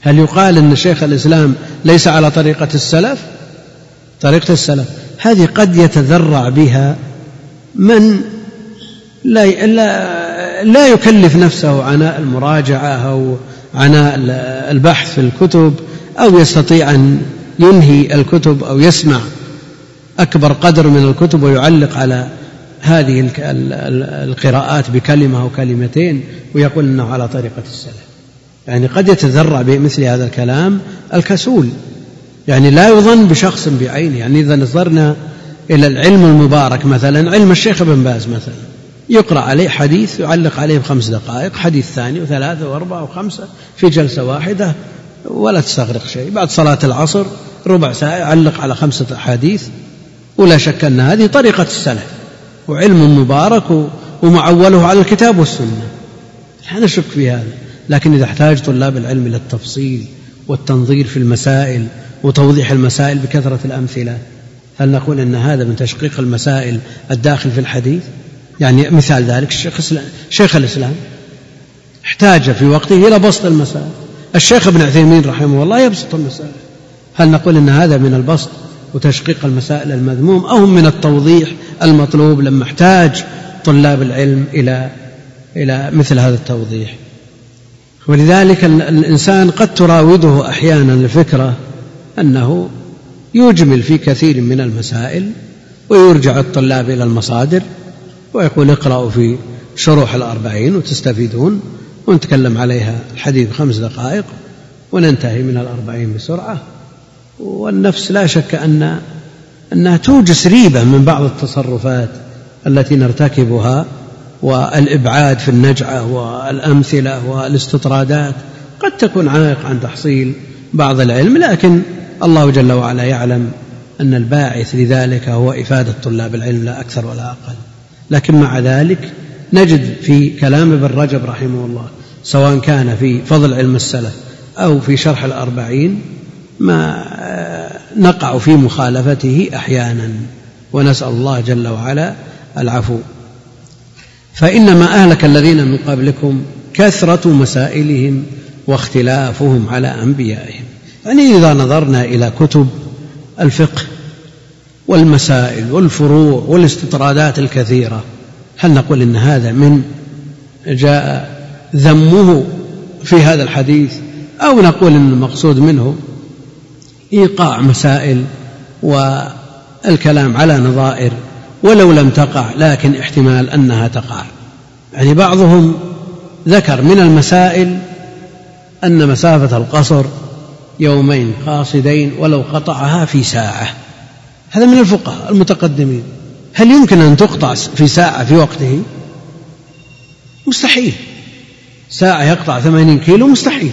هل 0.00 0.18
يقال 0.18 0.58
أن 0.58 0.76
شيخ 0.76 1.02
الإسلام 1.02 1.54
ليس 1.84 2.08
على 2.08 2.30
طريقة 2.30 2.68
السلف؟ 2.74 3.18
طريقة 4.20 4.52
السلف. 4.52 4.88
هذه 5.18 5.46
قد 5.46 5.76
يتذرع 5.76 6.48
بها 6.48 6.96
من 7.74 8.20
لا 9.24 9.44
لا, 10.64 10.88
يكلف 10.88 11.36
نفسه 11.36 11.84
عناء 11.84 12.18
المراجعة 12.18 12.88
أو 12.88 13.36
عناء 13.74 14.14
البحث 14.70 15.14
في 15.14 15.20
الكتب 15.20 15.74
أو 16.18 16.38
يستطيع 16.38 16.90
أن 16.90 17.20
ينهي 17.58 18.14
الكتب 18.14 18.64
أو 18.64 18.80
يسمع 18.80 19.20
أكبر 20.18 20.52
قدر 20.52 20.86
من 20.86 21.08
الكتب 21.08 21.42
ويعلق 21.42 21.96
على 21.96 22.28
هذه 22.80 23.30
القراءات 24.24 24.90
بكلمة 24.90 25.42
أو 25.42 25.48
كلمتين 25.56 26.24
ويقول 26.54 26.84
إنه 26.84 27.12
على 27.12 27.28
طريقة 27.28 27.62
السلف. 27.72 28.10
يعني 28.68 28.86
قد 28.86 29.08
يتذرع 29.08 29.62
بمثل 29.62 30.02
هذا 30.04 30.24
الكلام 30.24 30.78
الكسول. 31.14 31.68
يعني 32.48 32.70
لا 32.70 32.88
يظن 32.88 33.26
بشخص 33.26 33.68
بعينه. 33.68 34.18
يعني 34.18 34.40
إذا 34.40 34.56
نظرنا 34.56 35.16
إلى 35.70 35.86
العلم 35.86 36.24
المبارك 36.24 36.86
مثلا 36.86 37.30
علم 37.30 37.50
الشيخ 37.50 37.82
ابن 37.82 38.02
باز 38.02 38.26
مثلا. 38.28 38.54
يقرأ 39.10 39.40
عليه 39.40 39.68
حديث 39.68 40.20
يعلق 40.20 40.60
عليه 40.60 40.78
بخمس 40.78 41.08
دقائق 41.08 41.56
حديث 41.56 41.86
ثاني 41.94 42.20
وثلاثة 42.20 42.68
وأربعة 42.68 43.02
وخمسة 43.02 43.44
في 43.76 43.88
جلسة 43.88 44.24
واحدة 44.24 44.74
ولا 45.24 45.60
تستغرق 45.60 46.06
شيء. 46.06 46.30
بعد 46.30 46.50
صلاة 46.50 46.78
العصر 46.84 47.24
ربع 47.66 47.92
ساعة 47.92 48.16
يعلق 48.16 48.60
على 48.60 48.74
خمسة 48.74 49.06
أحاديث 49.14 49.66
ولا 50.36 50.58
شك 50.58 50.84
أن 50.84 51.00
هذه 51.00 51.26
طريقة 51.26 51.62
السلف 51.62 52.06
وعلم 52.68 53.18
مبارك 53.18 53.88
ومعوله 54.22 54.86
على 54.86 55.00
الكتاب 55.00 55.38
والسنة. 55.38 55.88
لا 56.72 56.80
نشك 56.80 57.02
في 57.02 57.30
هذا 57.30 57.52
لكن 57.88 58.14
إذا 58.14 58.24
احتاج 58.24 58.62
طلاب 58.62 58.96
العلم 58.96 59.26
إلى 59.26 59.36
التفصيل 59.36 60.06
والتنظير 60.48 61.06
في 61.06 61.16
المسائل 61.16 61.86
وتوضيح 62.22 62.70
المسائل 62.70 63.18
بكثرة 63.18 63.58
الأمثلة 63.64 64.18
هل 64.78 64.88
نقول 64.88 65.20
أن 65.20 65.34
هذا 65.34 65.64
من 65.64 65.76
تشقيق 65.76 66.20
المسائل 66.20 66.78
الداخل 67.10 67.50
في 67.50 67.60
الحديث؟ 67.60 68.02
يعني 68.60 68.90
مثال 68.90 69.24
ذلك 69.24 69.48
الشيخ 69.48 69.80
شيخ 70.30 70.56
الإسلام 70.56 70.92
احتاج 72.04 72.50
في 72.50 72.66
وقته 72.66 73.08
إلى 73.08 73.18
بسط 73.18 73.44
المسائل. 73.44 73.88
الشيخ 74.34 74.66
ابن 74.66 74.82
عثيمين 74.82 75.24
رحمه 75.24 75.62
الله 75.62 75.80
يبسط 75.80 76.14
المسائل. 76.14 76.50
هل 77.14 77.28
نقول 77.28 77.56
أن 77.56 77.68
هذا 77.68 77.96
من 77.96 78.14
البسط 78.14 78.50
وتشقيق 78.94 79.44
المسائل 79.44 79.92
المذموم 79.92 80.44
أو 80.44 80.66
من 80.66 80.86
التوضيح 80.86 81.48
المطلوب 81.82 82.40
لما 82.40 82.64
احتاج 82.64 83.24
طلاب 83.64 84.02
العلم 84.02 84.44
إلى 84.54 84.90
إلى 85.56 85.90
مثل 85.92 86.18
هذا 86.18 86.34
التوضيح؟ 86.34 86.96
ولذلك 88.06 88.64
الإنسان 88.64 89.50
قد 89.50 89.74
تراوده 89.74 90.48
أحيانا 90.48 90.94
الفكرة 90.94 91.56
أنه 92.18 92.68
يجمل 93.34 93.82
في 93.82 93.98
كثير 93.98 94.40
من 94.40 94.60
المسائل 94.60 95.30
ويرجع 95.88 96.40
الطلاب 96.40 96.90
إلى 96.90 97.04
المصادر 97.04 97.62
ويقول 98.34 98.70
اقرأوا 98.70 99.10
في 99.10 99.36
شروح 99.76 100.14
الأربعين 100.14 100.76
وتستفيدون 100.76 101.60
ونتكلم 102.06 102.58
عليها 102.58 102.98
الحديث 103.14 103.52
خمس 103.52 103.76
دقائق 103.76 104.24
وننتهي 104.92 105.42
من 105.42 105.56
الأربعين 105.56 106.14
بسرعة. 106.14 106.58
والنفس 107.38 108.12
لا 108.12 108.26
شك 108.26 108.54
أن 108.54 109.00
أنها 109.72 109.96
توجس 109.96 110.46
ريبة 110.46 110.84
من 110.84 111.04
بعض 111.04 111.22
التصرفات 111.22 112.08
التي 112.66 112.96
نرتكبها 112.96 113.86
والإبعاد 114.42 115.38
في 115.38 115.48
النجعة 115.48 116.12
والأمثلة 116.12 117.26
والاستطرادات. 117.26 118.34
قد 118.80 118.96
تكون 118.96 119.28
عائق 119.28 119.66
عن 119.66 119.80
تحصيل 119.80 120.32
بعض 120.72 121.00
العلم 121.00 121.36
لكن 121.36 121.82
الله 122.22 122.50
جل 122.50 122.72
وعلا 122.72 123.02
يعلم 123.02 123.52
أن 124.00 124.14
الباعث 124.14 124.74
لذلك 124.74 125.28
هو 125.28 125.52
إفادة 125.52 125.92
طلاب 126.02 126.34
العلم 126.34 126.64
لا 126.64 126.80
أكثر 126.80 127.06
ولا 127.06 127.26
أقل. 127.26 127.54
لكن 128.10 128.40
مع 128.40 128.58
ذلك 128.58 129.12
نجد 129.52 129.96
في 130.02 130.30
كلام 130.30 130.72
ابن 130.72 130.98
رجب 131.00 131.24
رحمه 131.24 131.64
الله 131.66 131.88
سواء 132.24 132.58
كان 132.58 132.96
في 133.00 133.22
فضل 133.22 133.54
علم 133.54 133.76
السلف 133.76 134.14
أو 134.58 134.80
في 134.80 134.96
شرح 134.96 135.24
الأربعين 135.24 136.00
ما 136.60 137.06
نقع 137.96 138.38
في 138.38 138.50
مخالفته 138.50 139.50
أحيانا 139.54 140.08
ونسأل 140.72 141.08
الله 141.08 141.40
جل 141.40 141.68
وعلا 141.68 142.14
العفو. 142.58 142.98
فإنما 144.34 144.94
أهلك 144.94 145.24
الذين 145.24 145.68
من 145.68 145.76
قبلكم 145.76 146.42
كثرة 146.74 147.28
مسائلهم 147.28 148.22
واختلافهم 148.66 149.68
على 149.68 149.88
أنبيائهم. 149.88 150.64
يعني 151.06 151.36
إذا 151.36 151.54
نظرنا 151.54 152.04
إلى 152.04 152.32
كتب 152.40 152.68
الفقه 153.40 153.82
والمسائل 154.90 155.72
والفروع 155.72 156.42
والاستطرادات 156.46 157.38
الكثيرة. 157.38 158.02
هل 158.56 158.70
نقول 158.70 159.02
إن 159.02 159.16
هذا 159.16 159.52
من 159.52 159.82
جاء 160.66 161.30
ذمه 161.76 162.44
في 163.04 163.16
هذا 163.16 163.42
الحديث 163.42 163.94
أو 164.40 164.60
نقول 164.60 164.92
إن 164.92 165.12
المقصود 165.12 165.58
منه 165.58 165.96
إيقاع 167.12 167.60
مسائل 167.60 168.24
والكلام 168.82 170.36
على 170.36 170.58
نظائر 170.58 171.12
ولو 171.62 171.92
لم 171.92 172.10
تقع 172.10 172.44
لكن 172.56 172.94
احتمال 172.96 173.50
أنها 173.50 173.88
تقع؟ 173.88 174.22
يعني 174.94 175.14
بعضهم 175.14 175.74
ذكر 176.48 176.82
من 176.82 177.00
المسائل 177.00 177.78
أن 178.84 179.08
مسافة 179.08 179.56
القصر 179.56 180.04
يومين 180.80 181.32
قاصدين 181.46 182.12
ولو 182.18 182.44
قطعها 182.52 183.04
في 183.04 183.22
ساعة. 183.22 183.79
هذا 184.50 184.66
من 184.66 184.78
الفقهاء 184.78 185.32
المتقدمين. 185.32 186.02
هل 186.52 186.70
يمكن 186.70 187.00
أن 187.00 187.16
تقطع 187.16 187.54
في 187.54 187.88
ساعة 187.88 188.24
في 188.24 188.36
وقته؟ 188.36 188.82
مستحيل. 190.46 190.92
ساعة 191.90 192.24
يقطع 192.24 192.60
ثمانين 192.60 192.98
كيلو 192.98 193.26
مستحيل. 193.26 193.72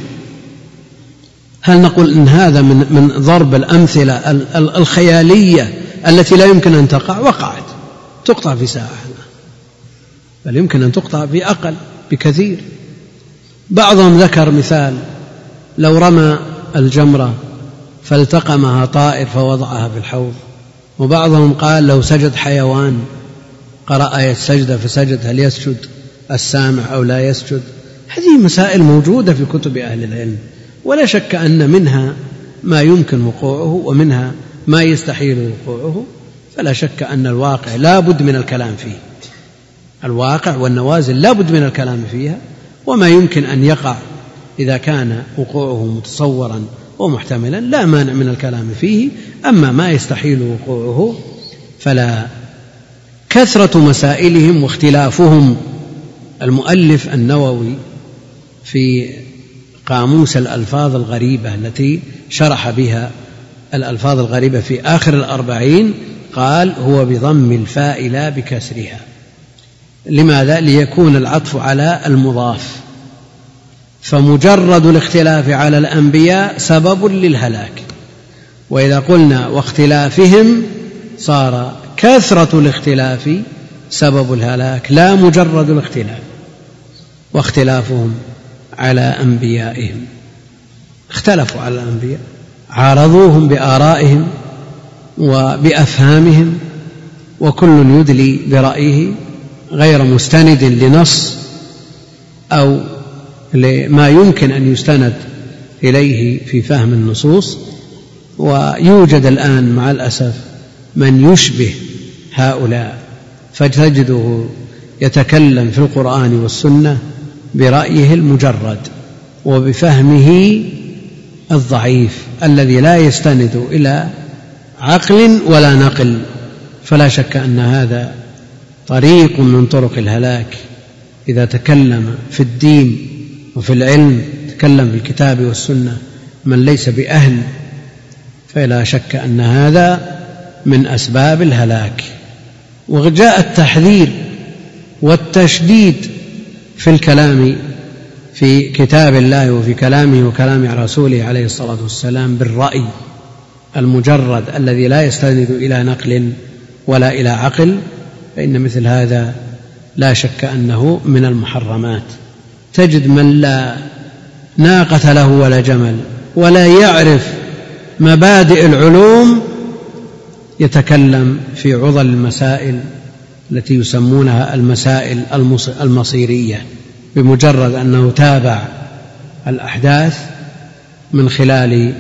هل 1.61 1.81
نقول 1.81 2.13
إن 2.13 2.27
هذا 2.27 2.61
من 2.61 2.77
من 2.89 3.07
ضرب 3.07 3.55
الأمثلة 3.55 4.31
الخيالية 4.55 5.81
التي 6.07 6.35
لا 6.35 6.45
يمكن 6.45 6.73
أن 6.73 6.87
تقع؟ 6.87 7.19
وقعت. 7.19 7.63
تقطع 8.25 8.55
في 8.55 8.67
ساعة 8.67 8.89
بل 10.45 10.57
يمكن 10.57 10.83
أن 10.83 10.91
تقطع 10.91 11.25
في 11.25 11.45
أقل 11.45 11.75
بكثير. 12.11 12.59
بعضهم 13.69 14.19
ذكر 14.19 14.51
مثال 14.51 14.97
لو 15.77 15.97
رمى 15.97 16.39
الجمرة 16.75 17.33
فالتقمها 18.03 18.85
طائر 18.85 19.25
فوضعها 19.25 19.89
في 19.89 19.97
الحوض. 19.97 20.33
وبعضهم 20.99 21.53
قال 21.53 21.87
لو 21.87 22.01
سجد 22.01 22.35
حيوان 22.35 22.99
قرأ 23.87 24.17
آية 24.17 24.33
سجدة 24.33 24.77
فسجد 24.77 25.19
هل 25.23 25.39
يسجد 25.39 25.77
السامع 26.31 26.93
أو 26.93 27.03
لا 27.03 27.27
يسجد؟ 27.27 27.61
هذه 28.07 28.37
مسائل 28.37 28.83
موجودة 28.83 29.33
في 29.33 29.45
كتب 29.45 29.77
أهل 29.77 30.03
العلم. 30.03 30.37
ولا 30.85 31.05
شك 31.05 31.35
أن 31.35 31.69
منها 31.69 32.13
ما 32.63 32.81
يمكن 32.81 33.25
وقوعه 33.25 33.81
ومنها 33.85 34.31
ما 34.67 34.83
يستحيل 34.83 35.51
وقوعه. 35.67 36.03
فلا 36.55 36.73
شك 36.73 37.03
أن 37.03 37.27
الواقع 37.27 37.75
لا 37.75 37.99
بد 37.99 38.21
من 38.21 38.35
الكلام 38.35 38.75
فيه. 38.75 38.97
الواقع 40.03 40.55
والنوازل 40.55 41.21
لا 41.21 41.31
بد 41.31 41.51
من 41.51 41.63
الكلام 41.63 42.03
فيها. 42.11 42.37
وما 42.85 43.09
يمكن 43.09 43.43
أن 43.43 43.63
يقع 43.63 43.95
إذا 44.59 44.77
كان 44.77 45.23
وقوعه 45.37 45.85
متصورا 45.85 46.65
ومحتملا 46.99 47.59
لا 47.59 47.85
مانع 47.85 48.13
من 48.13 48.29
الكلام 48.29 48.69
فيه 48.81 49.09
أما 49.45 49.71
ما 49.71 49.91
يستحيل 49.91 50.41
وقوعه 50.41 51.15
فلا. 51.79 52.27
كثرة 53.29 53.77
مسائلهم 53.77 54.63
واختلافهم. 54.63 55.57
المؤلف 56.41 57.13
النووي 57.13 57.73
في 58.63 59.09
قاموس 59.85 60.37
الألفاظ 60.37 60.95
الغريبة 60.95 61.55
التي 61.55 61.99
شرح 62.29 62.69
بها 62.69 63.11
الألفاظ 63.73 64.19
الغريبة 64.19 64.59
في 64.59 64.81
آخر 64.81 65.13
الأربعين 65.13 65.93
قال 66.33 66.73
هو 66.79 67.05
بضم 67.05 67.51
الفاء 67.51 68.07
لا 68.07 68.29
بكسرها. 68.29 68.99
لماذا؟ 70.05 70.59
ليكون 70.59 71.15
العطف 71.15 71.55
على 71.55 72.01
المضاف. 72.05 72.86
فمجرد 74.01 74.85
الاختلاف 74.85 75.49
على 75.49 75.77
الأنبياء 75.77 76.57
سبب 76.57 77.05
للهلاك. 77.05 77.83
وإذا 78.69 78.99
قلنا 78.99 79.47
واختلافهم 79.47 80.63
صار 81.17 81.73
كثرة 81.97 82.59
الاختلاف 82.59 83.41
سبب 83.89 84.33
الهلاك 84.33 84.91
لا 84.91 85.15
مجرد 85.15 85.69
الاختلاف 85.69 86.19
واختلافهم 87.33 88.13
على 88.77 89.01
أنبيائهم. 89.01 90.05
اختلفوا 91.11 91.61
على 91.61 91.75
الأنبياء 91.75 92.19
عارضوهم 92.69 93.47
بآرائهم 93.47 94.27
وبأفهامهم 95.17 96.59
وكل 97.39 97.85
يدلي 97.99 98.39
برأيه 98.47 99.11
غير 99.71 100.03
مستند 100.03 100.63
لنص 100.63 101.33
أو 102.51 102.79
لما 103.61 104.09
يمكن 104.09 104.51
أن 104.51 104.73
يستند 104.73 105.13
إليه 105.83 106.45
في 106.45 106.61
فهم 106.61 106.93
النصوص 106.93 107.57
ويوجد 108.37 109.25
الآن 109.25 109.75
مع 109.75 109.91
الأسف 109.91 110.33
من 110.95 111.33
يشبه 111.33 111.73
هؤلاء 112.33 112.97
فتجده 113.53 114.43
يتكلم 115.01 115.71
في 115.71 115.77
القرآن 115.77 116.33
والسنة 116.39 116.97
برأيه 117.55 118.13
المجرد 118.13 118.79
وبفهمه 119.45 120.59
الضعيف 121.51 122.25
الذي 122.43 122.81
لا 122.81 122.97
يستند 122.97 123.65
إلى 123.71 124.07
عقل 124.79 125.39
ولا 125.47 125.75
نقل. 125.75 126.21
فلا 126.83 127.07
شك 127.07 127.37
أن 127.37 127.59
هذا 127.59 128.13
طريق 128.87 129.39
من 129.39 129.65
طرق 129.65 129.97
الهلاك. 129.97 130.57
إذا 131.29 131.45
تكلم 131.45 132.15
في 132.31 132.39
الدين 132.39 133.16
وفي 133.57 133.73
العلم 133.73 134.21
تكلم 134.49 134.91
في 134.91 134.97
الكتاب 134.97 135.41
والسنة 135.41 135.97
من 136.45 136.65
ليس 136.65 136.89
بأهل 136.89 137.41
فلا 138.47 138.83
شك 138.83 139.15
أن 139.15 139.39
هذا 139.39 140.17
من 140.65 140.87
أسباب 140.87 141.41
الهلاك. 141.41 142.03
وجاء 142.89 143.39
التحذير 143.39 144.09
والتشديد 145.01 145.95
في 146.77 146.89
الكلام 146.89 147.55
في 148.33 148.69
كتاب 148.69 149.15
الله 149.15 149.51
وفي 149.51 149.73
كلامه 149.73 150.27
وكلام 150.27 150.65
رسوله 150.65 151.23
عليه 151.23 151.45
الصلاة 151.45 151.77
والسلام 151.83 152.35
بالرأي 152.35 152.85
المجرد 153.77 154.43
الذي 154.55 154.87
لا 154.87 155.03
يستند 155.03 155.49
إلى 155.49 155.83
نقل 155.83 156.31
ولا 156.87 157.11
إلى 157.11 157.29
عقل 157.29 157.77
فإن 158.35 158.61
مثل 158.61 158.87
هذا 158.87 159.35
لا 159.95 160.13
شك 160.13 160.45
أنه 160.45 161.01
من 161.05 161.25
المحرمات. 161.25 162.26
تجد 162.77 163.07
من 163.07 163.41
لا 163.41 163.75
ناقة 164.57 165.13
له 165.13 165.27
ولا 165.27 165.61
جمل 165.61 165.95
ولا 166.35 166.65
يعرف 166.65 167.33
مبادئ 167.99 168.65
العلوم 168.65 169.41
يتكلم 170.59 171.39
في 171.55 171.73
عضل 171.73 172.05
المسائل 172.05 172.79
التي 173.51 173.73
يسمونها 173.73 174.53
المسائل 174.53 175.21
المصيرية 175.81 176.65
بمجرد 177.15 177.73
أنه 177.73 178.11
تابع 178.15 178.61
الأحداث 179.47 180.17
من 181.13 181.29
خلال 181.29 181.93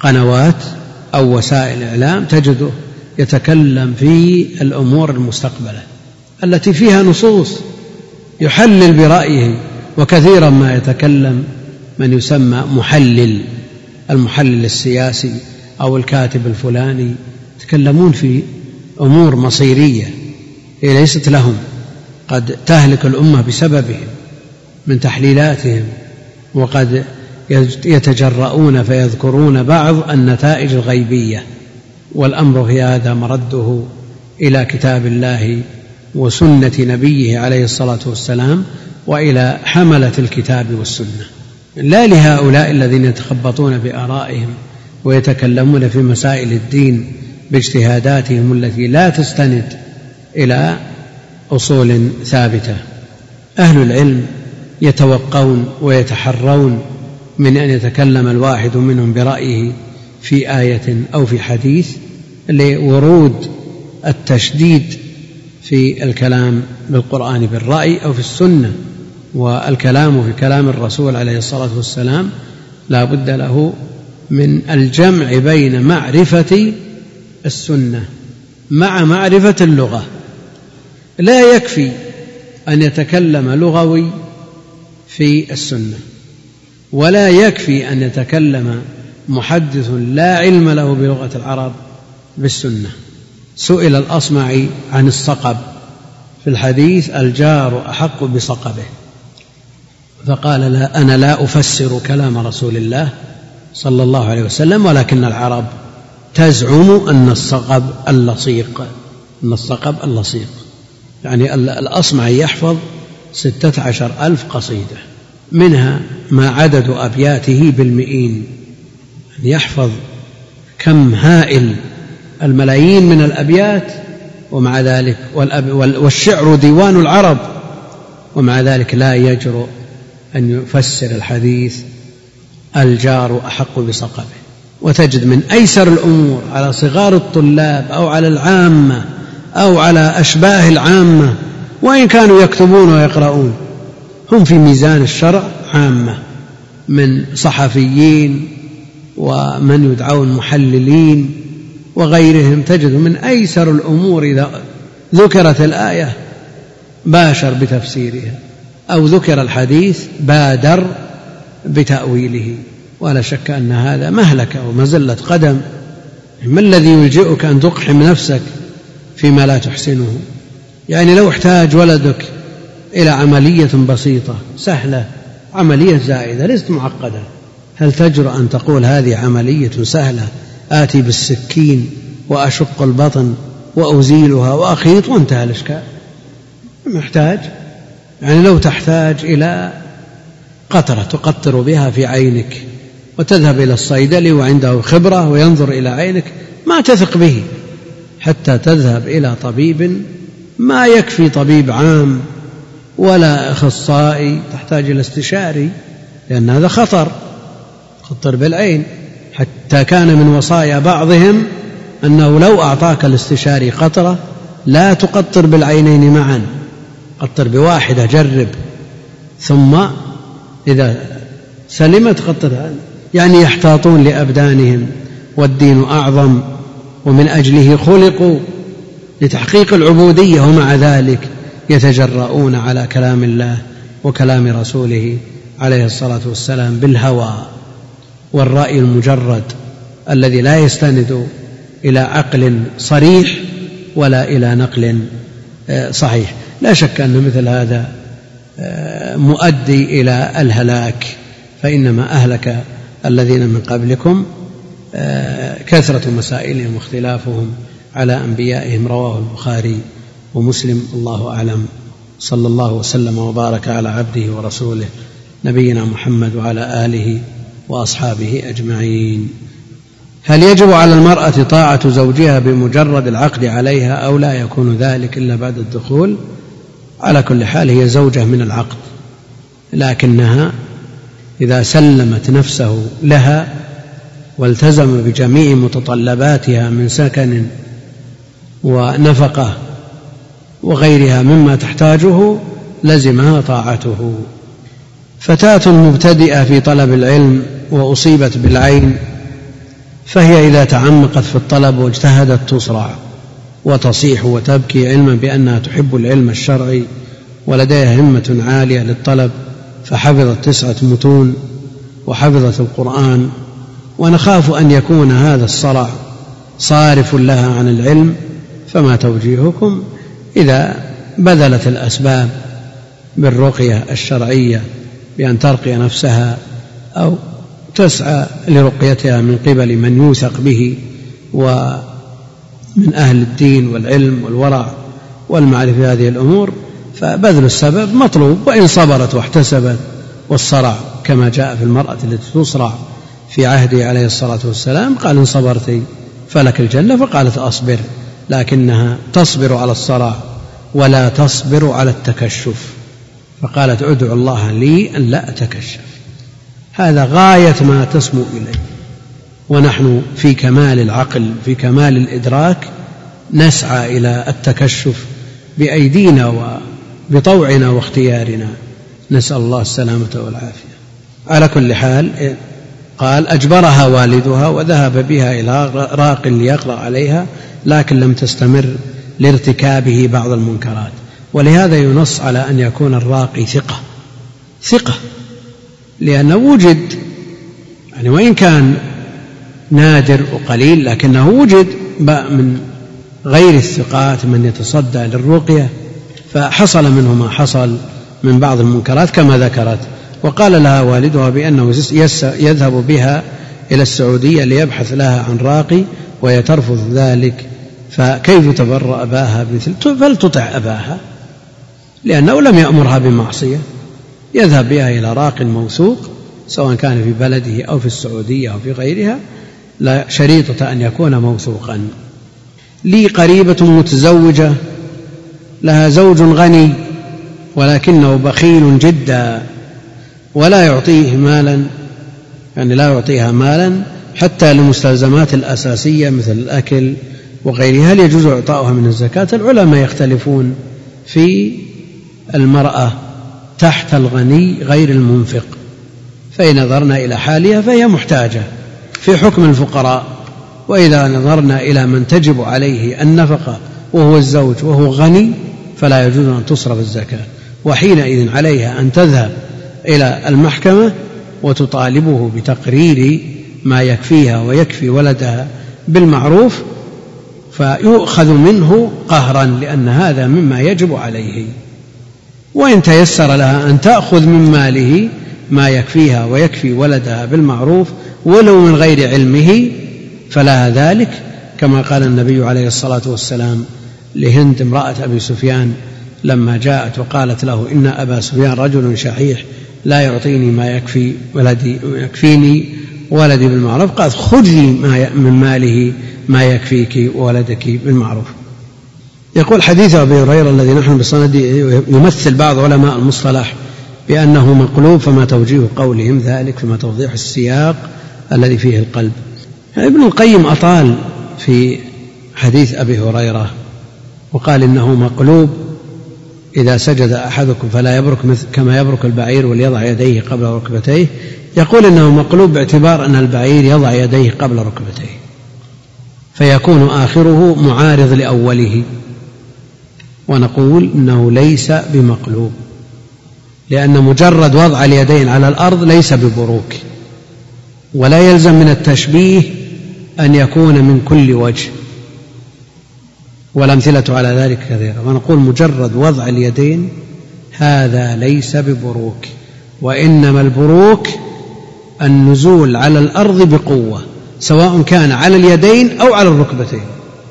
قنوات 0.00 0.62
أو 1.14 1.36
وسائل 1.36 1.82
إعلام 1.82 2.24
تجده 2.24 2.70
يتكلم 3.18 3.94
في 3.98 4.46
الأمور 4.60 5.10
المستقبله 5.10 5.82
التي 6.44 6.72
فيها 6.72 7.02
نصوص 7.02 7.60
يحلل 8.40 8.92
برايه 8.92 9.67
وكثيرا 9.98 10.50
ما 10.50 10.76
يتكلم 10.76 11.44
من 11.98 12.12
يسمى 12.12 12.64
محلل 12.70 13.40
المحلل 14.10 14.64
السياسي 14.64 15.34
أو 15.80 15.96
الكاتب 15.96 16.46
الفلاني 16.46 17.14
يتكلمون 17.60 18.12
في 18.12 18.42
أمور 19.00 19.36
مصيرية 19.36 20.10
هي 20.82 21.00
ليست 21.00 21.28
لهم 21.28 21.56
قد 22.28 22.56
تهلك 22.66 23.06
الأمة 23.06 23.42
بسببهم 23.42 24.06
من 24.86 25.00
تحليلاتهم 25.00 25.82
وقد 26.54 27.04
يتجرؤون 27.84 28.82
فيذكرون 28.82 29.62
بعض 29.62 30.10
النتائج 30.10 30.72
الغيبية 30.72 31.42
والأمر 32.14 32.66
في 32.66 32.82
هذا 32.82 33.14
مرده 33.14 33.82
إلى 34.40 34.64
كتاب 34.64 35.06
الله 35.06 35.62
وسنة 36.14 36.72
نبيه 36.78 37.38
عليه 37.38 37.64
الصلاة 37.64 37.98
والسلام 38.06 38.64
وإلى 39.08 39.58
حملة 39.64 40.12
الكتاب 40.18 40.66
والسنة. 40.78 41.26
لا 41.76 42.06
لهؤلاء 42.06 42.70
الذين 42.70 43.04
يتخبطون 43.04 43.78
بآرائهم 43.78 44.48
ويتكلمون 45.04 45.88
في 45.88 45.98
مسائل 45.98 46.52
الدين 46.52 47.12
باجتهاداتهم 47.50 48.52
التي 48.52 48.86
لا 48.86 49.08
تستند 49.08 49.78
إلى 50.36 50.76
أصول 51.50 52.08
ثابتة. 52.24 52.76
أهل 53.58 53.82
العلم 53.82 54.26
يتوقون 54.82 55.68
ويتحرون 55.82 56.82
من 57.38 57.56
أن 57.56 57.70
يتكلم 57.70 58.28
الواحد 58.28 58.76
منهم 58.76 59.12
برأيه 59.12 59.72
في 60.22 60.58
آية 60.58 60.96
أو 61.14 61.26
في 61.26 61.38
حديث 61.38 61.96
لورود 62.48 63.50
التشديد 64.06 64.94
في 65.62 66.04
الكلام 66.04 66.62
بالقرآن 66.90 67.46
بالرأي 67.46 67.98
أو 68.04 68.12
في 68.12 68.20
السنة. 68.20 68.72
والكلام 69.34 70.22
في 70.22 70.40
كلام 70.40 70.68
الرسول 70.68 71.16
عليه 71.16 71.38
الصلاة 71.38 71.76
والسلام 71.76 72.30
لا 72.88 73.04
بد 73.04 73.30
له 73.30 73.72
من 74.30 74.70
الجمع 74.70 75.38
بين 75.38 75.82
معرفة 75.82 76.72
السنة 77.46 78.04
مع 78.70 79.04
معرفة 79.04 79.56
اللغة. 79.60 80.04
لا 81.18 81.56
يكفي 81.56 81.90
أن 82.68 82.82
يتكلم 82.82 83.50
لغوي 83.50 84.10
في 85.08 85.52
السنة 85.52 85.98
ولا 86.92 87.28
يكفي 87.28 87.92
أن 87.92 88.02
يتكلم 88.02 88.82
محدث 89.28 89.90
لا 89.90 90.38
علم 90.38 90.70
له 90.70 90.94
بلغة 90.94 91.30
العرب 91.36 91.72
بالسنة. 92.38 92.90
سئل 93.56 93.96
الأصمعي 93.96 94.68
عن 94.92 95.08
الصقب 95.08 95.56
في 96.44 96.50
الحديث 96.50 97.10
الجار 97.10 97.90
أحق 97.90 98.24
بصقبه. 98.24 98.84
فقال 100.26 100.60
لا 100.60 101.02
أنا 101.02 101.16
لا 101.16 101.44
أفسر 101.44 102.00
كلام 102.06 102.38
رسول 102.38 102.76
الله 102.76 103.08
صلى 103.74 104.02
الله 104.02 104.28
عليه 104.28 104.42
وسلم 104.42 104.86
ولكن 104.86 105.24
العرب 105.24 105.64
تزعم 106.34 107.08
أن 107.08 107.28
الصقب 107.30 107.84
اللصيق 108.08 108.82
أن 109.44 109.52
الصقب 109.52 109.94
اللصيق. 110.04 110.48
يعني 111.24 111.54
الأصمعي 111.54 112.38
يحفظ 112.38 112.76
ستة 113.32 113.82
عشر 113.82 114.10
ألف 114.22 114.44
قصيدة 114.50 114.96
منها 115.52 116.00
ما 116.30 116.50
عدد 116.50 116.90
أبياته 116.90 117.72
بالمئين. 117.76 118.46
يعني 119.38 119.50
يحفظ 119.50 119.90
كم 120.78 121.14
هائل 121.14 121.76
الملايين 122.42 123.02
من 123.02 123.24
الأبيات 123.24 123.92
ومع 124.50 124.80
ذلك 124.80 125.18
والشعر 125.74 126.54
ديوان 126.54 127.00
العرب 127.00 127.38
ومع 128.34 128.60
ذلك 128.60 128.94
لا 128.94 129.14
يجرؤ 129.14 129.66
أن 130.36 130.50
يفسر 130.50 131.10
الحديث 131.10 131.76
الجار 132.76 133.40
أحق 133.46 133.78
بصقبه. 133.78 134.24
وتجد 134.82 135.24
من 135.24 135.42
أيسر 135.52 135.88
الأمور 135.88 136.42
على 136.52 136.72
صغار 136.72 137.16
الطلاب 137.16 137.86
أو 137.90 138.08
على 138.08 138.28
العامة 138.28 139.04
أو 139.54 139.78
على 139.78 140.14
أشباه 140.16 140.68
العامة 140.68 141.34
وإن 141.82 142.08
كانوا 142.08 142.42
يكتبون 142.42 142.92
ويقرؤون. 142.92 143.54
هم 144.32 144.44
في 144.44 144.54
ميزان 144.54 145.02
الشرع 145.02 145.42
عامة 145.74 146.18
من 146.88 147.24
صحفيين 147.34 148.48
ومن 149.16 149.92
يدعون 149.92 150.32
محللين 150.32 151.34
وغيرهم. 151.94 152.62
تجد 152.62 152.92
من 152.92 153.16
أيسر 153.16 153.70
الأمور 153.70 154.22
إذا 154.22 154.62
ذكرت 155.14 155.60
الآية 155.60 156.12
باشر 157.06 157.54
بتفسيرها. 157.54 158.47
أو 158.90 159.06
ذكر 159.06 159.42
الحديث 159.42 160.04
بادر 160.20 160.86
بتأويله 161.66 162.54
ولا 163.00 163.20
شك 163.20 163.50
أن 163.50 163.72
هذا 163.72 164.10
مهلكة 164.10 164.68
ومزلة 164.68 165.14
قدم. 165.14 165.60
ما 166.44 166.60
الذي 166.60 166.88
يلجئك 166.88 167.44
أن 167.44 167.60
تقحم 167.60 168.02
نفسك 168.02 168.40
فيما 169.16 169.46
لا 169.46 169.58
تحسنه؟ 169.58 170.18
يعني 170.88 171.14
لو 171.14 171.28
احتاج 171.28 171.76
ولدك 171.76 172.24
إلى 172.94 173.10
عملية 173.10 173.70
بسيطة 173.88 174.34
سهلة 174.56 175.04
عملية 175.54 176.00
زائدة 176.06 176.46
ليست 176.46 176.70
معقدة 176.70 177.22
هل 177.76 177.92
تجرؤ 177.92 178.36
أن 178.36 178.48
تقول 178.48 178.84
هذه 178.84 179.16
عملية 179.16 179.70
سهلة 179.82 180.28
آتي 180.72 181.02
بالسكين 181.02 181.90
وأشق 182.28 182.82
البطن 182.82 183.34
وأزيلها 183.76 184.52
وأخيط 184.52 185.08
وانتهى 185.08 185.44
الإشكال؟ 185.44 185.82
محتاج 186.86 187.40
يعني 188.22 188.42
لو 188.42 188.58
تحتاج 188.58 189.16
إلى 189.22 189.72
قطرة 190.70 191.02
تقطر 191.02 191.60
بها 191.60 191.90
في 191.90 192.06
عينك 192.06 192.62
وتذهب 193.18 193.60
إلى 193.60 193.74
الصيدلي 193.74 194.32
وعنده 194.32 194.80
خبرة 194.80 195.28
وينظر 195.28 195.68
إلى 195.68 195.88
عينك 195.88 196.24
ما 196.66 196.80
تثق 196.80 197.16
به 197.16 197.42
حتى 198.20 198.58
تذهب 198.58 199.08
إلى 199.08 199.34
طبيب 199.42 200.02
ما 200.58 200.86
يكفي 200.86 201.28
طبيب 201.28 201.70
عام 201.70 202.20
ولا 202.98 203.52
أخصائي 203.52 204.40
تحتاج 204.52 204.90
إلى 204.90 205.00
استشاري 205.00 205.70
لأن 206.30 206.50
هذا 206.50 206.68
خطر 206.68 207.08
خطر 208.02 208.36
بالعين. 208.36 208.84
حتى 209.34 209.84
كان 209.84 210.06
من 210.06 210.28
وصايا 210.28 210.78
بعضهم 210.78 211.44
أنه 212.04 212.40
لو 212.40 212.62
أعطاك 212.62 213.04
الاستشاري 213.04 213.70
قطرة 213.70 214.18
لا 214.66 214.94
تقطر 214.94 215.46
بالعينين 215.46 216.14
معا. 216.14 216.57
قطر 217.20 217.48
بواحدة 217.48 218.06
جرب. 218.06 218.48
ثم 219.40 219.76
إذا 220.68 220.96
سلمت 221.68 222.20
قطر 222.20 222.70
يعني 223.14 223.42
يحتاطون 223.42 224.04
لأبدانهم 224.04 224.86
والدين 225.36 225.84
أعظم 225.84 226.40
ومن 227.04 227.28
أجله 227.28 227.76
خلقوا 227.76 228.38
لتحقيق 229.20 229.74
العبودية 229.74 230.40
ومع 230.40 230.74
ذلك 230.74 231.18
يتجرؤون 231.70 232.54
على 232.54 232.86
كلام 232.92 233.24
الله 233.24 233.58
وكلام 234.04 234.46
رسوله 234.60 235.18
عليه 235.60 235.84
الصلاة 235.84 236.20
والسلام 236.26 236.76
بالهوى 236.76 237.32
والرأي 238.32 238.78
المجرد 238.78 239.42
الذي 240.10 240.40
لا 240.40 240.58
يستند 240.58 241.26
إلى 241.84 241.98
عقل 241.98 242.60
صريح 242.78 243.38
ولا 243.96 244.28
إلى 244.28 244.54
نقل 244.54 244.98
آه، 245.70 245.90
صحيح. 245.90 246.34
لا 246.62 246.74
شك 246.74 247.00
أن 247.00 247.26
مثل 247.26 247.48
هذا 247.48 247.92
آه، 248.58 249.16
مؤدي 249.16 250.00
إلى 250.00 250.32
الهلاك 250.38 251.16
فإنما 251.62 252.12
أهلك 252.12 252.64
الذين 253.06 253.46
من 253.46 253.60
قبلكم 253.60 254.26
آه، 254.94 255.62
كثرة 255.62 256.10
مسائلهم 256.10 256.74
واختلافهم 256.74 257.52
على 257.96 258.24
أنبيائهم 258.24 258.88
رواه 258.88 259.18
البخاري 259.18 259.78
ومسلم 260.34 260.88
الله 260.94 261.30
أعلم. 261.30 261.66
صلى 262.18 262.46
الله 262.46 262.72
وسلم 262.72 263.18
وبارك 263.18 263.68
على 263.68 263.88
عبده 263.88 264.32
ورسوله 264.32 264.86
نبينا 265.44 265.84
محمد 265.84 266.36
وعلى 266.36 266.84
آله 266.84 267.20
وأصحابه 267.68 268.42
أجمعين. 268.46 269.28
هل 270.24 270.42
يجب 270.42 270.72
على 270.72 270.94
المرأة 270.94 271.42
طاعة 271.42 271.88
زوجها 271.88 272.38
بمجرد 272.38 273.06
العقد 273.06 273.44
عليها 273.44 273.94
أو 273.94 274.18
لا 274.18 274.32
يكون 274.32 274.76
ذلك 274.76 275.18
إلا 275.18 275.36
بعد 275.36 275.58
الدخول؟ 275.58 276.16
على 277.00 277.22
كل 277.22 277.44
حال 277.44 277.70
هي 277.70 277.88
زوجة 277.88 278.24
من 278.24 278.42
العقد 278.42 278.76
لكنها 279.72 280.52
إذا 281.40 281.62
سلمت 281.62 282.30
نفسه 282.30 282.82
لها 283.02 283.48
والتزم 284.38 285.00
بجميع 285.00 285.54
متطلباتها 285.54 286.70
من 286.70 286.88
سكن 286.88 287.46
ونفقة 288.64 289.56
وغيرها 290.62 291.22
مما 291.22 291.56
تحتاجه 291.56 292.36
لزمها 292.84 293.40
طاعته. 293.40 294.14
فتاة 295.20 295.72
مبتدئة 295.72 296.44
في 296.44 296.60
طلب 296.60 296.92
العلم 296.92 297.42
وأصيبت 297.70 298.38
بالعين 298.38 298.96
فهي 300.06 300.48
إذا 300.48 300.64
تعمقت 300.64 301.24
في 301.24 301.36
الطلب 301.36 301.78
واجتهدت 301.78 302.50
تصرع. 302.50 302.94
وتصيح 303.64 304.24
وتبكي 304.24 304.88
علما 304.88 305.14
بأنها 305.14 305.58
تحب 305.58 305.96
العلم 305.96 306.30
الشرعي 306.30 306.82
ولديها 307.46 308.00
همة 308.00 308.42
عالية 308.46 308.82
للطلب 308.82 309.30
فحفظت 309.84 310.44
تسعة 310.44 310.76
متون 310.82 311.34
وحفظت 312.06 312.60
القرآن 312.60 313.30
ونخاف 313.98 314.50
أن 314.50 314.70
يكون 314.70 315.12
هذا 315.12 315.44
الصرع 315.44 315.90
صارف 316.58 317.14
لها 317.14 317.54
عن 317.54 317.68
العلم 317.68 318.14
فما 318.68 318.96
توجيهكم؟ 318.96 319.82
إذا 320.36 320.76
بذلت 321.18 321.66
الأسباب 321.66 322.28
بالرقية 323.16 323.84
الشرعية 323.90 324.62
بأن 325.18 325.38
ترقي 325.38 325.76
نفسها 325.76 326.38
أو 326.96 327.16
تسعى 327.74 328.26
لرقيتها 328.48 329.20
من 329.20 329.38
قبل 329.46 329.76
من 329.76 329.96
يوثق 329.96 330.40
به 330.40 330.76
ومن 332.78 332.94
أهل 332.94 333.16
الدين 333.16 333.68
والعلم 333.68 334.24
والورع 334.24 334.70
والمعرفة 335.28 335.92
هذه 335.92 336.08
الأمور 336.08 336.52
فبذل 337.00 337.44
السبب 337.44 337.94
مطلوب 337.94 338.38
وإن 338.46 338.66
صبرت 338.66 339.14
واحتسبت 339.14 339.78
والصرع 340.28 340.76
كما 341.04 341.28
جاء 341.28 341.56
في 341.56 341.64
المرأة 341.64 341.98
التي 342.04 342.32
تصرع 342.34 342.72
في 343.30 343.46
عهده 343.46 343.88
عليه 343.88 344.06
الصلاة 344.06 344.38
والسلام 344.44 344.94
قال 344.94 345.18
إن 345.18 345.24
صبرت 345.24 345.82
فلك 346.28 346.60
الجنة 346.60 346.96
فقالت 347.06 347.38
أصبر 347.38 347.78
لكنها 348.30 348.96
تصبر 349.12 349.54
على 349.54 349.72
الصرع 349.72 350.16
ولا 350.74 351.08
تصبر 351.08 351.70
على 351.70 351.90
التكشف 351.90 352.66
فقالت 353.42 353.82
ادعو 353.82 354.14
الله 354.14 354.50
لي 354.50 354.96
أن 354.96 355.02
لا 355.02 355.28
أتكشف. 355.28 355.80
هذا 356.72 357.04
غاية 357.04 357.54
ما 357.60 357.86
تسمو 357.92 358.24
إليه. 358.32 358.77
ونحن 359.48 360.02
في 360.16 360.34
كمال 360.34 360.78
العقل 360.78 361.34
في 361.44 361.54
كمال 361.54 361.96
الإدراك 361.96 362.68
نسعى 363.32 363.98
إلى 363.98 364.24
التكشف 364.28 365.04
بأيدينا 365.58 366.58
وبطوعنا 367.10 367.70
واختيارنا. 367.70 368.48
نسأل 369.10 369.36
الله 369.36 369.60
السلامة 369.60 370.10
والعافية. 370.14 370.78
على 371.28 371.48
كل 371.48 371.74
حال 371.74 372.34
قال 372.98 373.26
أجبرها 373.26 373.86
والدها 373.86 374.48
وذهب 374.48 375.08
بها 375.08 375.40
إلى 375.40 375.70
راق 375.92 376.28
ليقرأ 376.28 376.76
عليها 376.76 377.26
لكن 377.66 378.00
لم 378.00 378.12
تستمر 378.12 378.76
لارتكابه 379.18 380.08
بعض 380.12 380.30
المنكرات. 380.30 380.92
ولهذا 381.32 381.76
ينص 381.76 382.20
على 382.20 382.50
أن 382.50 382.58
يكون 382.58 382.94
الراقي 382.94 383.46
ثقة. 383.46 383.80
ثقة 384.62 384.94
لأنه 386.00 386.36
وجد 386.36 386.94
يعني 387.96 388.08
وإن 388.08 388.34
كان 388.34 388.76
نادر 389.70 390.20
وقليل 390.32 390.84
لكنه 390.84 391.28
وجد 391.28 391.66
من 392.00 392.60
غير 393.26 393.54
الثقات 393.54 394.24
من 394.24 394.44
يتصدى 394.44 394.98
للرقية 394.98 395.68
فحصل 396.32 396.92
منه 396.92 397.14
ما 397.14 397.30
حصل 397.30 397.76
من 398.22 398.40
بعض 398.40 398.60
المنكرات 398.60 399.10
كما 399.10 399.38
ذكرت. 399.38 399.78
وقال 400.22 400.62
لها 400.62 400.80
والدها 400.80 401.30
بأنه 401.30 401.74
يذهب 402.22 402.86
بها 402.88 403.22
إلى 403.72 403.82
السعودية 403.82 404.44
ليبحث 404.44 404.92
لها 404.92 405.22
عن 405.22 405.36
راقي 405.36 405.82
وهي 406.22 406.42
ترفض 406.42 406.92
ذلك. 406.92 407.46
فكيف 407.90 408.58
تبرأ 408.58 409.02
أباها 409.02 409.46
مثل 409.54 409.72
فلتطع 410.00 410.56
أباها؟ 410.56 410.98
لأنه 412.04 412.40
لم 412.40 412.58
يأمرها 412.58 412.98
بمعصية. 412.98 413.58
يذهب 414.34 414.68
بها 414.68 414.90
إلى 414.90 415.12
راق 415.12 415.42
موثوق 415.42 416.10
سواء 416.48 416.74
كان 416.74 417.02
في 417.02 417.12
بلده 417.20 417.64
أو 417.64 417.78
في 417.78 417.86
السعودية 417.86 418.52
أو 418.52 418.58
في 418.58 418.72
غيرها 418.72 419.18
شريطة 420.08 420.72
أن 420.72 420.80
يكون 420.80 421.14
موثوقا. 421.14 421.80
لي 422.84 423.06
قريبة 423.06 423.56
متزوجة 423.60 424.52
لها 425.62 425.88
زوج 425.88 426.22
غني 426.22 426.72
ولكنه 427.56 428.16
بخيل 428.16 428.78
جدا 428.78 429.42
ولا 430.34 430.64
يعطيه 430.64 431.16
مالا 431.16 431.64
يعني 432.56 432.74
لا 432.74 432.92
يعطيها 432.92 433.32
مالا 433.32 433.82
حتى 434.16 434.52
للمستلزمات 434.52 435.34
الأساسية 435.34 436.10
مثل 436.10 436.32
الأكل 436.32 436.94
وغيرها. 437.44 437.92
هل 437.92 437.98
يجوز 437.98 438.26
إعطاؤها 438.26 438.72
من 438.72 438.86
الزكاة؟ 438.86 439.28
العلماء 439.32 439.84
يختلفون 439.84 440.54
في 441.06 441.52
المرأة 442.34 442.92
تحت 443.58 443.94
الغني 443.94 444.58
غير 444.62 444.90
المنفق 444.90 445.46
فإن 446.32 446.64
نظرنا 446.64 446.96
إلى 446.96 447.16
حالها 447.16 447.60
فهي 447.60 447.86
محتاجة. 447.86 448.42
في 449.00 449.16
حكم 449.16 449.44
الفقراء 449.44 450.04
وإذا 450.68 451.08
نظرنا 451.08 451.60
إلى 451.60 451.86
من 451.86 452.06
تجب 452.06 452.40
عليه 452.40 453.02
النفقة 453.02 453.58
وهو 453.92 454.16
الزوج 454.16 454.56
وهو 454.62 454.86
غني 454.86 455.30
فلا 455.76 456.06
يجوز 456.06 456.26
أن 456.26 456.42
تصرف 456.46 456.78
الزكاة. 456.78 457.24
وحينئذ 457.64 458.28
عليها 458.36 458.80
أن 458.80 458.92
تذهب 458.92 459.30
إلى 459.88 460.22
المحكمة 460.28 460.92
وتطالبه 461.42 462.30
بتقرير 462.36 463.20
ما 463.64 463.82
يكفيها 463.82 464.42
ويكفي 464.42 464.88
ولدها 464.88 465.46
بالمعروف 465.88 466.62
فيؤخذ 467.52 468.32
منه 468.32 468.92
قهرا 469.08 469.44
لأن 469.44 469.88
هذا 469.88 470.26
مما 470.26 470.60
يجب 470.60 470.94
عليه. 470.94 471.44
وإن 472.54 472.82
تيسر 472.82 473.36
لها 473.36 473.70
أن 473.70 473.80
تأخذ 473.80 474.26
من 474.26 474.50
ماله 474.50 475.08
ما 475.50 475.68
يكفيها 475.68 476.24
ويكفي 476.24 476.72
ولدها 476.72 477.24
بالمعروف 477.24 477.88
ولو 478.24 478.60
من 478.60 478.74
غير 478.74 479.08
علمه 479.08 479.70
فلها 480.30 480.70
ذلك 480.70 481.22
كما 481.58 481.82
قال 481.82 482.02
النبي 482.02 482.44
عليه 482.44 482.66
الصلاة 482.66 483.02
والسلام 483.06 483.64
لهند 484.14 484.62
امرأة 484.62 484.94
أبي 485.04 485.20
سفيان 485.20 485.72
لما 486.24 486.56
جاءت 486.56 486.98
وقالت 486.98 487.44
له 487.44 487.72
إن 487.72 487.86
أبا 487.86 488.20
سفيان 488.20 488.52
رجل 488.52 488.98
شحيح 488.98 489.44
لا 489.84 490.00
يعطيني 490.00 490.50
ما 490.50 490.70
يكفي 490.70 491.12
ولدي 491.34 491.76
يكفيني 491.84 492.68
ولدي 493.10 493.48
بالمعروف 493.48 493.90
قالت 493.90 494.14
خذي 494.14 494.66
من 495.14 495.32
ماله 495.32 495.92
ما 496.28 496.44
يكفيك 496.44 497.10
وولدك 497.14 497.68
بالمعروف. 497.84 498.24
يقول 499.36 499.62
حديث 499.62 499.94
أبي 499.94 500.14
هريرة 500.14 500.50
الذي 500.50 500.72
نحن 500.72 500.98
بصنده 500.98 501.38
يمثل 501.88 502.34
بعض 502.34 502.58
علماء 502.58 502.96
المصطلح 502.96 503.54
بأنه 504.08 504.54
مقلوب 504.54 505.00
فما 505.00 505.24
توجيه 505.24 505.68
قولهم 505.76 506.18
ذلك 506.18 506.58
فما 506.58 506.76
توضيح 506.76 507.12
السياق 507.12 507.76
الذي 508.32 508.58
فيه 508.58 508.78
القلب. 508.78 509.12
ابن 509.76 510.02
القيم 510.02 510.46
أطال 510.46 510.94
في 511.38 511.78
حديث 512.36 512.74
أبي 512.74 512.98
هريرة 512.98 513.50
وقال 514.32 514.62
إنه 514.62 514.94
مقلوب 514.94 515.50
إذا 516.56 516.76
سجد 516.76 517.10
أحدكم 517.12 517.68
فلا 517.68 517.96
يبرك 517.96 518.18
كما 518.52 518.78
يبرك 518.78 519.04
البعير 519.04 519.46
وليضع 519.46 519.84
يديه 519.84 520.20
قبل 520.20 520.44
ركبتيه. 520.44 521.06
يقول 521.56 521.86
إنه 521.86 522.10
مقلوب 522.10 522.52
باعتبار 522.52 523.04
أن 523.04 523.16
البعير 523.16 523.64
يضع 523.64 523.92
يديه 523.92 524.30
قبل 524.30 524.56
ركبتيه. 524.56 525.18
فيكون 526.34 526.88
آخره 526.88 527.54
معارض 527.62 528.12
لأوله. 528.12 528.82
ونقول 530.28 530.90
إنه 530.94 531.30
ليس 531.30 531.72
بمقلوب 531.72 532.52
لأن 533.70 534.02
مجرد 534.02 534.54
وضع 534.54 534.84
اليدين 534.84 535.28
على 535.28 535.48
الأرض 535.48 535.84
ليس 535.84 536.12
ببروك. 536.12 536.74
ولا 537.94 538.30
يلزم 538.30 538.54
من 538.54 538.68
التشبيه 538.68 539.42
أن 540.20 540.34
يكون 540.34 540.74
من 540.74 541.00
كل 541.04 541.32
وجه. 541.32 541.68
والأمثلة 543.54 544.04
على 544.08 544.28
ذلك 544.28 544.58
كثيرة. 544.70 545.02
ونقول 545.06 545.38
مجرد 545.38 545.96
وضع 545.96 546.28
اليدين 546.28 546.88
هذا 547.52 548.16
ليس 548.16 548.56
ببروك 548.56 549.26
وإنما 549.82 550.40
البروك 550.40 551.08
النزول 552.02 552.76
على 552.76 552.98
الأرض 552.98 553.54
بقوة 553.54 554.02
سواء 554.40 554.82
كان 554.82 555.12
على 555.12 555.36
اليدين 555.36 556.00
أو 556.00 556.14
على 556.14 556.28
الركبتين. 556.28 556.84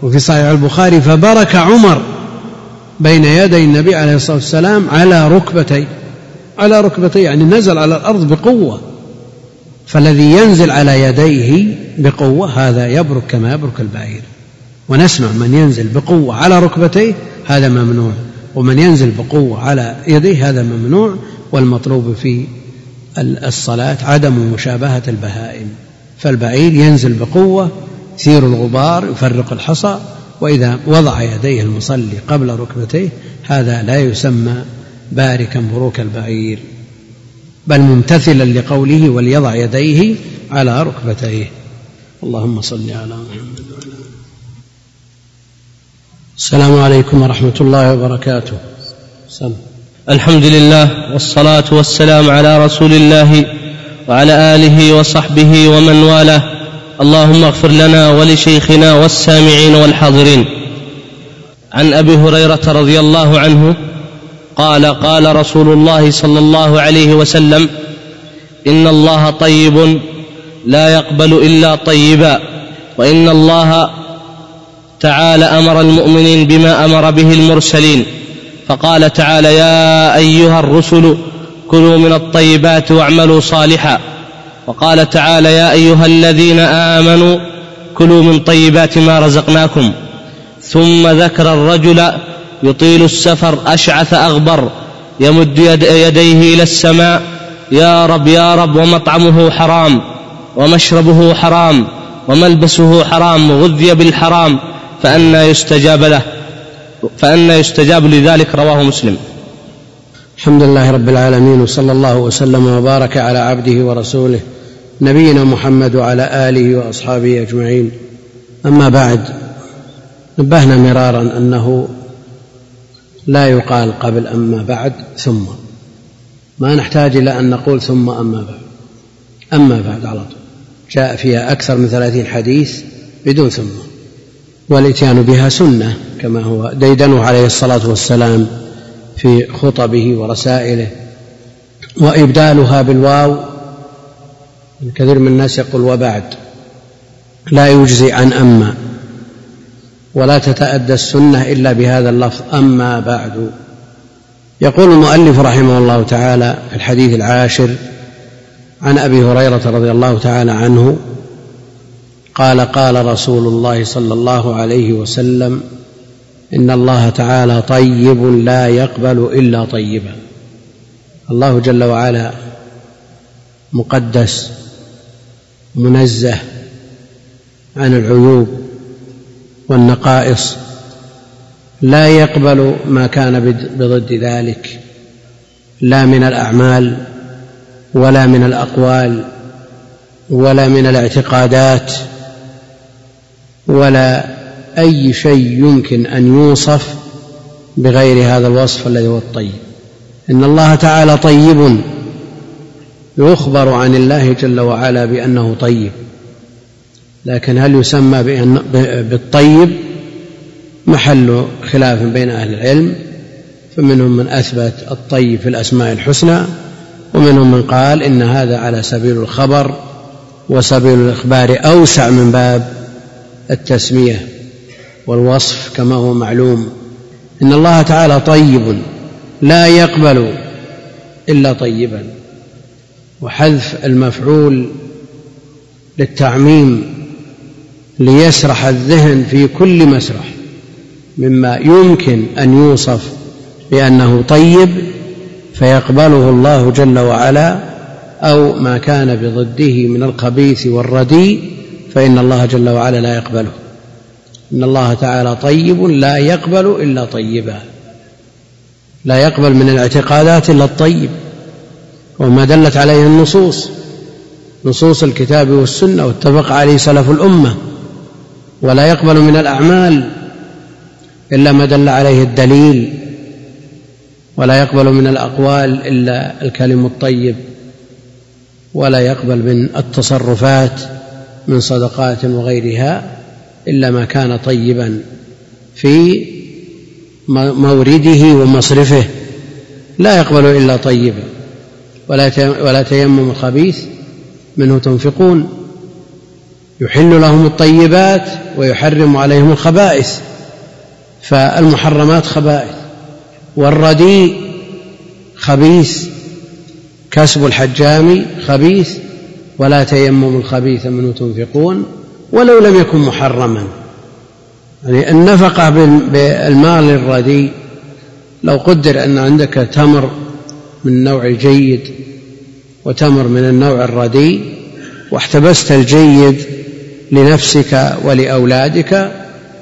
وفي 0.04 0.20
صحيح 0.20 0.46
البخاري 0.46 1.02
فبرك 1.02 1.56
عمر 1.56 2.02
بين 3.00 3.26
يدي 3.26 3.64
النبي 3.64 3.96
عليه 3.96 4.16
الصلاة 4.16 4.36
والسلام 4.38 4.90
على 4.90 5.28
ركبتي. 5.28 5.88
على 6.60 6.82
ركبتي 6.82 7.22
يعني 7.22 7.44
نزل 7.44 7.78
على 7.78 7.96
الأرض 7.96 8.28
بقوة. 8.28 8.82
فالذي 9.88 10.32
ينزل 10.32 10.72
على 10.72 11.02
يديه 11.02 11.76
بقوة 11.98 12.70
هذا 12.70 12.88
يبرك 12.88 13.24
كما 13.28 13.54
يبرك 13.54 13.80
البعير. 13.80 14.22
ونسمع 14.90 15.32
من 15.32 15.54
ينزل 15.54 15.88
بقوة 15.88 16.36
على 16.36 16.60
ركبتيه 16.60 17.14
هذا 17.46 17.70
ممنوع. 17.70 18.12
ومن 18.56 18.80
ينزل 18.80 19.12
بقوة 19.12 19.60
على 19.60 19.96
يديه 20.08 20.50
هذا 20.50 20.64
ممنوع. 20.64 21.16
والمطلوب 21.52 22.16
في 22.22 22.46
الصلاة 23.18 23.98
عدم 24.02 24.34
مشابهة 24.54 25.04
البهائم. 25.08 25.68
فالبعير 26.18 26.74
ينزل 26.74 27.14
بقوة 27.14 27.72
يثير 28.20 28.46
الغبار 28.46 29.12
يفرق 29.12 29.54
الحصى. 29.54 30.00
وإذا 30.42 30.80
وضع 30.88 31.22
يديه 31.22 31.62
المصلي 31.62 32.18
قبل 32.28 32.50
ركبتيه 32.50 33.10
هذا 33.44 33.84
لا 33.84 34.00
يسمى 34.00 34.64
باركا 35.12 35.64
بروك 35.74 36.00
البعير. 36.00 36.60
بل 37.68 37.82
ممتثلا 37.82 38.60
لقوله 38.60 39.10
وليضع 39.10 39.56
يديه 39.56 40.16
على 40.52 40.84
ركبتيه. 40.84 41.52
اللهم 42.24 42.62
صل 42.62 42.92
على 42.92 43.16
محمد 43.16 43.60
وعلى 43.72 43.98
السلام 46.38 46.80
عليكم 46.80 47.22
ورحمة 47.22 47.58
الله 47.62 47.94
وبركاته. 47.94 48.58
سلام. 49.30 49.54
الحمد 50.10 50.44
لله 50.44 51.14
والصلاة 51.14 51.64
والسلام 51.72 52.30
على 52.30 52.66
رسول 52.66 52.94
الله 52.94 53.46
وعلى 54.08 54.56
آله 54.56 54.94
وصحبه 54.94 55.68
ومن 55.68 56.04
والاه. 56.04 56.44
اللهم 57.02 57.44
اغفر 57.44 57.72
لنا 57.72 58.10
ولشيخنا 58.10 58.94
والسامعين 58.94 59.76
والحاضرين. 59.76 60.46
عن 61.74 61.94
أبي 61.94 62.16
هريرة 62.16 62.62
رضي 62.68 63.00
الله 63.00 63.40
عنه 63.40 63.76
قال 64.58 64.86
قال 64.86 65.36
رسول 65.36 65.74
الله 65.74 66.12
صلى 66.12 66.40
الله 66.40 66.82
عليه 66.82 67.14
وسلم 67.14 67.70
إن 68.68 68.88
الله 68.88 69.30
طيب 69.30 70.00
لا 70.66 70.90
يقبل 70.90 71.34
إلا 71.34 71.76
طيبا 71.76 72.40
وإن 72.98 73.30
الله 73.30 73.90
تعالى 75.00 75.46
أمر 75.46 75.82
المؤمنين 75.82 76.48
بما 76.48 76.86
أمر 76.86 77.12
به 77.12 77.34
المرسلين. 77.34 78.06
فقال 78.68 79.14
تعالى 79.14 79.56
يا 79.56 80.16
أيها 80.16 80.60
الرسل 80.60 81.18
كلوا 81.68 81.98
من 81.98 82.14
الطيبات 82.14 82.92
واعملوا 82.92 83.40
صالحا. 83.40 84.00
وقال 84.68 85.10
تعالى 85.10 85.54
يا 85.54 85.72
أيها 85.72 86.06
الذين 86.06 86.60
آمنوا 86.60 87.38
كلوا 87.96 88.24
من 88.24 88.40
طيبات 88.40 88.98
ما 88.98 89.20
رزقناكم. 89.20 89.92
ثم 90.62 91.08
ذكر 91.08 91.54
الرجل 91.54 92.12
يطيل 92.64 93.04
السفر 93.04 93.60
أشعث 93.68 94.14
أغبر 94.14 94.70
يمد 95.20 95.60
يد 95.60 95.84
يديه 95.84 96.54
إلى 96.54 96.64
السماء 96.64 97.22
يا 97.72 98.06
رب 98.06 98.28
يا 98.28 98.56
رب 98.56 98.76
ومطعمه 98.76 99.50
حرام 99.50 100.02
ومشربه 100.56 101.34
حرام 101.34 101.88
وملبسه 102.28 103.04
حرام 103.04 103.52
وغذي 103.52 103.94
بالحرام 103.94 104.60
فأنى 105.04 105.38
يستجاب 105.38 106.04
له 106.04 106.22
فأنى 107.18 107.54
يستجاب 107.54 108.06
لذلك 108.06 108.56
رواه 108.56 108.84
مسلم. 108.84 109.18
الحمد 110.38 110.64
لله 110.64 110.92
رب 110.92 111.10
العالمين 111.10 111.62
وصلى 111.62 111.92
الله 111.92 112.18
وسلم 112.18 112.68
وبارك 112.68 113.18
على 113.18 113.40
عبده 113.40 113.86
ورسوله 113.86 114.40
نبينا 115.02 115.44
محمد 115.44 115.96
وعلى 115.96 116.50
آله 116.50 116.78
وأصحابه 116.78 117.42
أجمعين. 117.42 117.92
أما 118.66 118.90
بعد 118.90 119.22
نبهنا 120.40 120.78
مرارا 120.78 121.22
أنه 121.22 121.88
لا 123.28 123.48
يقال 123.48 124.00
قبل 124.00 124.28
أما 124.28 124.64
بعد 124.68 124.94
ثم. 125.18 125.46
ما 126.60 126.76
نحتاج 126.76 127.18
إلى 127.18 127.40
أن 127.40 127.50
نقول 127.50 127.82
ثم 127.82 128.10
أما 128.10 128.38
بعد. 128.38 128.60
أما 129.54 129.82
بعد 129.82 130.06
على 130.06 130.20
طول. 130.20 130.38
جاء 130.92 131.16
فيها 131.16 131.52
أكثر 131.52 131.78
من 131.78 131.88
ثلاثين 131.88 132.26
حديث 132.26 132.82
بدون 133.26 133.50
ثم. 133.50 133.70
والإتيان 134.70 135.22
بها 135.22 135.50
سنة 135.50 135.98
كما 136.22 136.44
هو 136.44 136.72
ديدنه 136.74 137.24
عليه 137.24 137.46
الصلاة 137.46 137.90
والسلام 137.90 138.48
في 139.18 139.48
خطبه 139.48 140.18
ورسائله. 140.18 140.88
وإبدالها 142.02 142.82
بالواو. 142.82 143.38
كثير 144.96 145.20
من 145.20 145.28
الناس 145.28 145.58
يقول 145.58 145.82
وبعد. 145.82 146.24
لا 147.52 147.68
يجزي 147.68 148.12
عن 148.12 148.34
اما 148.34 148.87
ولا 150.14 150.38
تتأدى 150.38 150.94
السنة 150.94 151.52
إلا 151.52 151.74
بهذا 151.74 152.10
اللفظ. 152.10 152.42
أما 152.54 153.00
بعد 153.00 153.52
يقول 154.62 154.92
المؤلف 154.92 155.40
رحمه 155.40 155.78
الله 155.78 156.04
تعالى 156.04 156.58
في 156.70 156.76
الحديث 156.76 157.16
العاشر 157.16 157.70
عن 158.82 158.98
أبي 158.98 159.24
هريرة 159.24 159.62
رضي 159.66 159.92
الله 159.92 160.20
تعالى 160.20 160.52
عنه 160.52 160.98
قال 162.36 162.60
قال 162.62 163.06
رسول 163.06 163.48
الله 163.48 163.84
صلى 163.84 164.14
الله 164.14 164.56
عليه 164.56 164.94
وسلم 164.94 165.62
إن 166.54 166.72
الله 166.72 167.10
تعالى 167.10 167.62
طيب 167.62 168.44
لا 168.46 168.68
يقبل 168.68 169.30
إلا 169.34 169.66
طيبا. 169.66 170.16
الله 171.32 171.60
جل 171.60 171.84
وعلا 171.84 172.32
مقدس 173.74 174.52
منزه 175.76 176.36
عن 177.78 177.94
العيوب 177.94 178.67
والنقائص. 179.70 180.56
لا 181.82 182.08
يقبل 182.08 182.76
ما 182.88 183.08
كان 183.08 183.40
بضد 183.78 184.14
ذلك. 184.14 184.80
لا 185.82 186.06
من 186.06 186.24
الأعمال 186.24 186.98
ولا 187.94 188.26
من 188.26 188.44
الأقوال 188.44 189.24
ولا 190.30 190.68
من 190.68 190.86
الاعتقادات 190.86 191.94
ولا 193.68 194.26
أي 194.78 195.14
شيء 195.14 195.52
يمكن 195.52 196.06
أن 196.06 196.28
يوصف 196.28 196.96
بغير 197.78 198.38
هذا 198.38 198.48
الوصف 198.48 198.88
الذي 198.88 199.08
هو 199.08 199.18
الطيب. 199.18 199.52
إن 200.30 200.44
الله 200.44 200.76
تعالى 200.76 201.18
طيب 201.18 201.82
يخبر 203.18 203.74
عن 203.74 203.96
الله 203.96 204.34
جل 204.34 204.60
وعلا 204.60 205.06
بأنه 205.06 205.56
طيب. 205.60 205.92
لكن 207.28 207.58
هل 207.58 207.76
يسمى 207.76 208.24
بالطيب 209.04 209.70
محل 210.88 211.46
خلاف 211.72 212.02
بين 212.02 212.30
أهل 212.30 212.54
العلم؟ 212.54 212.96
فمنهم 213.78 214.18
من 214.18 214.28
أثبت 214.28 214.74
الطيب 214.92 215.40
في 215.40 215.50
الأسماء 215.50 215.94
الحسنى 215.94 216.40
ومنهم 217.14 217.52
من 217.52 217.64
قال 217.64 218.04
إن 218.04 218.22
هذا 218.22 218.58
على 218.58 218.84
سبيل 218.84 219.18
الخبر 219.18 219.76
وسبيل 220.50 221.00
الإخبار 221.00 221.58
أوسع 221.66 222.10
من 222.10 222.32
باب 222.32 222.74
التسمية 223.52 224.28
والوصف 225.08 225.74
كما 225.76 225.96
هو 225.96 226.14
معلوم 226.14 226.70
إن 227.42 227.54
الله 227.54 227.82
تعالى 227.82 228.20
طيب 228.20 228.78
لا 229.42 229.68
يقبل 229.68 230.34
إلا 231.30 231.54
طيبا 231.54 232.04
وحذف 233.22 233.86
المفعول 233.86 234.70
للتعميم 235.98 236.97
ليسرح 238.00 238.66
الذهن 238.66 239.26
في 239.32 239.48
كل 239.48 239.86
مسرح 239.86 240.34
مما 241.18 241.56
يمكن 241.56 242.26
أن 242.40 242.54
يوصف 242.58 243.02
بأنه 243.72 244.24
طيب 244.28 244.70
فيقبله 245.54 246.30
الله 246.30 246.72
جل 246.72 247.00
وعلا 247.00 247.60
أو 248.22 248.54
ما 248.54 248.78
كان 248.78 249.16
بضده 249.16 249.88
من 249.88 250.04
الخبيث 250.04 250.68
والرديء 250.68 251.52
فإن 251.94 252.18
الله 252.18 252.46
جل 252.46 252.70
وعلا 252.70 253.02
لا 253.02 253.16
يقبله. 253.16 253.52
إن 254.54 254.64
الله 254.64 254.94
تعالى 254.94 255.36
طيب 255.36 255.84
لا 255.84 256.18
يقبل 256.18 256.66
إلا 256.66 257.06
طيبا. 257.06 257.60
لا 259.06 259.18
يقبل 259.18 259.54
من 259.54 259.70
الاعتقادات 259.70 260.50
إلا 260.50 260.66
الطيب. 260.66 261.10
وما 262.20 262.46
دلت 262.46 262.78
عليه 262.78 263.08
النصوص 263.08 263.70
نصوص 264.66 265.04
الكتاب 265.04 265.50
والسنة 265.50 266.06
واتفق 266.06 266.52
عليه 266.52 266.78
سلف 266.78 267.10
الأمة. 267.10 267.56
ولا 268.62 268.88
يقبل 268.88 269.20
من 269.20 269.36
الأعمال 269.36 270.10
إلا 271.34 271.52
ما 271.52 271.66
دل 271.66 271.90
عليه 271.90 272.24
الدليل 272.24 272.94
ولا 274.38 274.60
يقبل 274.60 274.86
من 274.94 275.08
الأقوال 275.08 275.88
إلا 275.88 276.42
الكلم 276.42 276.86
الطيب 276.86 277.36
ولا 278.74 279.00
يقبل 279.00 279.38
من 279.38 279.70
التصرفات 279.78 280.82
من 281.48 281.60
صدقات 281.60 282.26
وغيرها 282.26 283.18
إلا 283.68 283.92
ما 283.92 284.06
كان 284.06 284.38
طيبا 284.38 285.02
في 285.76 286.26
مورده 287.28 288.26
ومصرفه. 288.26 289.04
لا 290.00 290.18
يقبل 290.18 290.46
إلا 290.46 290.78
طيبا 290.78 291.24
ولا 292.60 292.84
تيمم 292.84 293.30
الخبيث 293.30 293.84
منه 294.58 294.78
تنفقون. 294.78 295.57
يحل 296.82 297.22
لهم 297.22 297.46
الطيبات 297.46 298.30
ويحرم 298.58 299.18
عليهم 299.18 299.52
الخبائث 299.52 300.20
فالمحرمات 301.22 302.26
خبائث 302.26 302.76
والرديء 303.56 304.36
خبيث 305.36 306.08
كسب 307.12 307.46
الحجام 307.46 308.26
خبيث 308.48 308.98
ولا 309.60 309.84
تيمم 309.84 310.38
الخبيث 310.38 310.86
منه 310.86 311.12
تنفقون 311.12 311.86
ولو 312.32 312.60
لم 312.60 312.80
يكن 312.80 312.98
محرما. 312.98 313.68
يعني 314.84 315.12
النفقة 315.12 315.70
بالمال 315.70 316.84
الرديء 316.84 317.52
لو 318.44 318.58
قدر 318.58 319.04
أن 319.04 319.18
عندك 319.18 319.70
تمر 319.74 320.12
من 320.84 320.92
النوع 320.92 321.26
الجيد 321.26 321.82
وتمر 322.86 323.28
من 323.28 323.44
النوع 323.44 323.84
الرديء 323.84 324.42
واحتبست 325.12 325.72
الجيد 325.72 326.57
لنفسك 327.12 327.94
ولأولادك 328.04 329.12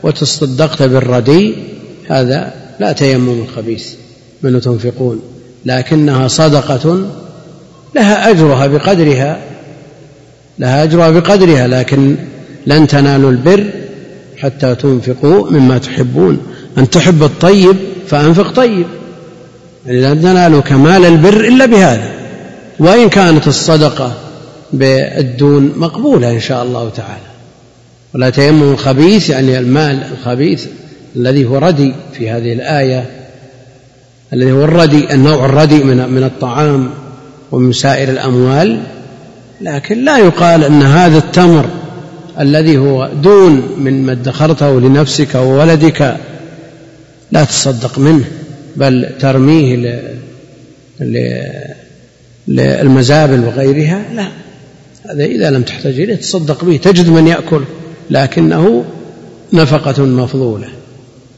وتصدقت 0.03 0.83
بالرديء 0.83 1.57
هذا 2.09 2.53
لا 2.79 2.91
تيمم 2.91 3.43
الخبيث 3.43 3.93
منه 4.43 4.59
تنفقون 4.59 5.21
لكنها 5.65 6.27
صدقة 6.27 7.05
لها 7.95 8.29
أجرها 8.29 8.67
بقدرها 8.67 9.39
لها 10.59 10.83
أجرها 10.83 11.09
بقدرها 11.09 11.67
لكن 11.67 12.15
لن 12.67 12.87
تنالوا 12.87 13.31
البر 13.31 13.69
حتى 14.37 14.75
تنفقوا 14.75 15.51
مما 15.51 15.77
تحبون. 15.77 16.39
أن 16.77 16.89
تحب 16.89 17.23
الطيب 17.23 17.75
فأنفق 18.07 18.51
طيب. 18.51 18.85
يعني 19.85 20.01
لن 20.01 20.21
تنالوا 20.21 20.61
كمال 20.61 21.05
البر 21.05 21.39
إلا 21.47 21.65
بهذا. 21.65 22.09
وإن 22.79 23.09
كانت 23.09 23.47
الصدقة 23.47 24.13
بالدون 24.73 25.73
مقبولة 25.75 26.31
إن 26.31 26.39
شاء 26.39 26.63
الله 26.63 26.89
تعالى. 26.89 27.34
ولا 28.15 28.29
تيمم 28.29 28.71
الخبيث 28.71 29.29
يعني 29.29 29.59
المال 29.59 30.03
الخبيث 30.11 30.65
الذي 31.15 31.45
هو 31.45 31.57
ردي 31.57 31.93
في 32.17 32.29
هذه 32.29 32.53
الآية 32.53 33.05
الذي 34.33 34.51
هو 34.51 34.63
الردي 34.63 35.13
النوع 35.13 35.45
الردي 35.45 35.83
من 35.83 36.09
من 36.09 36.23
الطعام 36.23 36.89
ومن 37.51 37.71
سائر 37.71 38.09
الأموال. 38.09 38.79
لكن 39.61 40.05
لا 40.05 40.17
يقال 40.17 40.63
أن 40.63 40.81
هذا 40.81 41.17
التمر 41.17 41.65
الذي 42.39 42.77
هو 42.77 43.09
دون 43.23 43.61
من 43.77 44.05
ما 44.05 44.11
ادخرته 44.11 44.81
لنفسك 44.81 45.35
وولدك 45.35 46.17
لا 47.31 47.43
تصدق 47.43 47.99
منه 47.99 48.25
بل 48.75 49.09
ترميه 49.19 49.99
للمزابل 52.47 53.39
وغيرها. 53.39 54.01
لا 54.13 54.27
هذا 55.09 55.23
إذا 55.23 55.49
لم 55.49 55.61
تحتاج 55.61 55.99
إليه 55.99 56.15
تصدق 56.15 56.65
به 56.65 56.77
تجد 56.77 57.09
من 57.09 57.27
يأكل. 57.27 57.61
لكنه 58.09 58.85
نفقة 59.53 60.03
مفضولة. 60.03 60.67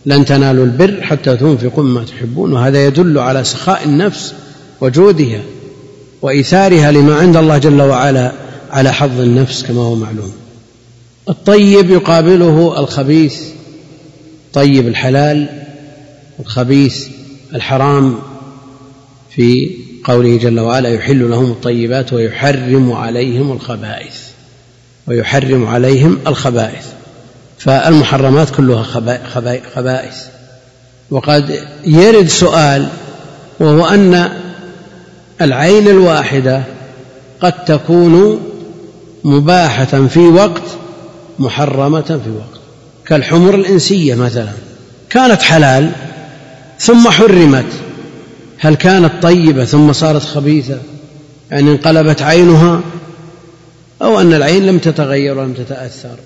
لن 0.06 0.26
تنالوا 0.26 0.66
البر 0.66 1.02
حتى 1.02 1.38
تنفقوا 1.38 1.84
مما 1.84 2.04
تحبون 2.04 2.54
وهذا 2.54 2.86
يدل 2.86 3.20
على 3.20 3.44
سخاء 3.44 3.84
النفس 3.86 4.34
وجودها 4.82 5.42
وإيثارها 6.22 6.92
لما 6.92 7.16
عند 7.16 7.38
الله 7.38 7.58
جل 7.58 7.82
وعلا 7.82 8.32
على 8.72 8.94
حظ 8.94 9.22
النفس 9.22 9.64
كما 9.64 9.82
هو 9.82 9.96
معلوم. 9.96 10.32
الطيب 11.30 11.90
يقابله 11.90 12.80
الخبيث 12.80 13.42
طيب 14.54 14.88
الحلال 14.88 15.50
الخبيث 16.40 17.08
الحرام 17.56 18.16
في 19.30 19.72
قوله 20.04 20.38
جل 20.38 20.60
وعلا 20.60 20.90
يحل 20.90 21.30
لهم 21.30 21.52
الطيبات 21.52 22.14
ويحرم 22.14 22.92
عليهم 22.92 23.52
الخبائث. 23.52 24.27
ويحرم 25.08 25.68
عليهم 25.68 26.20
الخبائث. 26.28 26.86
فالمحرمات 27.60 28.50
كلها 28.50 28.84
خبائث 29.76 30.16
وقد 31.10 31.60
يرد 31.86 32.28
سؤال 32.28 32.88
وهو 33.60 33.86
أن 33.86 34.30
العين 35.42 35.88
الواحدة 35.88 36.64
قد 37.42 37.66
تكون 37.66 38.40
مباحة 39.24 40.08
في 40.08 40.20
وقت 40.20 40.64
محرمة 41.40 42.02
في 42.02 42.30
وقت. 42.38 42.62
كالحمر 43.06 43.56
الإنسية 43.56 44.16
مثلا. 44.16 44.52
كانت 45.10 45.42
حلال 45.42 45.92
ثم 46.80 47.10
حرمت. 47.10 47.66
هل 48.60 48.76
كانت 48.76 49.12
طيبة 49.22 49.66
ثم 49.66 49.94
صارت 49.94 50.22
خبيثة؟ 50.22 50.78
يعني 51.52 51.72
انقلبت 51.72 52.22
عينها 52.22 52.82
أو 54.02 54.22
أن 54.22 54.34
العين 54.34 54.66
لم 54.66 54.78
تتغير 54.78 55.38
ولم 55.38 55.54
تتأثر. 55.54 56.18